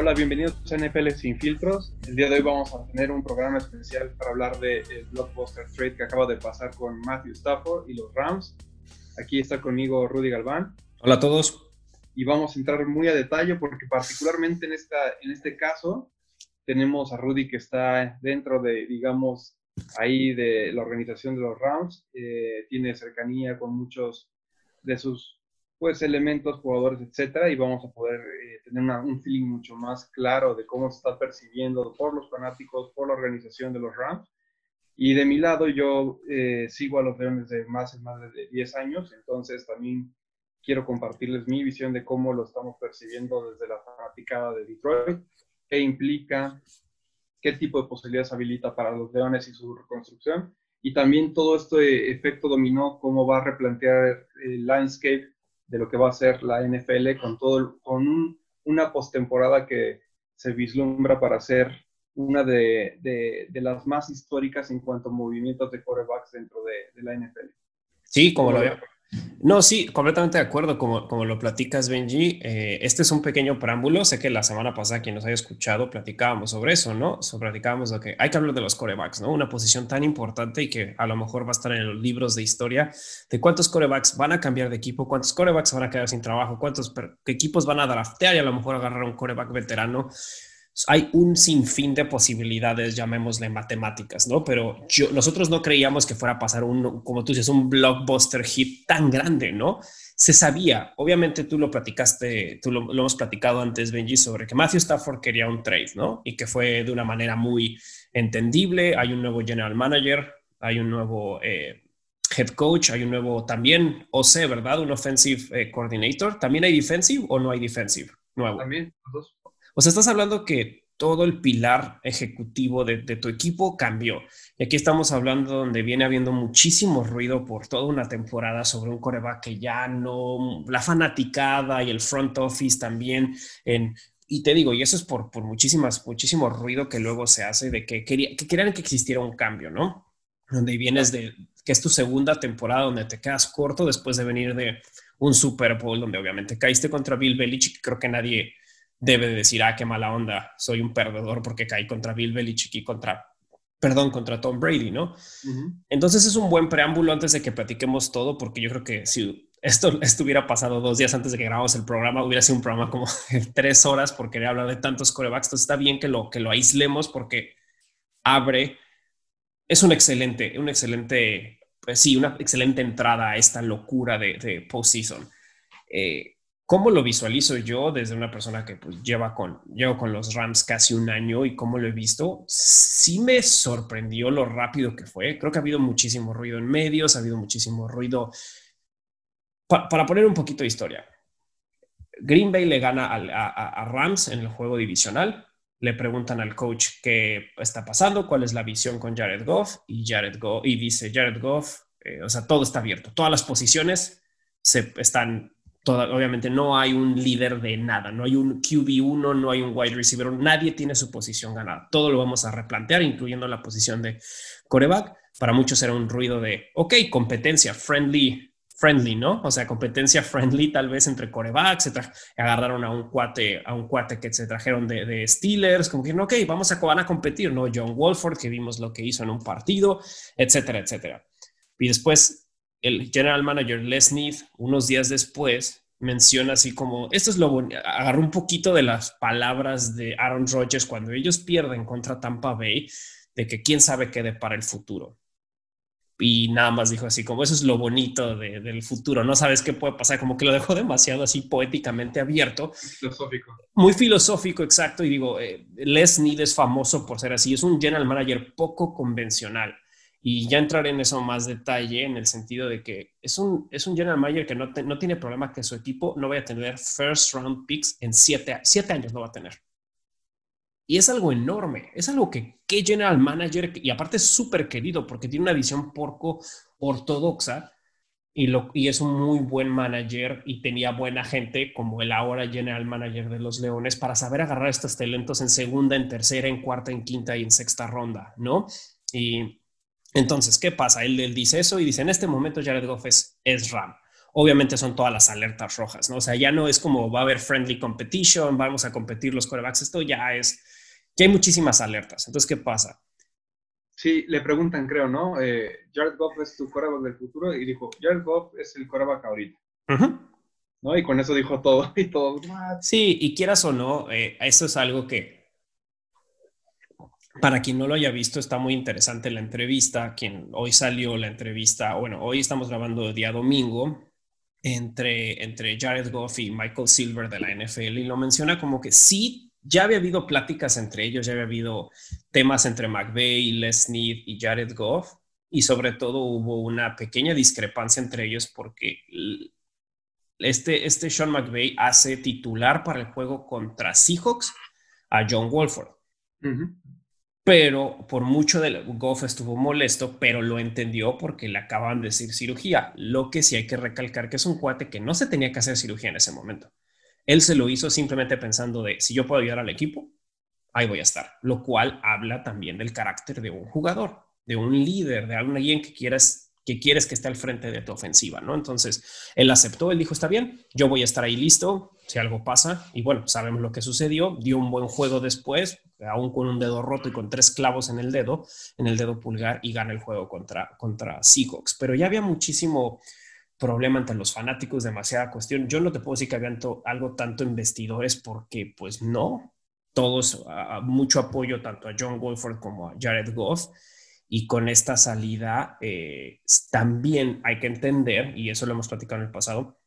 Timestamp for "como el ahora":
281.74-282.48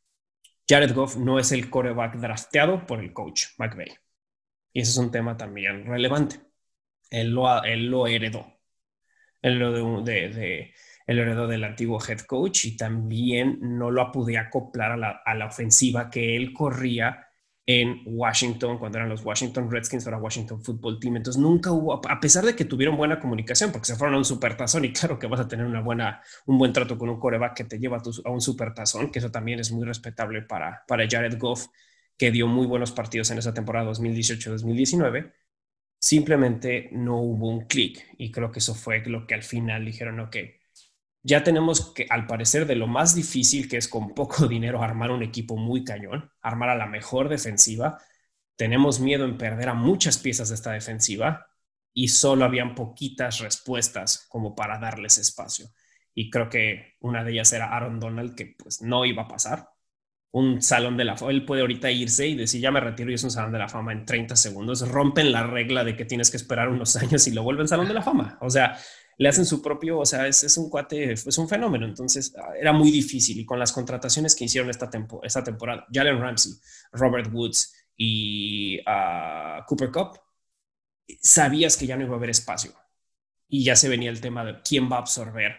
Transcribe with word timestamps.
Jared 0.71 0.93
Goff 0.93 1.17
no 1.17 1.37
es 1.37 1.51
el 1.51 1.69
coreback 1.69 2.15
drafteado 2.15 2.87
por 2.87 3.01
el 3.01 3.11
coach 3.11 3.47
McVeigh. 3.57 3.93
Y 4.71 4.79
ese 4.79 4.91
es 4.91 4.97
un 4.97 5.11
tema 5.11 5.35
también 5.35 5.85
relevante. 5.85 6.37
Él 7.09 7.31
lo, 7.31 7.61
él 7.65 7.87
lo 7.87 8.07
heredó. 8.07 8.57
Él 9.41 9.59
lo 9.59 10.01
de, 10.01 10.73
heredero 11.05 11.47
del 11.47 11.65
antiguo 11.65 11.99
head 12.01 12.21
coach 12.21 12.63
y 12.63 12.77
también 12.77 13.57
no 13.59 13.91
lo 13.91 14.09
pude 14.13 14.37
acoplar 14.37 14.93
a 14.93 14.97
la, 14.97 15.21
a 15.25 15.35
la, 15.35 15.47
ofensiva 15.47 16.09
que 16.09 16.37
él 16.37 16.53
corría 16.53 17.30
en 17.65 18.01
Washington 18.05 18.77
cuando 18.79 18.97
eran 18.97 19.09
los 19.09 19.23
Washington 19.23 19.69
Redskins, 19.71 20.05
ahora 20.05 20.17
Washington 20.19 20.61
Football 20.63 20.99
Team. 20.99 21.17
Entonces 21.17 21.41
nunca 21.41 21.71
hubo, 21.71 21.93
a 22.07 22.19
pesar 22.19 22.43
de 22.45 22.55
que 22.55 22.65
tuvieron 22.65 22.97
buena 22.97 23.19
comunicación, 23.19 23.71
porque 23.71 23.85
se 23.87 23.95
fueron 23.95 24.15
a 24.15 24.17
un 24.17 24.25
supertazón 24.25 24.85
y 24.85 24.93
claro 24.93 25.19
que 25.19 25.27
vas 25.27 25.39
a 25.39 25.47
tener 25.47 25.65
una 25.65 25.81
buena, 25.81 26.21
un 26.45 26.57
buen 26.57 26.73
trato 26.73 26.97
con 26.97 27.09
un 27.09 27.19
coreback 27.19 27.55
que 27.55 27.63
te 27.65 27.79
lleva 27.79 27.97
a, 27.97 28.01
a 28.25 28.31
un 28.31 28.41
supertazón, 28.41 29.11
que 29.11 29.19
eso 29.19 29.31
también 29.31 29.59
es 29.59 29.71
muy 29.71 29.85
respetable 29.85 30.41
para, 30.43 30.83
para 30.87 31.07
Jared 31.09 31.37
Goff, 31.37 31.67
que 32.17 32.31
dio 32.31 32.47
muy 32.47 32.67
buenos 32.67 32.91
partidos 32.91 33.31
en 33.31 33.37
esa 33.37 33.53
temporada 33.53 33.91
2018-2019 33.91 35.31
simplemente 36.01 36.89
no 36.93 37.21
hubo 37.21 37.47
un 37.47 37.67
clic 37.67 38.03
y 38.17 38.31
creo 38.31 38.51
que 38.51 38.59
eso 38.59 38.73
fue 38.73 39.03
lo 39.05 39.27
que 39.27 39.35
al 39.35 39.43
final 39.43 39.85
dijeron, 39.85 40.19
ok, 40.19 40.35
ya 41.23 41.43
tenemos 41.43 41.93
que, 41.93 42.07
al 42.09 42.25
parecer, 42.25 42.65
de 42.65 42.75
lo 42.75 42.87
más 42.87 43.15
difícil 43.15 43.69
que 43.69 43.77
es 43.77 43.87
con 43.87 44.13
poco 44.13 44.47
dinero 44.47 44.81
armar 44.81 45.11
un 45.11 45.23
equipo 45.23 45.57
muy 45.57 45.83
cañón, 45.83 46.31
armar 46.41 46.69
a 46.69 46.75
la 46.75 46.87
mejor 46.87 47.29
defensiva. 47.29 47.99
Tenemos 48.55 48.99
miedo 48.99 49.25
en 49.25 49.37
perder 49.37 49.69
a 49.69 49.73
muchas 49.73 50.17
piezas 50.17 50.49
de 50.49 50.55
esta 50.55 50.71
defensiva 50.71 51.47
y 51.93 52.07
solo 52.07 52.45
habían 52.45 52.75
poquitas 52.75 53.39
respuestas 53.39 54.25
como 54.29 54.55
para 54.55 54.79
darles 54.79 55.17
espacio. 55.17 55.67
Y 56.13 56.29
creo 56.29 56.49
que 56.49 56.95
una 56.99 57.23
de 57.23 57.31
ellas 57.33 57.53
era 57.53 57.75
Aaron 57.75 57.99
Donald, 57.99 58.35
que 58.35 58.55
pues 58.57 58.81
no 58.81 59.05
iba 59.05 59.23
a 59.23 59.27
pasar. 59.27 59.67
Un 60.33 60.61
salón 60.61 60.95
de 60.95 61.03
la 61.03 61.17
fama, 61.17 61.31
él 61.31 61.45
puede 61.45 61.61
ahorita 61.61 61.91
irse 61.91 62.25
y 62.27 62.35
decir, 62.35 62.61
ya 62.61 62.71
me 62.71 62.79
retiro 62.79 63.11
y 63.11 63.15
es 63.15 63.23
un 63.23 63.31
salón 63.31 63.51
de 63.51 63.59
la 63.59 63.67
fama 63.67 63.91
en 63.91 64.05
30 64.05 64.35
segundos. 64.37 64.87
Rompen 64.87 65.31
la 65.31 65.43
regla 65.43 65.83
de 65.83 65.95
que 65.97 66.05
tienes 66.05 66.31
que 66.31 66.37
esperar 66.37 66.69
unos 66.69 66.95
años 66.97 67.27
y 67.27 67.31
lo 67.31 67.43
vuelven 67.43 67.67
salón 67.67 67.87
de 67.87 67.93
la 67.93 68.01
fama. 68.01 68.37
O 68.41 68.49
sea, 68.49 68.77
le 69.21 69.29
hacen 69.29 69.45
su 69.45 69.61
propio, 69.61 69.99
o 69.99 70.05
sea, 70.05 70.27
es, 70.27 70.43
es, 70.43 70.57
un 70.57 70.67
cuate, 70.67 71.11
es 71.11 71.37
un 71.37 71.47
fenómeno. 71.47 71.85
Entonces 71.85 72.33
ah, 72.35 72.53
era 72.59 72.73
muy 72.73 72.89
difícil 72.89 73.39
y 73.39 73.45
con 73.45 73.59
las 73.59 73.71
contrataciones 73.71 74.35
que 74.35 74.45
hicieron 74.45 74.71
esta, 74.71 74.89
tempo, 74.89 75.21
esta 75.21 75.43
temporada, 75.43 75.85
Jalen 75.93 76.19
Ramsey, 76.19 76.53
Robert 76.91 77.31
Woods 77.31 77.71
y 77.95 78.79
uh, 78.79 79.63
Cooper 79.67 79.91
Cup, 79.91 80.19
sabías 81.21 81.77
que 81.77 81.85
ya 81.85 81.97
no 81.97 82.03
iba 82.03 82.15
a 82.15 82.17
haber 82.17 82.31
espacio 82.31 82.73
y 83.47 83.63
ya 83.63 83.75
se 83.75 83.89
venía 83.89 84.09
el 84.09 84.21
tema 84.21 84.43
de 84.43 84.59
quién 84.67 84.91
va 84.91 84.95
a 84.95 85.01
absorber 85.01 85.55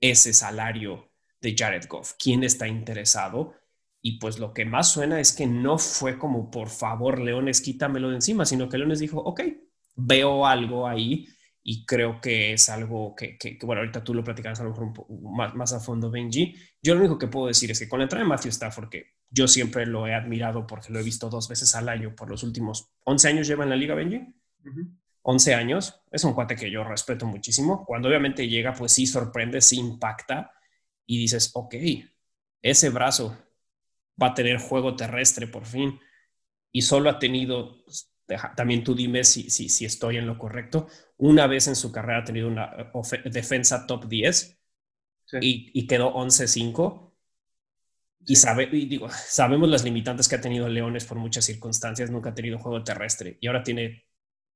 ese 0.00 0.32
salario 0.32 1.12
de 1.40 1.54
Jared 1.56 1.86
Goff, 1.88 2.14
quién 2.18 2.42
está 2.42 2.66
interesado. 2.66 3.54
Y 4.02 4.18
pues 4.18 4.40
lo 4.40 4.52
que 4.52 4.64
más 4.64 4.90
suena 4.90 5.20
es 5.20 5.32
que 5.32 5.46
no 5.46 5.78
fue 5.78 6.18
como, 6.18 6.50
por 6.50 6.70
favor, 6.70 7.20
Leones, 7.20 7.60
quítamelo 7.60 8.08
de 8.08 8.16
encima, 8.16 8.44
sino 8.46 8.68
que 8.68 8.78
Leones 8.78 8.98
dijo, 8.98 9.20
ok, 9.20 9.42
veo 9.94 10.44
algo 10.44 10.88
ahí 10.88 11.28
y 11.68 11.84
creo 11.84 12.20
que 12.20 12.52
es 12.52 12.68
algo 12.68 13.16
que, 13.16 13.36
que, 13.36 13.58
bueno, 13.62 13.80
ahorita 13.80 14.04
tú 14.04 14.14
lo 14.14 14.22
platicarás 14.22 14.60
a 14.60 14.62
lo 14.62 14.70
mejor 14.70 14.84
un 14.84 14.92
poco 14.92 15.12
más, 15.12 15.52
más, 15.56 15.72
a 15.72 15.80
fondo, 15.80 16.12
Benji. 16.12 16.54
Yo 16.80 16.94
lo 16.94 17.00
único 17.00 17.18
que 17.18 17.26
puedo 17.26 17.48
decir 17.48 17.68
es 17.72 17.80
que 17.80 17.88
con 17.88 17.98
la 17.98 18.04
entrada 18.04 18.22
de 18.22 18.28
Matthew 18.28 18.50
Stafford, 18.50 18.88
que 18.88 19.16
yo 19.28 19.48
siempre 19.48 19.84
lo 19.84 20.06
he 20.06 20.14
admirado 20.14 20.64
porque 20.64 20.92
lo 20.92 21.00
he 21.00 21.02
visto 21.02 21.28
dos 21.28 21.48
veces 21.48 21.74
al 21.74 21.88
año 21.88 22.14
por 22.14 22.30
los 22.30 22.44
últimos 22.44 22.92
11 23.02 23.28
años 23.28 23.48
lleva 23.48 23.64
en 23.64 23.70
la 23.70 23.76
liga, 23.76 23.96
Benji. 23.96 24.32
11 25.22 25.54
años, 25.54 26.00
es 26.12 26.22
un 26.22 26.34
cuate 26.34 26.54
que 26.54 26.70
yo 26.70 26.84
respeto 26.84 27.26
muchísimo. 27.26 27.84
Cuando 27.84 28.06
obviamente 28.06 28.46
llega, 28.46 28.72
pues 28.72 28.92
sí 28.92 29.04
sorprende, 29.04 29.60
sí 29.60 29.80
impacta 29.80 30.52
y 31.04 31.18
dices, 31.18 31.50
ok, 31.52 31.74
ese 32.62 32.90
brazo 32.90 33.36
va 34.22 34.28
a 34.28 34.34
tener 34.34 34.58
juego 34.58 34.94
terrestre 34.94 35.48
por 35.48 35.64
fin 35.64 35.98
y 36.70 36.82
solo 36.82 37.10
ha 37.10 37.18
tenido 37.18 37.84
también 38.56 38.82
tú 38.82 38.94
dime 38.94 39.24
si, 39.24 39.50
si, 39.50 39.68
si, 39.68 39.84
estoy 39.84 40.16
en 40.16 40.26
lo 40.26 40.38
correcto. 40.38 40.88
Una 41.16 41.46
vez 41.46 41.68
en 41.68 41.76
su 41.76 41.92
carrera 41.92 42.20
ha 42.20 42.24
tenido 42.24 42.48
una 42.48 42.70
defensa 43.24 43.86
top 43.86 44.06
10 44.06 44.58
y, 45.40 45.70
y, 45.72 45.86
quedó 45.86 46.12
11-5. 46.14 47.12
Y, 48.26 48.36
sabe, 48.36 48.68
y 48.72 48.86
digo, 48.86 49.08
sabemos 49.08 49.68
las 49.68 49.84
limitantes 49.84 50.28
que 50.28 50.34
ha 50.34 50.40
tenido 50.40 50.68
Leones 50.68 51.04
por 51.04 51.18
muchas 51.18 51.44
circunstancias. 51.44 52.10
Nunca 52.10 52.30
ha 52.30 52.34
tenido 52.34 52.58
juego 52.58 52.82
terrestre 52.82 53.38
y 53.40 53.46
ahora 53.46 53.62
tiene 53.62 54.06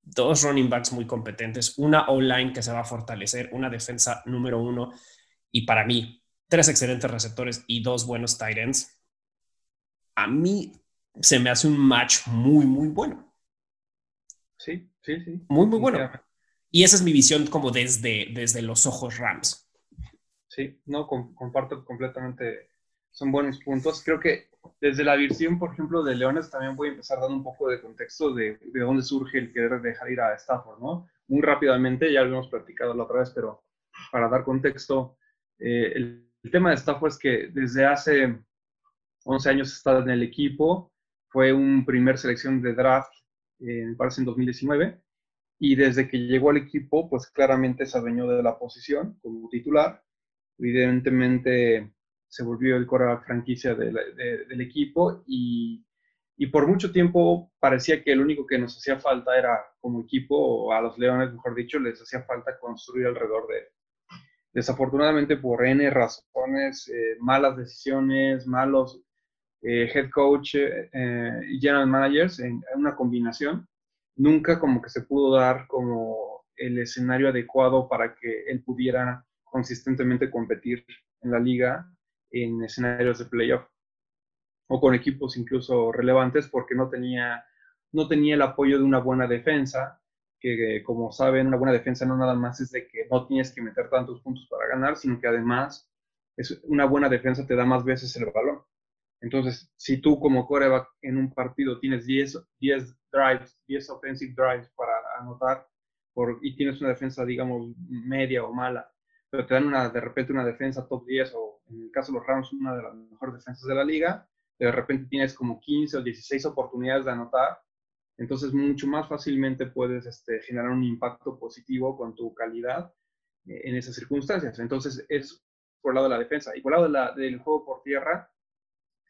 dos 0.03 0.43
running 0.43 0.69
backs 0.69 0.93
muy 0.93 1.07
competentes, 1.07 1.79
una 1.79 2.09
O-line 2.09 2.53
que 2.53 2.63
se 2.63 2.73
va 2.73 2.81
a 2.81 2.85
fortalecer, 2.85 3.51
una 3.53 3.69
defensa 3.69 4.23
número 4.27 4.61
uno 4.61 4.93
y 5.53 5.63
para 5.63 5.85
mí, 5.85 6.23
tres 6.49 6.69
excelentes 6.69 7.11
receptores 7.11 7.65
y 7.67 7.83
dos 7.83 8.07
buenos 8.07 8.39
tight 8.39 8.59
ends. 8.59 9.01
A 10.15 10.27
mí 10.27 10.73
se 11.21 11.39
me 11.39 11.51
hace 11.51 11.67
un 11.67 11.79
match 11.79 12.27
muy, 12.27 12.67
muy 12.67 12.89
bueno. 12.89 13.30
Sí, 14.61 14.93
sí, 15.01 15.19
sí. 15.25 15.41
Muy, 15.49 15.67
muy 15.67 15.79
bueno. 15.79 16.11
Y 16.71 16.85
esa 16.85 16.97
es 16.97 17.03
mi 17.03 17.13
visión 17.13 17.47
como 17.47 17.71
desde, 17.71 18.29
desde 18.35 18.61
los 18.61 18.85
ojos 18.85 19.17
Rams. 19.17 19.67
Sí, 20.49 20.79
no, 20.85 21.07
comparto 21.07 21.83
completamente. 21.83 22.69
Son 23.11 23.33
buenos 23.33 23.59
puntos. 23.61 24.05
Creo 24.05 24.21
que 24.21 24.51
desde 24.79 25.03
la 25.03 25.17
visión, 25.17 25.59
por 25.59 25.73
ejemplo, 25.73 26.03
de 26.03 26.15
Leones, 26.15 26.51
también 26.51 26.77
voy 26.77 26.89
a 26.89 26.91
empezar 26.91 27.19
dando 27.21 27.37
un 27.37 27.43
poco 27.43 27.71
de 27.71 27.81
contexto 27.81 28.35
de, 28.35 28.59
de 28.61 28.81
dónde 28.81 29.03
surge 29.03 29.39
el 29.39 29.51
querer 29.51 29.81
dejar 29.81 30.11
ir 30.11 30.21
a 30.21 30.35
Stafford, 30.35 30.79
¿no? 30.79 31.09
Muy 31.29 31.41
rápidamente, 31.41 32.13
ya 32.13 32.23
lo 32.23 32.35
hemos 32.35 32.49
platicado 32.49 32.93
la 32.93 33.05
otra 33.05 33.21
vez, 33.21 33.31
pero 33.31 33.65
para 34.13 34.29
dar 34.29 34.45
contexto, 34.45 35.17
eh, 35.59 35.93
el, 35.95 36.31
el, 36.43 36.51
tema 36.51 36.69
de 36.69 36.77
Stafford 36.77 37.13
es 37.13 37.19
que 37.19 37.49
desde 37.51 37.87
hace 37.87 38.39
11 39.25 39.49
años 39.49 39.73
está 39.73 39.99
en 40.01 40.11
el 40.11 40.23
equipo, 40.23 40.93
fue 41.29 41.51
un 41.51 41.87
primer 41.87 42.19
selección 42.19 42.61
de 42.61 42.75
draft 42.75 43.20
me 43.61 43.95
parece 43.97 44.21
en 44.23 44.27
2019, 44.27 45.01
y 45.59 45.77
desde 45.77 46.09
que 46.09 46.19
llegó 46.19 46.51
al 46.51 46.57
equipo, 46.57 47.09
pues 47.09 47.29
claramente 47.29 47.85
se 47.87 47.99
adueñó 47.99 48.27
de 48.27 48.43
la 48.43 48.59
posición 48.59 49.19
como 49.21 49.49
titular. 49.51 50.03
Evidentemente 50.59 51.93
se 52.29 52.43
volvió 52.45 52.77
el 52.77 52.87
coreback 52.87 53.27
franquicia 53.27 53.75
del 53.75 54.61
equipo 54.61 55.23
y, 55.27 55.85
y, 56.37 56.47
por 56.47 56.67
mucho 56.67 56.93
tiempo 56.93 57.53
parecía 57.59 58.03
que 58.03 58.13
el 58.13 58.21
único 58.21 58.47
que 58.47 58.59
nos 58.59 58.77
hacía 58.77 58.99
falta 58.99 59.39
era 59.39 59.61
como 59.81 60.03
equipo, 60.03 60.37
o 60.37 60.73
a 60.73 60.81
los 60.81 60.99
Leones, 60.99 61.33
mejor 61.33 61.55
dicho, 61.55 61.79
les 61.79 62.01
hacía 62.01 62.23
falta 62.23 62.59
construir 62.59 63.07
alrededor 63.09 63.47
de 63.49 63.59
él. 63.59 63.65
Desafortunadamente 64.53 65.37
por 65.37 65.67
N 65.67 65.91
razones, 65.91 66.89
eh, 66.89 67.17
malas 67.21 67.57
decisiones, 67.57 68.47
malos 68.47 69.03
eh, 69.63 69.91
head 69.93 70.11
coach 70.11 70.55
eh, 70.55 71.41
y 71.49 71.61
general 71.61 71.87
managers 71.87 72.41
en, 72.41 72.63
una 72.75 72.97
combinación, 72.97 73.69
nunca 74.17 74.59
como 74.59 74.81
que 74.81 74.91
se 74.91 75.03
pudo 75.03 75.37
dar 75.37 75.67
como 75.67 76.45
el 76.57 76.79
escenario 76.79 77.29
adecuado 77.29 77.89
para 77.89 78.15
que 78.15 78.45
él 78.49 78.63
pudiera 78.63 79.25
consistentemente 79.45 80.31
competir 80.31 80.85
en 81.23 81.31
la 81.31 81.39
liga 81.39 81.87
en 82.31 82.63
escenarios 82.63 83.19
de 83.19 83.27
playoff 83.27 83.67
o 84.69 84.81
con 84.81 84.95
equipos 84.95 85.37
incluso 85.37 85.91
relevantes 85.91 86.49
porque 86.49 86.75
no 86.75 86.89
tenía, 86.89 87.45
no 87.93 88.07
tenía 88.09 88.37
el 88.37 88.43
apoyo 88.43 88.79
de 88.79 88.85
una 88.85 88.99
buena 89.01 89.27
defensa, 89.27 90.01
que 90.39 90.83
como 90.85 91.13
saben, 91.13 91.49
una 91.49 91.57
buena 91.57 91.73
defensa 91.73 92.07
no 92.07 92.17
nada 92.17 92.35
más 92.35 92.61
es 92.61 92.71
de 92.71 92.87
que 92.87 93.07
no 93.11 93.27
tienes 93.27 93.53
que 93.53 93.61
meter 93.61 93.91
tantos 93.91 94.21
puntos 94.23 94.47
para 94.49 94.69
ganar, 94.69 94.97
sino 94.97 95.21
que 95.21 95.27
además 95.27 95.91
es, 96.37 96.61
una 96.65 96.85
buena 96.87 97.09
defensa 97.09 97.47
te 97.47 97.57
da 97.57 97.67
más 97.67 97.85
veces 97.85 98.17
el 98.17 98.27
balón. 98.27 98.63
Entonces, 99.21 99.71
si 99.77 100.01
tú 100.01 100.19
como 100.19 100.47
coreback 100.47 100.89
en 101.03 101.19
un 101.19 101.33
partido 101.33 101.79
tienes 101.79 102.07
10, 102.07 102.39
10 102.59 102.97
drives, 103.13 103.59
10 103.67 103.91
offensive 103.91 104.35
drives 104.35 104.71
para 104.77 104.93
anotar 105.19 105.67
y 106.43 106.55
tienes 106.55 106.81
una 106.81 106.91
defensa, 106.91 107.25
digamos, 107.25 107.75
media 107.89 108.45
o 108.45 108.53
mala, 108.53 108.91
pero 109.31 109.47
te 109.47 109.55
dan 109.55 109.93
de 109.93 110.01
repente 110.01 110.33
una 110.33 110.45
defensa 110.45 110.87
top 110.87 111.07
10 111.07 111.33
o 111.35 111.63
en 111.69 111.85
el 111.85 111.91
caso 111.91 112.13
de 112.13 112.19
los 112.19 112.27
Rams 112.27 112.53
una 112.53 112.77
de 112.77 112.83
las 112.83 112.95
mejores 112.95 113.37
defensas 113.37 113.67
de 113.67 113.75
la 113.75 113.85
liga, 113.85 114.29
de 114.59 114.71
repente 114.71 115.09
tienes 115.09 115.35
como 115.35 115.61
15 115.61 115.99
o 115.99 116.03
16 116.03 116.45
oportunidades 116.47 117.07
de 117.07 117.13
anotar, 117.13 117.59
entonces 118.19 118.53
mucho 118.53 118.87
más 118.87 119.09
fácilmente 119.09 119.67
puedes 119.67 120.05
este, 120.05 120.41
generar 120.43 120.71
un 120.71 120.85
impacto 120.85 121.39
positivo 121.39 121.97
con 121.97 122.15
tu 122.15 122.35
calidad 122.35 122.93
eh, 123.47 123.63
en 123.65 123.77
esas 123.77 123.95
circunstancias. 123.95 124.59
Entonces 124.59 125.07
es 125.09 125.43
por 125.81 125.93
el 125.93 125.95
lado 125.95 126.09
de 126.09 126.15
la 126.15 126.19
defensa. 126.19 126.55
Y 126.55 126.61
por 126.61 126.75
el 126.75 126.93
lado 126.93 127.15
del 127.15 127.39
juego 127.39 127.65
por 127.65 127.83
tierra, 127.83 128.31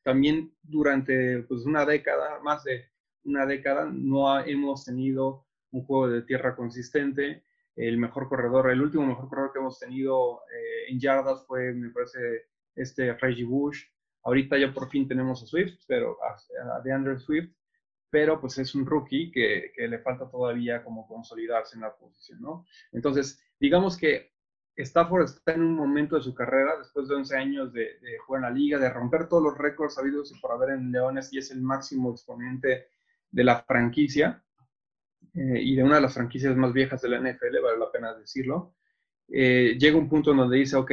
también 0.02 0.54
durante 0.62 1.42
pues, 1.42 1.64
una 1.66 1.85
década, 1.85 2.40
más 2.40 2.64
de 2.64 2.87
una 3.25 3.47
década, 3.47 3.90
no 3.92 4.40
hemos 4.40 4.85
tenido 4.85 5.47
un 5.73 5.85
juego 5.85 6.09
de 6.09 6.23
tierra 6.23 6.57
consistente. 6.57 7.45
El 7.76 7.99
mejor 7.99 8.28
corredor, 8.28 8.71
el 8.71 8.83
último 8.83 9.07
mejor 9.07 9.28
corredor 9.28 9.52
que 9.52 9.59
hemos 9.59 9.78
tenido 9.78 10.40
eh, 10.52 10.92
en 10.92 11.00
yardas 11.00 11.47
fue, 11.47 11.73
me 11.73 11.90
parece, 11.90 12.49
este 12.75 13.12
Reggie 13.14 13.45
Bush. 13.45 13.85
Ahorita 14.23 14.59
ya 14.59 14.73
por 14.73 14.88
fin 14.90 15.09
tenemos 15.09 15.42
a 15.42 15.47
Swift, 15.47 15.80
pero 15.87 16.19
a, 16.23 16.80
DeAndre 16.83 17.19
Swift, 17.19 17.52
pero 18.11 18.40
pues 18.40 18.59
es 18.59 18.75
un 18.75 18.85
rookie 18.85 19.30
que, 19.30 19.73
que, 19.75 19.88
le 19.88 19.99
falta 20.00 20.28
todavía 20.28 20.83
como 20.83 21.07
consolidarse 21.07 21.76
en 21.76 21.83
la 21.83 21.95
posición, 21.95 22.40
¿no? 22.40 22.66
Entonces, 22.92 23.40
digamos 23.59 23.97
que 23.97 24.29
Stafford 24.76 25.24
está 25.24 25.52
en 25.52 25.62
un 25.62 25.74
momento 25.74 26.16
de 26.16 26.22
su 26.22 26.34
carrera, 26.34 26.78
después 26.78 27.08
de 27.08 27.14
11 27.16 27.36
años 27.36 27.72
de, 27.72 27.98
jugar 28.26 28.40
en 28.40 28.48
la 28.48 28.58
liga, 28.58 28.78
de 28.78 28.90
romper 28.90 29.28
todos 29.28 29.42
los 29.42 29.58
récords 29.58 29.98
habidos 29.98 30.32
y 30.32 30.40
por 30.40 30.52
haber 30.52 30.70
en 30.70 30.92
Leones, 30.92 31.32
y 31.32 31.38
es 31.38 31.50
el 31.50 31.60
máximo 31.60 32.10
exponente 32.10 32.88
de 33.30 33.44
la 33.44 33.62
franquicia 33.62 34.42
eh, 35.34 35.60
y 35.60 35.76
de 35.76 35.82
una 35.82 35.96
de 35.96 36.00
las 36.02 36.14
franquicias 36.14 36.56
más 36.56 36.72
viejas 36.72 37.02
de 37.02 37.08
la 37.08 37.18
NFL, 37.18 37.60
vale 37.62 37.78
la 37.78 37.92
pena 37.92 38.14
decirlo. 38.14 38.74
Eh, 39.28 39.76
llega 39.78 39.98
un 39.98 40.08
punto 40.08 40.34
donde 40.34 40.56
dice, 40.56 40.76
ok, 40.76 40.92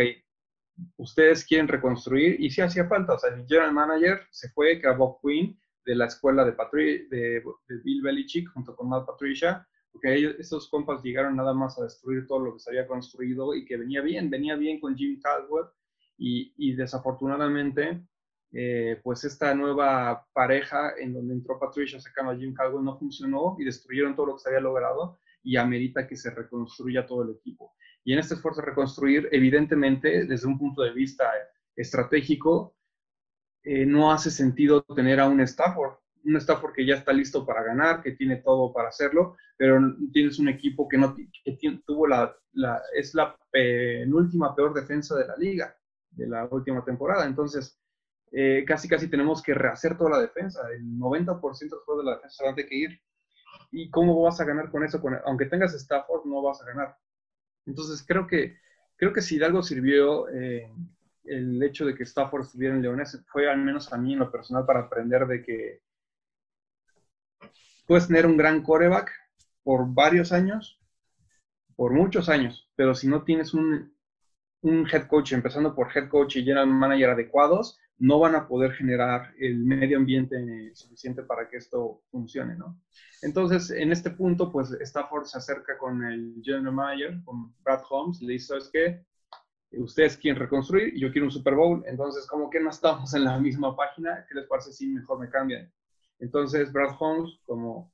ustedes 0.98 1.46
quieren 1.46 1.68
reconstruir, 1.68 2.40
y 2.40 2.50
si 2.50 2.62
hacía 2.62 2.88
falta, 2.88 3.14
o 3.14 3.20
sea, 3.20 3.34
el 3.34 3.48
general 3.48 3.74
manager 3.74 4.28
se 4.32 4.50
fue, 4.50 4.80
que 4.80 4.88
a 4.88 4.94
Bob 4.94 5.20
Quinn, 5.22 5.60
de 5.86 5.96
la 5.96 6.06
escuela 6.06 6.44
de, 6.44 6.52
de, 7.10 7.42
de 7.68 7.78
Bill 7.84 8.02
Belichick, 8.02 8.52
junto 8.52 8.76
con 8.76 8.90
Matt 8.90 9.08
Patricia, 9.08 9.66
porque 9.92 10.36
esos 10.40 10.70
compas 10.70 11.02
llegaron 11.04 11.36
nada 11.36 11.54
más 11.54 11.78
a 11.80 11.84
destruir 11.84 12.28
todo 12.28 12.40
lo 12.40 12.54
que 12.54 12.60
se 12.60 12.70
había 12.70 12.88
construido 12.88 13.56
y 13.56 13.66
que 13.66 13.78
venía 13.78 14.02
bien, 14.02 14.30
venía 14.30 14.56
bien 14.56 14.80
con 14.80 14.96
Jim 14.96 15.20
Caldwell 15.22 15.68
y, 16.18 16.54
y 16.58 16.76
desafortunadamente 16.76 18.04
eh, 18.52 19.00
pues 19.04 19.26
esta 19.26 19.54
nueva 19.54 20.26
pareja 20.32 20.94
en 20.98 21.14
donde 21.14 21.34
entró 21.34 21.60
Patricia 21.60 22.00
sacando 22.00 22.32
a 22.32 22.38
Jim 22.38 22.54
Caldwell 22.54 22.86
no 22.86 22.98
funcionó 22.98 23.58
y 23.60 23.66
destruyeron 23.66 24.16
todo 24.16 24.28
lo 24.28 24.34
que 24.36 24.40
se 24.40 24.50
había 24.50 24.62
logrado 24.62 25.20
y 25.44 25.58
amerita 25.58 26.08
que 26.08 26.16
se 26.16 26.32
reconstruya 26.32 27.06
todo 27.06 27.24
el 27.24 27.32
equipo. 27.32 27.76
Y 28.04 28.14
en 28.14 28.20
este 28.20 28.36
esfuerzo 28.36 28.62
de 28.62 28.68
reconstruir, 28.68 29.28
evidentemente, 29.32 30.26
desde 30.26 30.48
un 30.48 30.58
punto 30.58 30.82
de 30.82 30.92
vista 30.92 31.30
estratégico, 31.76 32.76
eh, 33.64 33.86
no 33.86 34.12
hace 34.12 34.32
sentido 34.32 34.82
tener 34.84 35.20
a 35.20 35.28
un 35.28 35.42
Stafford 35.42 35.98
un 36.28 36.36
Stafford 36.38 36.74
que 36.74 36.86
ya 36.86 36.96
está 36.96 37.14
listo 37.14 37.46
para 37.46 37.64
ganar, 37.64 38.02
que 38.02 38.12
tiene 38.12 38.38
todo 38.38 38.74
para 38.74 38.90
hacerlo, 38.90 39.38
pero 39.56 39.80
tienes 40.12 40.38
un 40.40 40.50
equipo 40.50 40.88
que 40.88 40.98
no 40.98 41.16
tuvo 41.86 42.08
la, 42.08 42.36
es 42.94 43.16
la 43.16 43.36
penúltima 43.50 44.56
peor 44.56 44.74
defensa 44.74 45.16
de 45.16 45.26
la 45.26 45.38
liga 45.38 45.76
de 46.12 46.28
la 46.28 46.46
última 46.52 46.84
temporada. 46.84 47.26
Entonces, 47.26 47.80
eh, 48.32 48.66
casi 48.68 48.90
casi 48.90 49.08
tenemos 49.10 49.42
que 49.42 49.54
rehacer 49.54 49.98
toda 49.98 50.12
la 50.12 50.22
defensa. 50.22 50.62
El 50.72 50.98
90% 50.98 51.42
después 51.42 51.98
de 51.98 52.04
la 52.04 52.16
defensa 52.16 52.44
va 52.44 52.52
a 52.52 52.56
que 52.56 52.68
ir. 52.76 53.02
¿Y 53.72 53.90
cómo 53.90 54.22
vas 54.22 54.40
a 54.42 54.46
ganar 54.46 54.70
con 54.70 54.84
eso? 54.84 55.02
aunque 55.26 55.46
tengas 55.46 55.74
Stafford, 55.74 56.26
no 56.26 56.42
vas 56.42 56.62
a 56.62 56.66
ganar. 56.66 56.98
Entonces, 57.66 58.04
creo 58.06 58.28
que, 58.28 58.58
creo 58.98 59.14
que 59.14 59.22
si 59.22 59.38
de 59.38 59.46
algo 59.46 59.62
sirvió 59.62 60.30
eh, 60.30 60.70
el 61.26 61.62
hecho 61.64 61.86
de 61.86 61.96
que 61.96 62.04
Stafford 62.04 62.44
estuviera 62.44 62.76
en 62.76 62.82
Leones, 62.82 63.22
fue 63.28 63.50
al 63.50 63.60
menos 63.60 63.92
a 63.92 63.98
mí 63.98 64.14
en 64.14 64.20
lo 64.20 64.32
personal 64.32 64.66
para 64.66 64.82
aprender 64.82 65.28
de 65.28 65.44
que 65.44 65.82
puedes 67.88 68.08
tener 68.08 68.26
un 68.26 68.38
gran 68.38 68.62
coreback 68.62 69.12
por 69.64 69.92
varios 69.94 70.32
años, 70.32 70.80
por 71.76 71.94
muchos 71.94 72.30
años, 72.30 72.70
pero 72.76 72.94
si 72.94 73.08
no 73.08 73.24
tienes 73.24 73.54
un, 73.54 73.96
head 74.64 75.08
coach, 75.08 75.32
empezando 75.32 75.74
por 75.74 75.96
head 75.96 76.10
coach 76.10 76.36
y 76.36 76.44
general 76.44 76.68
manager 76.68 77.12
adecuados, 77.12 77.80
no 78.00 78.20
van 78.20 78.36
a 78.36 78.48
poder 78.48 78.74
generar 78.74 79.34
el 79.40 79.58
medio 79.64 79.98
ambiente 79.98 80.38
suficiente 80.76 81.24
para 81.24 81.48
que 81.48 81.58
esto 81.58 82.04
funcione, 82.12 82.56
¿no? 82.56 82.80
Entonces, 83.22 83.72
en 83.72 83.92
este 83.92 84.12
punto, 84.12 84.52
pues 84.52 84.72
Stafford 84.72 85.26
se 85.26 85.38
acerca 85.38 85.78
con 85.78 86.04
el 86.04 86.36
general 86.44 86.74
manager, 86.74 87.24
con 87.24 87.56
Brad 87.64 87.82
Holmes, 87.90 88.22
y 88.22 88.26
le 88.26 88.34
dice, 88.34 88.48
¿sabes 88.48 88.70
qué? 88.72 89.06
Ustedes 89.72 90.18
quieren 90.18 90.40
reconstruir 90.40 90.94
yo 90.96 91.12
quiero 91.12 91.26
un 91.26 91.32
Super 91.32 91.56
Bowl, 91.56 91.84
entonces 91.88 92.26
como 92.28 92.50
que 92.50 92.60
no 92.60 92.70
estamos 92.70 93.14
en 93.14 93.24
la 93.24 93.40
misma 93.40 93.76
página, 93.76 94.26
¿qué 94.28 94.36
les 94.36 94.48
parece 94.48 94.72
si 94.72 94.88
mejor 94.88 95.20
me 95.20 95.30
cambian? 95.30 95.72
Entonces, 96.20 96.72
Brad 96.72 96.96
Holmes, 97.00 97.40
como 97.46 97.92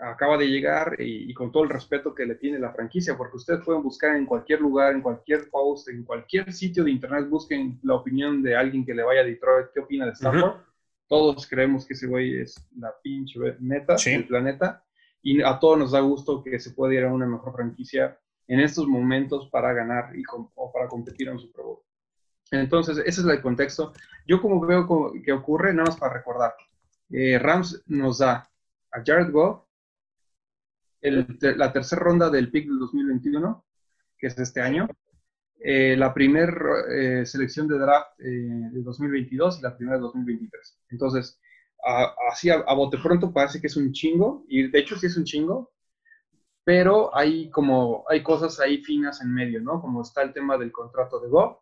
acaba 0.00 0.36
de 0.36 0.46
llegar 0.46 0.96
y, 0.98 1.32
con 1.34 1.52
todo 1.52 1.64
el 1.64 1.70
respeto 1.70 2.14
que 2.14 2.26
le 2.26 2.34
tiene 2.34 2.58
la 2.58 2.72
franquicia, 2.72 3.16
porque 3.16 3.36
ustedes 3.36 3.64
pueden 3.64 3.82
buscar 3.82 4.16
en 4.16 4.26
cualquier 4.26 4.60
lugar, 4.60 4.94
en 4.94 5.02
cualquier 5.02 5.48
post, 5.50 5.88
en 5.88 6.04
cualquier 6.04 6.52
sitio 6.52 6.84
de 6.84 6.90
internet, 6.90 7.28
busquen 7.28 7.78
la 7.82 7.94
opinión 7.94 8.42
de 8.42 8.56
alguien 8.56 8.84
que 8.84 8.94
le 8.94 9.02
vaya 9.02 9.20
a 9.20 9.24
Detroit, 9.24 9.68
qué 9.72 9.80
opina 9.80 10.06
de 10.06 10.12
Stafford. 10.12 10.60
Todos 11.08 11.46
creemos 11.46 11.86
que 11.86 11.92
ese 11.94 12.06
güey 12.06 12.40
es 12.40 12.56
la 12.76 12.92
pinche 13.02 13.38
neta 13.60 13.96
del 13.96 14.26
planeta 14.26 14.82
y 15.20 15.42
a 15.42 15.58
todos 15.58 15.78
nos 15.78 15.92
da 15.92 16.00
gusto 16.00 16.42
que 16.42 16.58
se 16.58 16.70
pueda 16.70 16.94
ir 16.94 17.04
a 17.04 17.12
una 17.12 17.26
mejor 17.26 17.54
franquicia 17.54 18.18
en 18.48 18.60
estos 18.60 18.86
momentos 18.86 19.48
para 19.50 19.72
ganar 19.72 20.16
y 20.16 20.22
o 20.30 20.72
para 20.72 20.88
competir 20.88 21.28
en 21.28 21.38
Super 21.38 21.64
Bowl. 21.64 21.80
Entonces, 22.50 22.98
ese 22.98 23.20
es 23.20 23.26
el 23.26 23.40
contexto. 23.40 23.92
Yo 24.26 24.40
como 24.40 24.60
veo 24.60 24.86
que 25.24 25.32
ocurre, 25.32 25.72
nada 25.72 25.88
más 25.88 25.98
para 25.98 26.14
recordar, 26.14 26.54
eh, 27.12 27.38
Rams 27.38 27.82
nos 27.86 28.18
da 28.18 28.48
a 28.90 29.02
Jared 29.04 29.30
Goff, 29.30 29.64
la 31.02 31.72
tercera 31.72 32.02
ronda 32.02 32.30
del 32.30 32.50
pick 32.50 32.66
del 32.68 32.78
2021, 32.78 33.64
que 34.18 34.28
es 34.28 34.38
este 34.38 34.60
año, 34.60 34.88
eh, 35.60 35.96
la 35.96 36.14
primera 36.14 36.54
eh, 36.90 37.26
selección 37.26 37.68
de 37.68 37.78
draft 37.78 38.18
de 38.18 38.82
2022 38.82 39.58
y 39.58 39.62
la 39.62 39.76
primera 39.76 39.96
de 39.96 40.02
2023. 40.02 40.78
Entonces, 40.90 41.40
así 42.30 42.50
a, 42.50 42.72
bote 42.74 42.98
pronto 42.98 43.32
parece 43.32 43.60
que 43.60 43.66
es 43.66 43.76
un 43.76 43.92
chingo, 43.92 44.44
y 44.48 44.70
de 44.70 44.78
hecho 44.78 44.96
sí 44.96 45.06
es 45.06 45.16
un 45.16 45.24
chingo, 45.24 45.72
pero 46.64 47.14
hay 47.16 47.50
como, 47.50 48.04
hay 48.08 48.22
cosas 48.22 48.60
ahí 48.60 48.82
finas 48.84 49.20
en 49.20 49.34
medio, 49.34 49.60
¿no? 49.60 49.80
Como 49.80 50.02
está 50.02 50.22
el 50.22 50.32
tema 50.32 50.56
del 50.56 50.70
contrato 50.70 51.18
de 51.20 51.28
Goff, 51.28 51.61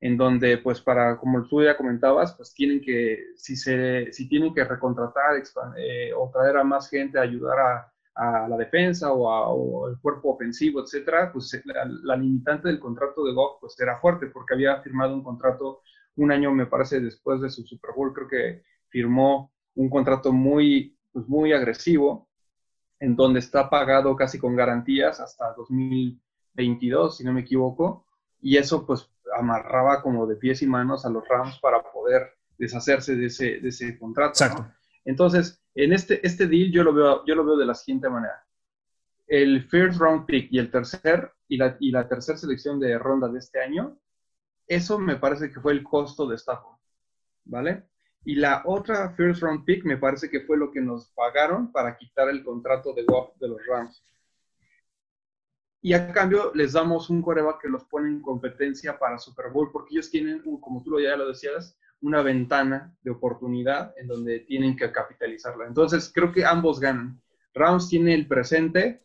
en 0.00 0.16
donde, 0.16 0.58
pues, 0.58 0.80
para, 0.80 1.16
como 1.18 1.46
tú 1.46 1.62
ya 1.62 1.76
comentabas, 1.76 2.34
pues 2.34 2.52
tienen 2.52 2.80
que, 2.80 3.32
si, 3.36 3.56
se, 3.56 4.12
si 4.12 4.28
tienen 4.28 4.52
que 4.54 4.64
recontratar 4.64 5.36
eh, 5.78 6.12
o 6.16 6.30
traer 6.30 6.58
a 6.58 6.64
más 6.64 6.88
gente 6.90 7.18
a 7.18 7.22
ayudar 7.22 7.58
a, 7.58 7.92
a 8.16 8.48
la 8.48 8.56
defensa 8.56 9.12
o, 9.12 9.86
al 9.86 10.00
cuerpo 10.00 10.30
ofensivo, 10.30 10.82
etcétera, 10.82 11.30
pues 11.32 11.62
la, 11.64 12.16
limitante 12.16 12.68
del 12.68 12.80
contrato 12.80 13.24
de 13.24 13.32
Goff, 13.32 13.58
pues 13.60 13.78
era 13.78 13.98
fuerte, 13.98 14.26
porque 14.26 14.54
había 14.54 14.80
firmado 14.80 15.14
un 15.14 15.22
contrato 15.22 15.82
un 16.16 16.32
año, 16.32 16.50
me 16.50 16.66
parece, 16.66 17.00
después 17.00 17.42
de 17.42 17.50
su 17.50 17.62
Super 17.64 17.90
Bowl, 17.94 18.14
creo 18.14 18.26
que 18.26 18.62
firmó 18.88 19.52
un 19.74 19.90
contrato 19.90 20.32
muy, 20.32 20.96
pues, 21.12 21.28
muy 21.28 21.52
agresivo, 21.52 22.26
en 22.98 23.14
donde 23.16 23.40
está 23.40 23.68
pagado 23.68 24.16
casi 24.16 24.38
con 24.38 24.56
garantías 24.56 25.20
hasta 25.20 25.52
2022, 25.52 27.18
si 27.18 27.24
no 27.24 27.34
me 27.34 27.42
equivoco, 27.42 28.06
y 28.40 28.56
eso, 28.56 28.86
pues, 28.86 29.10
amarraba 29.38 30.02
como 30.02 30.26
de 30.26 30.36
pies 30.36 30.62
y 30.62 30.66
manos 30.66 31.04
a 31.04 31.10
los 31.10 31.26
Rams 31.28 31.58
para 31.60 31.82
poder 31.82 32.34
deshacerse 32.58 33.16
de 33.16 33.26
ese, 33.26 33.60
de 33.60 33.68
ese 33.68 33.98
contrato. 33.98 34.30
Exacto. 34.30 34.66
Entonces, 35.04 35.62
en 35.74 35.92
este, 35.92 36.26
este 36.26 36.46
deal 36.46 36.72
yo 36.72 36.82
lo, 36.82 36.92
veo, 36.92 37.24
yo 37.24 37.34
lo 37.34 37.44
veo 37.44 37.56
de 37.56 37.66
la 37.66 37.74
siguiente 37.74 38.08
manera. 38.08 38.44
El 39.26 39.62
first 39.68 39.98
round 39.98 40.26
pick 40.26 40.48
y 40.50 40.58
el 40.58 40.70
tercer 40.70 41.32
y 41.48 41.56
la, 41.56 41.76
y 41.80 41.90
la 41.90 42.08
tercera 42.08 42.38
selección 42.38 42.80
de 42.80 42.98
ronda 42.98 43.28
de 43.28 43.38
este 43.38 43.60
año, 43.60 43.98
eso 44.66 44.98
me 44.98 45.16
parece 45.16 45.50
que 45.50 45.60
fue 45.60 45.72
el 45.72 45.82
costo 45.82 46.26
de 46.26 46.36
Stafford, 46.36 46.78
¿vale? 47.44 47.84
Y 48.24 48.34
la 48.34 48.62
otra 48.64 49.10
first 49.10 49.42
round 49.42 49.64
pick 49.64 49.84
me 49.84 49.96
parece 49.96 50.28
que 50.28 50.40
fue 50.40 50.56
lo 50.56 50.72
que 50.72 50.80
nos 50.80 51.10
pagaron 51.10 51.70
para 51.70 51.96
quitar 51.96 52.28
el 52.28 52.42
contrato 52.42 52.92
de 52.92 53.04
Goff 53.04 53.36
de 53.38 53.48
los 53.48 53.64
Rams. 53.66 54.02
Y 55.86 55.92
a 55.92 56.10
cambio 56.10 56.50
les 56.52 56.72
damos 56.72 57.10
un 57.10 57.22
coreback 57.22 57.60
que 57.62 57.68
los 57.68 57.84
pone 57.84 58.08
en 58.08 58.20
competencia 58.20 58.98
para 58.98 59.20
Super 59.20 59.52
Bowl, 59.52 59.70
porque 59.70 59.94
ellos 59.94 60.10
tienen, 60.10 60.42
como 60.58 60.82
tú 60.82 60.98
ya 60.98 61.14
lo 61.14 61.28
decías, 61.28 61.78
una 62.00 62.22
ventana 62.22 62.92
de 63.02 63.12
oportunidad 63.12 63.94
en 63.96 64.08
donde 64.08 64.40
tienen 64.40 64.74
que 64.76 64.90
capitalizarla. 64.90 65.64
Entonces, 65.64 66.10
creo 66.12 66.32
que 66.32 66.44
ambos 66.44 66.80
ganan. 66.80 67.22
Rams 67.54 67.88
tiene 67.88 68.14
el 68.14 68.26
presente, 68.26 69.04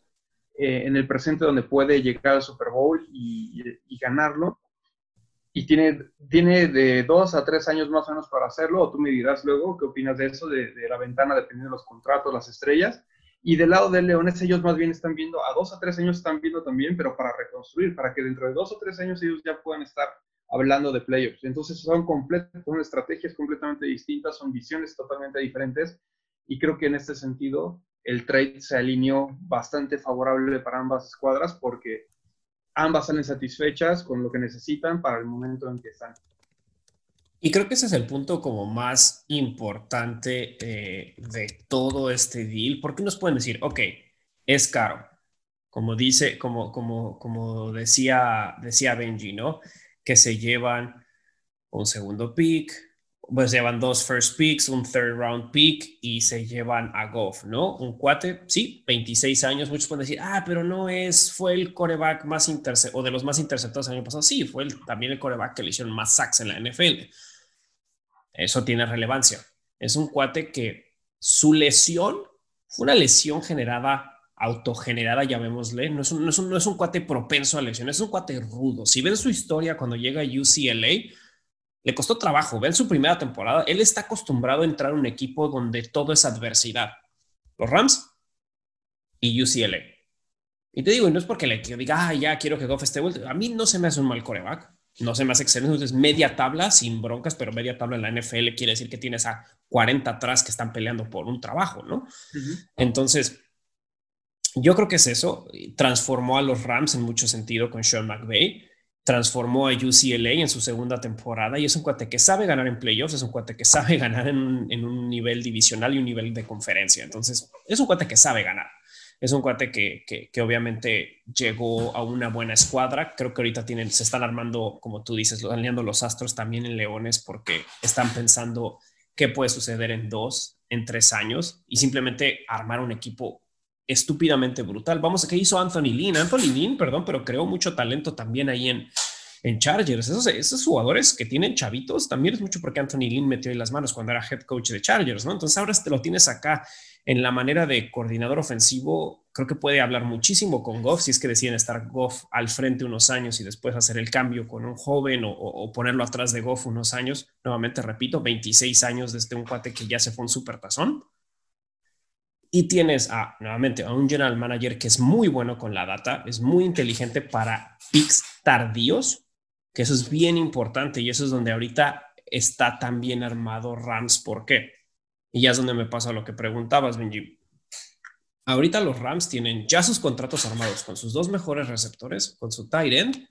eh, 0.58 0.82
en 0.84 0.96
el 0.96 1.06
presente 1.06 1.44
donde 1.44 1.62
puede 1.62 2.02
llegar 2.02 2.34
al 2.34 2.42
Super 2.42 2.70
Bowl 2.70 3.06
y, 3.12 3.78
ganarlo. 4.00 4.58
Y 5.52 5.64
tiene, 5.66 6.06
tiene 6.28 6.66
de 6.66 7.04
dos 7.04 7.36
a 7.36 7.44
tres 7.44 7.68
años 7.68 7.88
más 7.90 8.08
o 8.08 8.10
menos 8.10 8.28
para 8.28 8.46
hacerlo, 8.46 8.82
o 8.82 8.90
tú 8.90 8.98
me 8.98 9.10
dirás 9.10 9.44
luego 9.44 9.78
qué 9.78 9.84
opinas 9.84 10.18
de 10.18 10.26
eso, 10.26 10.48
de, 10.48 10.72
de 10.72 10.88
la 10.88 10.98
ventana, 10.98 11.36
dependiendo 11.36 11.68
de 11.68 11.76
los 11.76 11.86
contratos, 11.86 12.34
las 12.34 12.48
estrellas. 12.48 13.04
Y 13.42 13.56
del 13.56 13.70
lado 13.70 13.90
de 13.90 14.02
Leones, 14.02 14.40
ellos 14.40 14.62
más 14.62 14.76
bien 14.76 14.92
están 14.92 15.14
viendo, 15.16 15.44
a 15.44 15.52
dos 15.54 15.72
a 15.74 15.80
tres 15.80 15.98
años 15.98 16.18
están 16.18 16.40
viendo 16.40 16.62
también, 16.62 16.96
pero 16.96 17.16
para 17.16 17.36
reconstruir, 17.36 17.96
para 17.96 18.14
que 18.14 18.22
dentro 18.22 18.46
de 18.46 18.54
dos 18.54 18.72
o 18.72 18.78
tres 18.78 19.00
años 19.00 19.20
ellos 19.22 19.42
ya 19.44 19.60
puedan 19.60 19.82
estar 19.82 20.08
hablando 20.48 20.92
de 20.92 21.00
playoffs. 21.00 21.42
Entonces 21.42 21.80
son, 21.80 22.06
son 22.64 22.80
estrategias 22.80 23.34
completamente 23.34 23.86
distintas, 23.86 24.38
son 24.38 24.52
visiones 24.52 24.94
totalmente 24.94 25.40
diferentes 25.40 25.98
y 26.46 26.58
creo 26.58 26.78
que 26.78 26.86
en 26.86 26.94
este 26.94 27.14
sentido 27.14 27.82
el 28.04 28.26
trade 28.26 28.60
se 28.60 28.76
alineó 28.76 29.36
bastante 29.40 29.98
favorable 29.98 30.60
para 30.60 30.78
ambas 30.78 31.06
escuadras 31.06 31.54
porque 31.54 32.06
ambas 32.74 33.06
salen 33.06 33.24
satisfechas 33.24 34.04
con 34.04 34.22
lo 34.22 34.30
que 34.30 34.38
necesitan 34.38 35.00
para 35.00 35.18
el 35.18 35.24
momento 35.24 35.68
en 35.68 35.80
que 35.80 35.88
están. 35.88 36.14
Y 37.42 37.50
creo 37.50 37.68
que 37.68 37.74
ese 37.74 37.86
es 37.86 37.92
el 37.92 38.06
punto 38.06 38.40
como 38.40 38.66
más 38.66 39.24
importante 39.28 40.56
eh, 40.60 41.14
de 41.18 41.66
todo 41.68 42.10
este 42.10 42.46
deal, 42.46 42.78
porque 42.80 43.02
nos 43.02 43.16
pueden 43.18 43.36
decir, 43.36 43.58
ok, 43.62 43.80
es 44.46 44.68
caro, 44.68 45.04
como 45.68 45.96
dice, 45.96 46.38
como, 46.38 46.70
como, 46.72 47.18
como 47.18 47.72
decía, 47.72 48.54
decía 48.62 48.94
Benji, 48.94 49.32
¿no? 49.32 49.60
que 50.04 50.16
se 50.16 50.38
llevan 50.38 51.04
un 51.70 51.86
segundo 51.86 52.34
pick, 52.34 52.72
pues 53.20 53.50
llevan 53.50 53.80
dos 53.80 54.04
first 54.04 54.36
picks, 54.36 54.68
un 54.68 54.82
third 54.82 55.16
round 55.16 55.50
pick 55.52 55.98
y 56.02 56.20
se 56.20 56.44
llevan 56.46 56.90
a 56.94 57.06
Goff, 57.06 57.44
¿no? 57.44 57.76
Un 57.76 57.96
cuate, 57.96 58.42
sí, 58.46 58.84
26 58.86 59.44
años, 59.44 59.70
muchos 59.70 59.86
pueden 59.86 60.00
decir, 60.00 60.18
ah, 60.20 60.42
pero 60.44 60.64
no 60.64 60.88
es, 60.88 61.32
fue 61.32 61.54
el 61.54 61.72
coreback 61.72 62.24
más 62.24 62.48
interceptado, 62.48 63.00
o 63.00 63.02
de 63.02 63.10
los 63.10 63.24
más 63.24 63.38
interceptados 63.38 63.88
el 63.88 63.94
año 63.94 64.04
pasado, 64.04 64.22
sí, 64.22 64.44
fue 64.44 64.66
también 64.86 65.12
el 65.12 65.18
coreback 65.18 65.54
que 65.56 65.62
le 65.62 65.70
hicieron 65.70 65.94
más 65.94 66.14
sacks 66.16 66.40
en 66.40 66.48
la 66.48 66.58
NFL. 66.60 67.10
Eso 68.32 68.64
tiene 68.64 68.86
relevancia. 68.86 69.40
Es 69.78 69.96
un 69.96 70.08
cuate 70.08 70.50
que 70.50 70.94
su 71.18 71.52
lesión 71.52 72.22
fue 72.68 72.84
una 72.84 72.94
lesión 72.94 73.42
generada 73.42 74.12
autogenerada, 74.36 75.24
llamémosle, 75.24 75.90
no 75.90 76.02
es, 76.02 76.10
un, 76.10 76.24
no, 76.24 76.30
es 76.30 76.38
un, 76.38 76.50
no 76.50 76.56
es 76.56 76.66
un 76.66 76.76
cuate 76.76 77.00
propenso 77.00 77.58
a 77.58 77.62
lesiones, 77.62 77.96
es 77.96 78.00
un 78.00 78.08
cuate 78.08 78.40
rudo. 78.40 78.86
Si 78.86 79.00
ven 79.00 79.16
su 79.16 79.30
historia 79.30 79.76
cuando 79.76 79.94
llega 79.94 80.22
a 80.22 80.24
UCLA, 80.24 81.14
le 81.84 81.94
costó 81.94 82.18
trabajo. 82.18 82.58
Ven 82.58 82.74
su 82.74 82.88
primera 82.88 83.18
temporada, 83.18 83.64
él 83.66 83.80
está 83.80 84.02
acostumbrado 84.02 84.62
a 84.62 84.64
entrar 84.64 84.92
a 84.92 84.94
un 84.94 85.06
equipo 85.06 85.48
donde 85.48 85.82
todo 85.84 86.12
es 86.12 86.24
adversidad. 86.24 86.90
Los 87.58 87.70
Rams 87.70 88.10
y 89.20 89.40
UCLA. 89.42 89.78
Y 90.72 90.82
te 90.82 90.90
digo, 90.90 91.06
y 91.06 91.10
no 91.10 91.18
es 91.18 91.24
porque 91.24 91.46
le 91.46 91.58
diga, 91.58 92.08
ah, 92.08 92.14
ya 92.14 92.38
quiero 92.38 92.58
que 92.58 92.66
Goff 92.66 92.82
esté 92.82 93.00
vuelto. 93.00 93.28
A 93.28 93.34
mí 93.34 93.50
no 93.50 93.66
se 93.66 93.78
me 93.78 93.88
hace 93.88 94.00
un 94.00 94.08
mal 94.08 94.24
coreback. 94.24 94.72
No 95.00 95.14
se 95.14 95.24
me 95.24 95.32
hace 95.32 95.42
excelente. 95.42 95.84
Es 95.84 95.92
media 95.92 96.36
tabla, 96.36 96.70
sin 96.70 97.00
broncas, 97.00 97.34
pero 97.34 97.52
media 97.52 97.78
tabla 97.78 97.96
en 97.96 98.02
la 98.02 98.10
NFL 98.10 98.54
quiere 98.56 98.72
decir 98.72 98.90
que 98.90 98.98
tienes 98.98 99.26
a 99.26 99.44
40 99.68 100.10
atrás 100.10 100.42
que 100.42 100.50
están 100.50 100.72
peleando 100.72 101.08
por 101.08 101.26
un 101.26 101.40
trabajo, 101.40 101.82
¿no? 101.82 102.06
Entonces, 102.76 103.40
yo 104.54 104.74
creo 104.74 104.88
que 104.88 104.96
es 104.96 105.06
eso. 105.06 105.46
Transformó 105.76 106.38
a 106.38 106.42
los 106.42 106.62
Rams 106.64 106.94
en 106.94 107.02
mucho 107.02 107.26
sentido 107.26 107.70
con 107.70 107.82
Sean 107.82 108.06
McVay. 108.06 108.68
Transformó 109.04 109.66
a 109.66 109.72
UCLA 109.72 110.32
en 110.32 110.48
su 110.48 110.60
segunda 110.60 111.00
temporada 111.00 111.58
y 111.58 111.64
es 111.64 111.74
un 111.74 111.82
cuate 111.82 112.08
que 112.08 112.20
sabe 112.20 112.46
ganar 112.46 112.68
en 112.68 112.78
playoffs, 112.78 113.14
es 113.14 113.22
un 113.22 113.32
cuate 113.32 113.56
que 113.56 113.64
sabe 113.64 113.96
ganar 113.98 114.28
en 114.28 114.36
un, 114.36 115.08
nivel 115.08 115.42
divisional 115.42 115.94
y 115.94 115.98
un 115.98 116.04
nivel 116.04 116.32
de 116.32 116.44
conferencia. 116.44 117.02
Entonces, 117.02 117.50
es 117.66 117.80
un 117.80 117.86
cuate 117.86 118.06
que 118.06 118.16
sabe 118.16 118.42
ganar. 118.42 118.66
Es 119.22 119.30
un 119.30 119.40
cuate 119.40 119.70
que, 119.70 120.04
que, 120.32 120.42
obviamente 120.42 121.22
llegó 121.32 121.96
a 121.96 122.02
una 122.02 122.26
buena 122.26 122.54
escuadra. 122.54 123.14
Creo 123.16 123.32
que 123.32 123.40
ahorita 123.40 123.64
tienen, 123.64 123.88
se 123.92 124.02
están 124.02 124.24
armando, 124.24 124.80
como 124.80 125.04
tú 125.04 125.14
dices, 125.14 125.44
alineando 125.44 125.84
los 125.84 126.02
astros 126.02 126.34
también 126.34 126.66
en 126.66 126.76
Leones 126.76 127.20
porque 127.20 127.62
están 127.82 128.12
pensando 128.12 128.80
qué 129.14 129.28
puede 129.28 129.48
suceder 129.48 129.92
en 129.92 130.08
dos, 130.08 130.58
en 130.68 130.84
tres 130.84 131.12
años 131.12 131.62
y 131.68 131.76
simplemente 131.76 132.40
armar 132.48 132.80
un 132.80 132.90
equipo 132.90 133.42
estúpidamente 133.86 134.62
brutal. 134.62 134.98
Vamos, 134.98 135.24
a 135.24 135.28
¿qué 135.28 135.36
hizo 135.36 135.56
Anthony 135.56 135.92
Lynn? 135.94 136.16
Anthony 136.16 136.52
Lynn, 136.52 136.76
perdón, 136.76 137.04
pero 137.04 137.24
creó 137.24 137.46
mucho 137.46 137.76
talento 137.76 138.16
también 138.16 138.48
ahí 138.48 138.70
en, 138.70 138.88
en 139.44 139.60
Chargers. 139.60 140.08
Esos, 140.08 140.26
esos 140.26 140.64
jugadores 140.64 141.14
que 141.14 141.26
tienen 141.26 141.54
chavitos, 141.54 142.08
también 142.08 142.34
es 142.34 142.40
mucho 142.40 142.60
porque 142.60 142.80
Anthony 142.80 143.08
Lynn 143.08 143.28
metió 143.28 143.52
ahí 143.52 143.56
las 143.56 143.70
manos 143.70 143.92
cuando 143.92 144.10
era 144.10 144.26
head 144.28 144.40
coach 144.40 144.70
de 144.70 144.80
Chargers, 144.80 145.24
¿no? 145.24 145.30
Entonces 145.30 145.56
ahora 145.58 145.72
te 145.74 145.90
lo 145.90 146.00
tienes 146.00 146.26
acá 146.26 146.66
en 147.04 147.22
la 147.22 147.30
manera 147.30 147.66
de 147.66 147.90
coordinador 147.90 148.38
ofensivo. 148.38 149.26
Creo 149.32 149.46
que 149.46 149.54
puede 149.54 149.80
hablar 149.80 150.04
muchísimo 150.04 150.62
con 150.62 150.82
Goff 150.82 151.02
si 151.02 151.10
es 151.10 151.18
que 151.18 151.28
deciden 151.28 151.54
estar 151.54 151.88
Goff 151.88 152.24
al 152.30 152.48
frente 152.48 152.84
unos 152.84 153.10
años 153.10 153.40
y 153.40 153.44
después 153.44 153.74
hacer 153.74 153.98
el 153.98 154.10
cambio 154.10 154.46
con 154.46 154.64
un 154.64 154.76
joven 154.76 155.22
o, 155.24 155.72
ponerlo 155.72 156.04
atrás 156.04 156.32
de 156.32 156.40
Goff 156.40 156.66
unos 156.66 156.94
años. 156.94 157.28
Nuevamente 157.44 157.82
repito, 157.82 158.20
26 158.20 158.84
años 158.84 159.12
desde 159.12 159.36
un 159.36 159.44
cuate 159.44 159.72
que 159.72 159.86
ya 159.86 159.98
se 159.98 160.12
fue 160.12 160.24
un 160.24 160.28
supertazón 160.28 161.04
y 162.54 162.68
tienes 162.68 163.10
a, 163.10 163.36
nuevamente, 163.40 163.82
a 163.82 163.92
un 163.92 164.08
general 164.08 164.36
manager 164.36 164.78
que 164.78 164.88
es 164.88 165.00
muy 165.00 165.26
bueno 165.28 165.56
con 165.56 165.72
la 165.72 165.86
data, 165.86 166.22
es 166.26 166.40
muy 166.40 166.64
inteligente 166.64 167.22
para 167.22 167.78
picks 167.90 168.22
tardíos, 168.44 169.24
que 169.72 169.82
eso 169.82 169.94
es 169.94 170.10
bien 170.10 170.36
importante 170.36 171.00
y 171.00 171.08
eso 171.08 171.24
es 171.24 171.30
donde 171.30 171.52
ahorita 171.52 172.12
está 172.26 172.78
tan 172.78 173.00
bien 173.00 173.22
armado 173.22 173.74
Rams. 173.74 174.18
¿Por 174.18 174.44
qué? 174.44 174.81
Y 175.32 175.42
ya 175.42 175.50
es 175.50 175.56
donde 175.56 175.74
me 175.74 175.86
pasa 175.86 176.12
lo 176.12 176.24
que 176.24 176.32
preguntabas, 176.32 176.98
Benji. 176.98 177.38
Ahorita 178.44 178.80
los 178.80 178.98
Rams 178.98 179.28
tienen 179.28 179.66
ya 179.66 179.82
sus 179.82 179.98
contratos 179.98 180.44
armados 180.46 180.82
con 180.82 180.96
sus 180.96 181.12
dos 181.12 181.28
mejores 181.28 181.68
receptores, 181.68 182.36
con 182.38 182.52
su 182.52 182.68
tight 182.68 182.92
end 182.92 183.28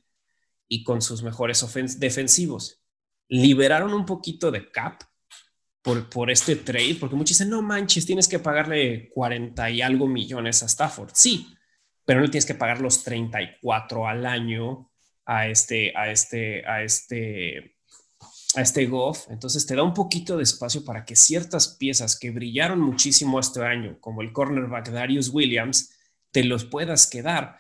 y 0.68 0.84
con 0.84 1.02
sus 1.02 1.22
mejores 1.22 1.64
defensivos. 2.00 2.82
Liberaron 3.28 3.94
un 3.94 4.06
poquito 4.06 4.52
de 4.52 4.72
cap 4.72 5.04
por, 5.82 6.10
por 6.10 6.32
este 6.32 6.56
trade, 6.56 6.98
porque 7.00 7.16
muchos 7.16 7.38
dicen, 7.38 7.50
no 7.50 7.62
manches, 7.62 8.06
tienes 8.06 8.28
que 8.28 8.40
pagarle 8.40 9.10
40 9.10 9.70
y 9.70 9.82
algo 9.82 10.08
millones 10.08 10.64
a 10.64 10.68
Stafford. 10.68 11.12
Sí, 11.14 11.54
pero 12.06 12.22
no 12.22 12.30
tienes 12.30 12.46
que 12.46 12.56
pagar 12.56 12.82
los 12.82 13.04
34 13.04 14.08
al 14.08 14.26
año 14.26 14.92
a 15.26 15.48
este, 15.48 15.94
a 15.96 16.12
este, 16.12 16.66
a 16.66 16.84
este, 16.84 17.78
a 18.56 18.62
este 18.62 18.86
Goff. 18.86 19.28
Entonces 19.30 19.66
te 19.66 19.76
da 19.76 19.84
un 19.84 19.94
poquito 19.94 20.38
de 20.38 20.44
espacio 20.44 20.84
para 20.84 21.06
que 21.06 21.16
ciertas 21.16 21.70
piezas 21.80 22.18
que 22.18 22.32
brillaron 22.32 22.80
muchísimo 22.80 23.40
este 23.40 23.64
año, 23.64 23.98
como 24.00 24.22
el 24.22 24.34
cornerback 24.34 24.90
Darius 24.90 25.30
Williams, 25.30 25.92
te 26.32 26.44
los 26.44 26.66
puedas 26.66 27.08
quedar 27.08 27.58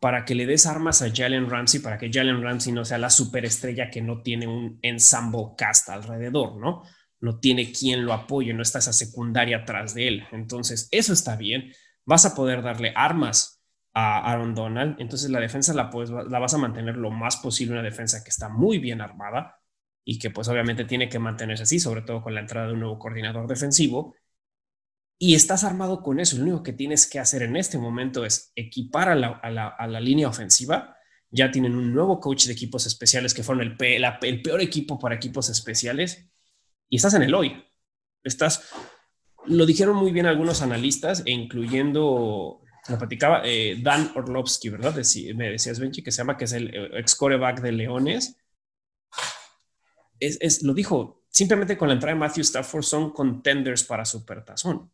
para 0.00 0.24
que 0.24 0.34
le 0.34 0.46
des 0.46 0.66
armas 0.66 1.00
a 1.02 1.10
Jalen 1.14 1.48
Ramsey, 1.48 1.80
para 1.80 1.96
que 1.96 2.10
Jalen 2.12 2.42
Ramsey 2.42 2.72
no 2.72 2.84
sea 2.84 2.98
la 2.98 3.10
superestrella 3.10 3.90
que 3.90 4.02
no 4.02 4.20
tiene 4.22 4.48
un 4.48 4.78
ensemble 4.82 5.50
cast 5.56 5.88
alrededor, 5.88 6.56
¿no? 6.56 6.82
no 7.22 7.38
tiene 7.38 7.72
quien 7.72 8.04
lo 8.04 8.12
apoye, 8.12 8.52
no 8.52 8.62
está 8.62 8.80
esa 8.80 8.92
secundaria 8.92 9.58
atrás 9.58 9.94
de 9.94 10.08
él. 10.08 10.24
Entonces, 10.32 10.88
eso 10.90 11.12
está 11.12 11.36
bien. 11.36 11.72
Vas 12.04 12.26
a 12.26 12.34
poder 12.34 12.62
darle 12.62 12.92
armas 12.96 13.62
a 13.94 14.18
Aaron 14.30 14.56
Donald. 14.56 14.96
Entonces, 14.98 15.30
la 15.30 15.38
defensa 15.38 15.72
la, 15.72 15.88
la 16.28 16.38
vas 16.40 16.52
a 16.52 16.58
mantener 16.58 16.96
lo 16.96 17.12
más 17.12 17.36
posible, 17.36 17.74
una 17.74 17.82
defensa 17.82 18.24
que 18.24 18.30
está 18.30 18.48
muy 18.48 18.78
bien 18.78 19.00
armada 19.00 19.61
y 20.04 20.18
que 20.18 20.30
pues 20.30 20.48
obviamente 20.48 20.84
tiene 20.84 21.08
que 21.08 21.18
mantenerse 21.18 21.62
así, 21.62 21.78
sobre 21.78 22.02
todo 22.02 22.22
con 22.22 22.34
la 22.34 22.40
entrada 22.40 22.66
de 22.66 22.74
un 22.74 22.80
nuevo 22.80 22.98
coordinador 22.98 23.46
defensivo. 23.46 24.14
Y 25.18 25.34
estás 25.34 25.62
armado 25.62 26.02
con 26.02 26.18
eso. 26.18 26.36
Lo 26.36 26.42
único 26.42 26.62
que 26.64 26.72
tienes 26.72 27.08
que 27.08 27.20
hacer 27.20 27.42
en 27.42 27.56
este 27.56 27.78
momento 27.78 28.24
es 28.24 28.52
equipar 28.56 29.08
a 29.08 29.14
la, 29.14 30.00
línea 30.00 30.28
ofensiva. 30.28 30.96
Ya 31.30 31.50
tienen 31.50 31.76
un 31.76 31.94
nuevo 31.94 32.18
coach 32.18 32.46
de 32.46 32.52
equipos 32.52 32.86
especiales 32.86 33.32
que 33.32 33.44
fueron 33.44 33.62
el, 33.62 33.76
peor 33.76 34.60
equipo 34.60 34.98
para 34.98 35.14
equipos 35.14 35.48
especiales 35.48 36.28
y 36.88 36.96
estás 36.96 37.14
en 37.14 37.22
el 37.22 37.34
hoy. 37.34 37.64
Estás, 38.24 38.68
lo 39.46 39.64
dijeron 39.64 39.96
muy 39.96 40.10
bien 40.10 40.26
algunos 40.26 40.60
analistas, 40.62 41.22
e 41.24 41.30
incluyendo, 41.30 42.60
lo 42.88 42.98
platicaba 42.98 43.42
eh, 43.44 43.78
Dan 43.80 44.12
Orlovsky, 44.14 44.68
¿verdad? 44.70 44.94
me 45.34 45.50
decías, 45.50 45.78
Benji, 45.78 46.02
que 46.02 46.10
se 46.10 46.18
llama, 46.18 46.36
que 46.36 46.44
es 46.44 46.52
el 46.52 46.74
ex 46.94 47.14
coreback 47.14 47.60
de 47.60 47.72
Leones. 47.72 48.41
Es, 50.22 50.62
lo 50.62 50.74
dijo, 50.74 51.24
simplemente 51.28 51.76
con 51.76 51.88
la 51.88 51.94
entrada 51.94 52.14
de 52.14 52.20
Matthew 52.20 52.42
Stafford 52.42 52.82
son 52.82 53.10
contenders 53.10 53.84
para 53.84 54.04
Supertazón. 54.04 54.90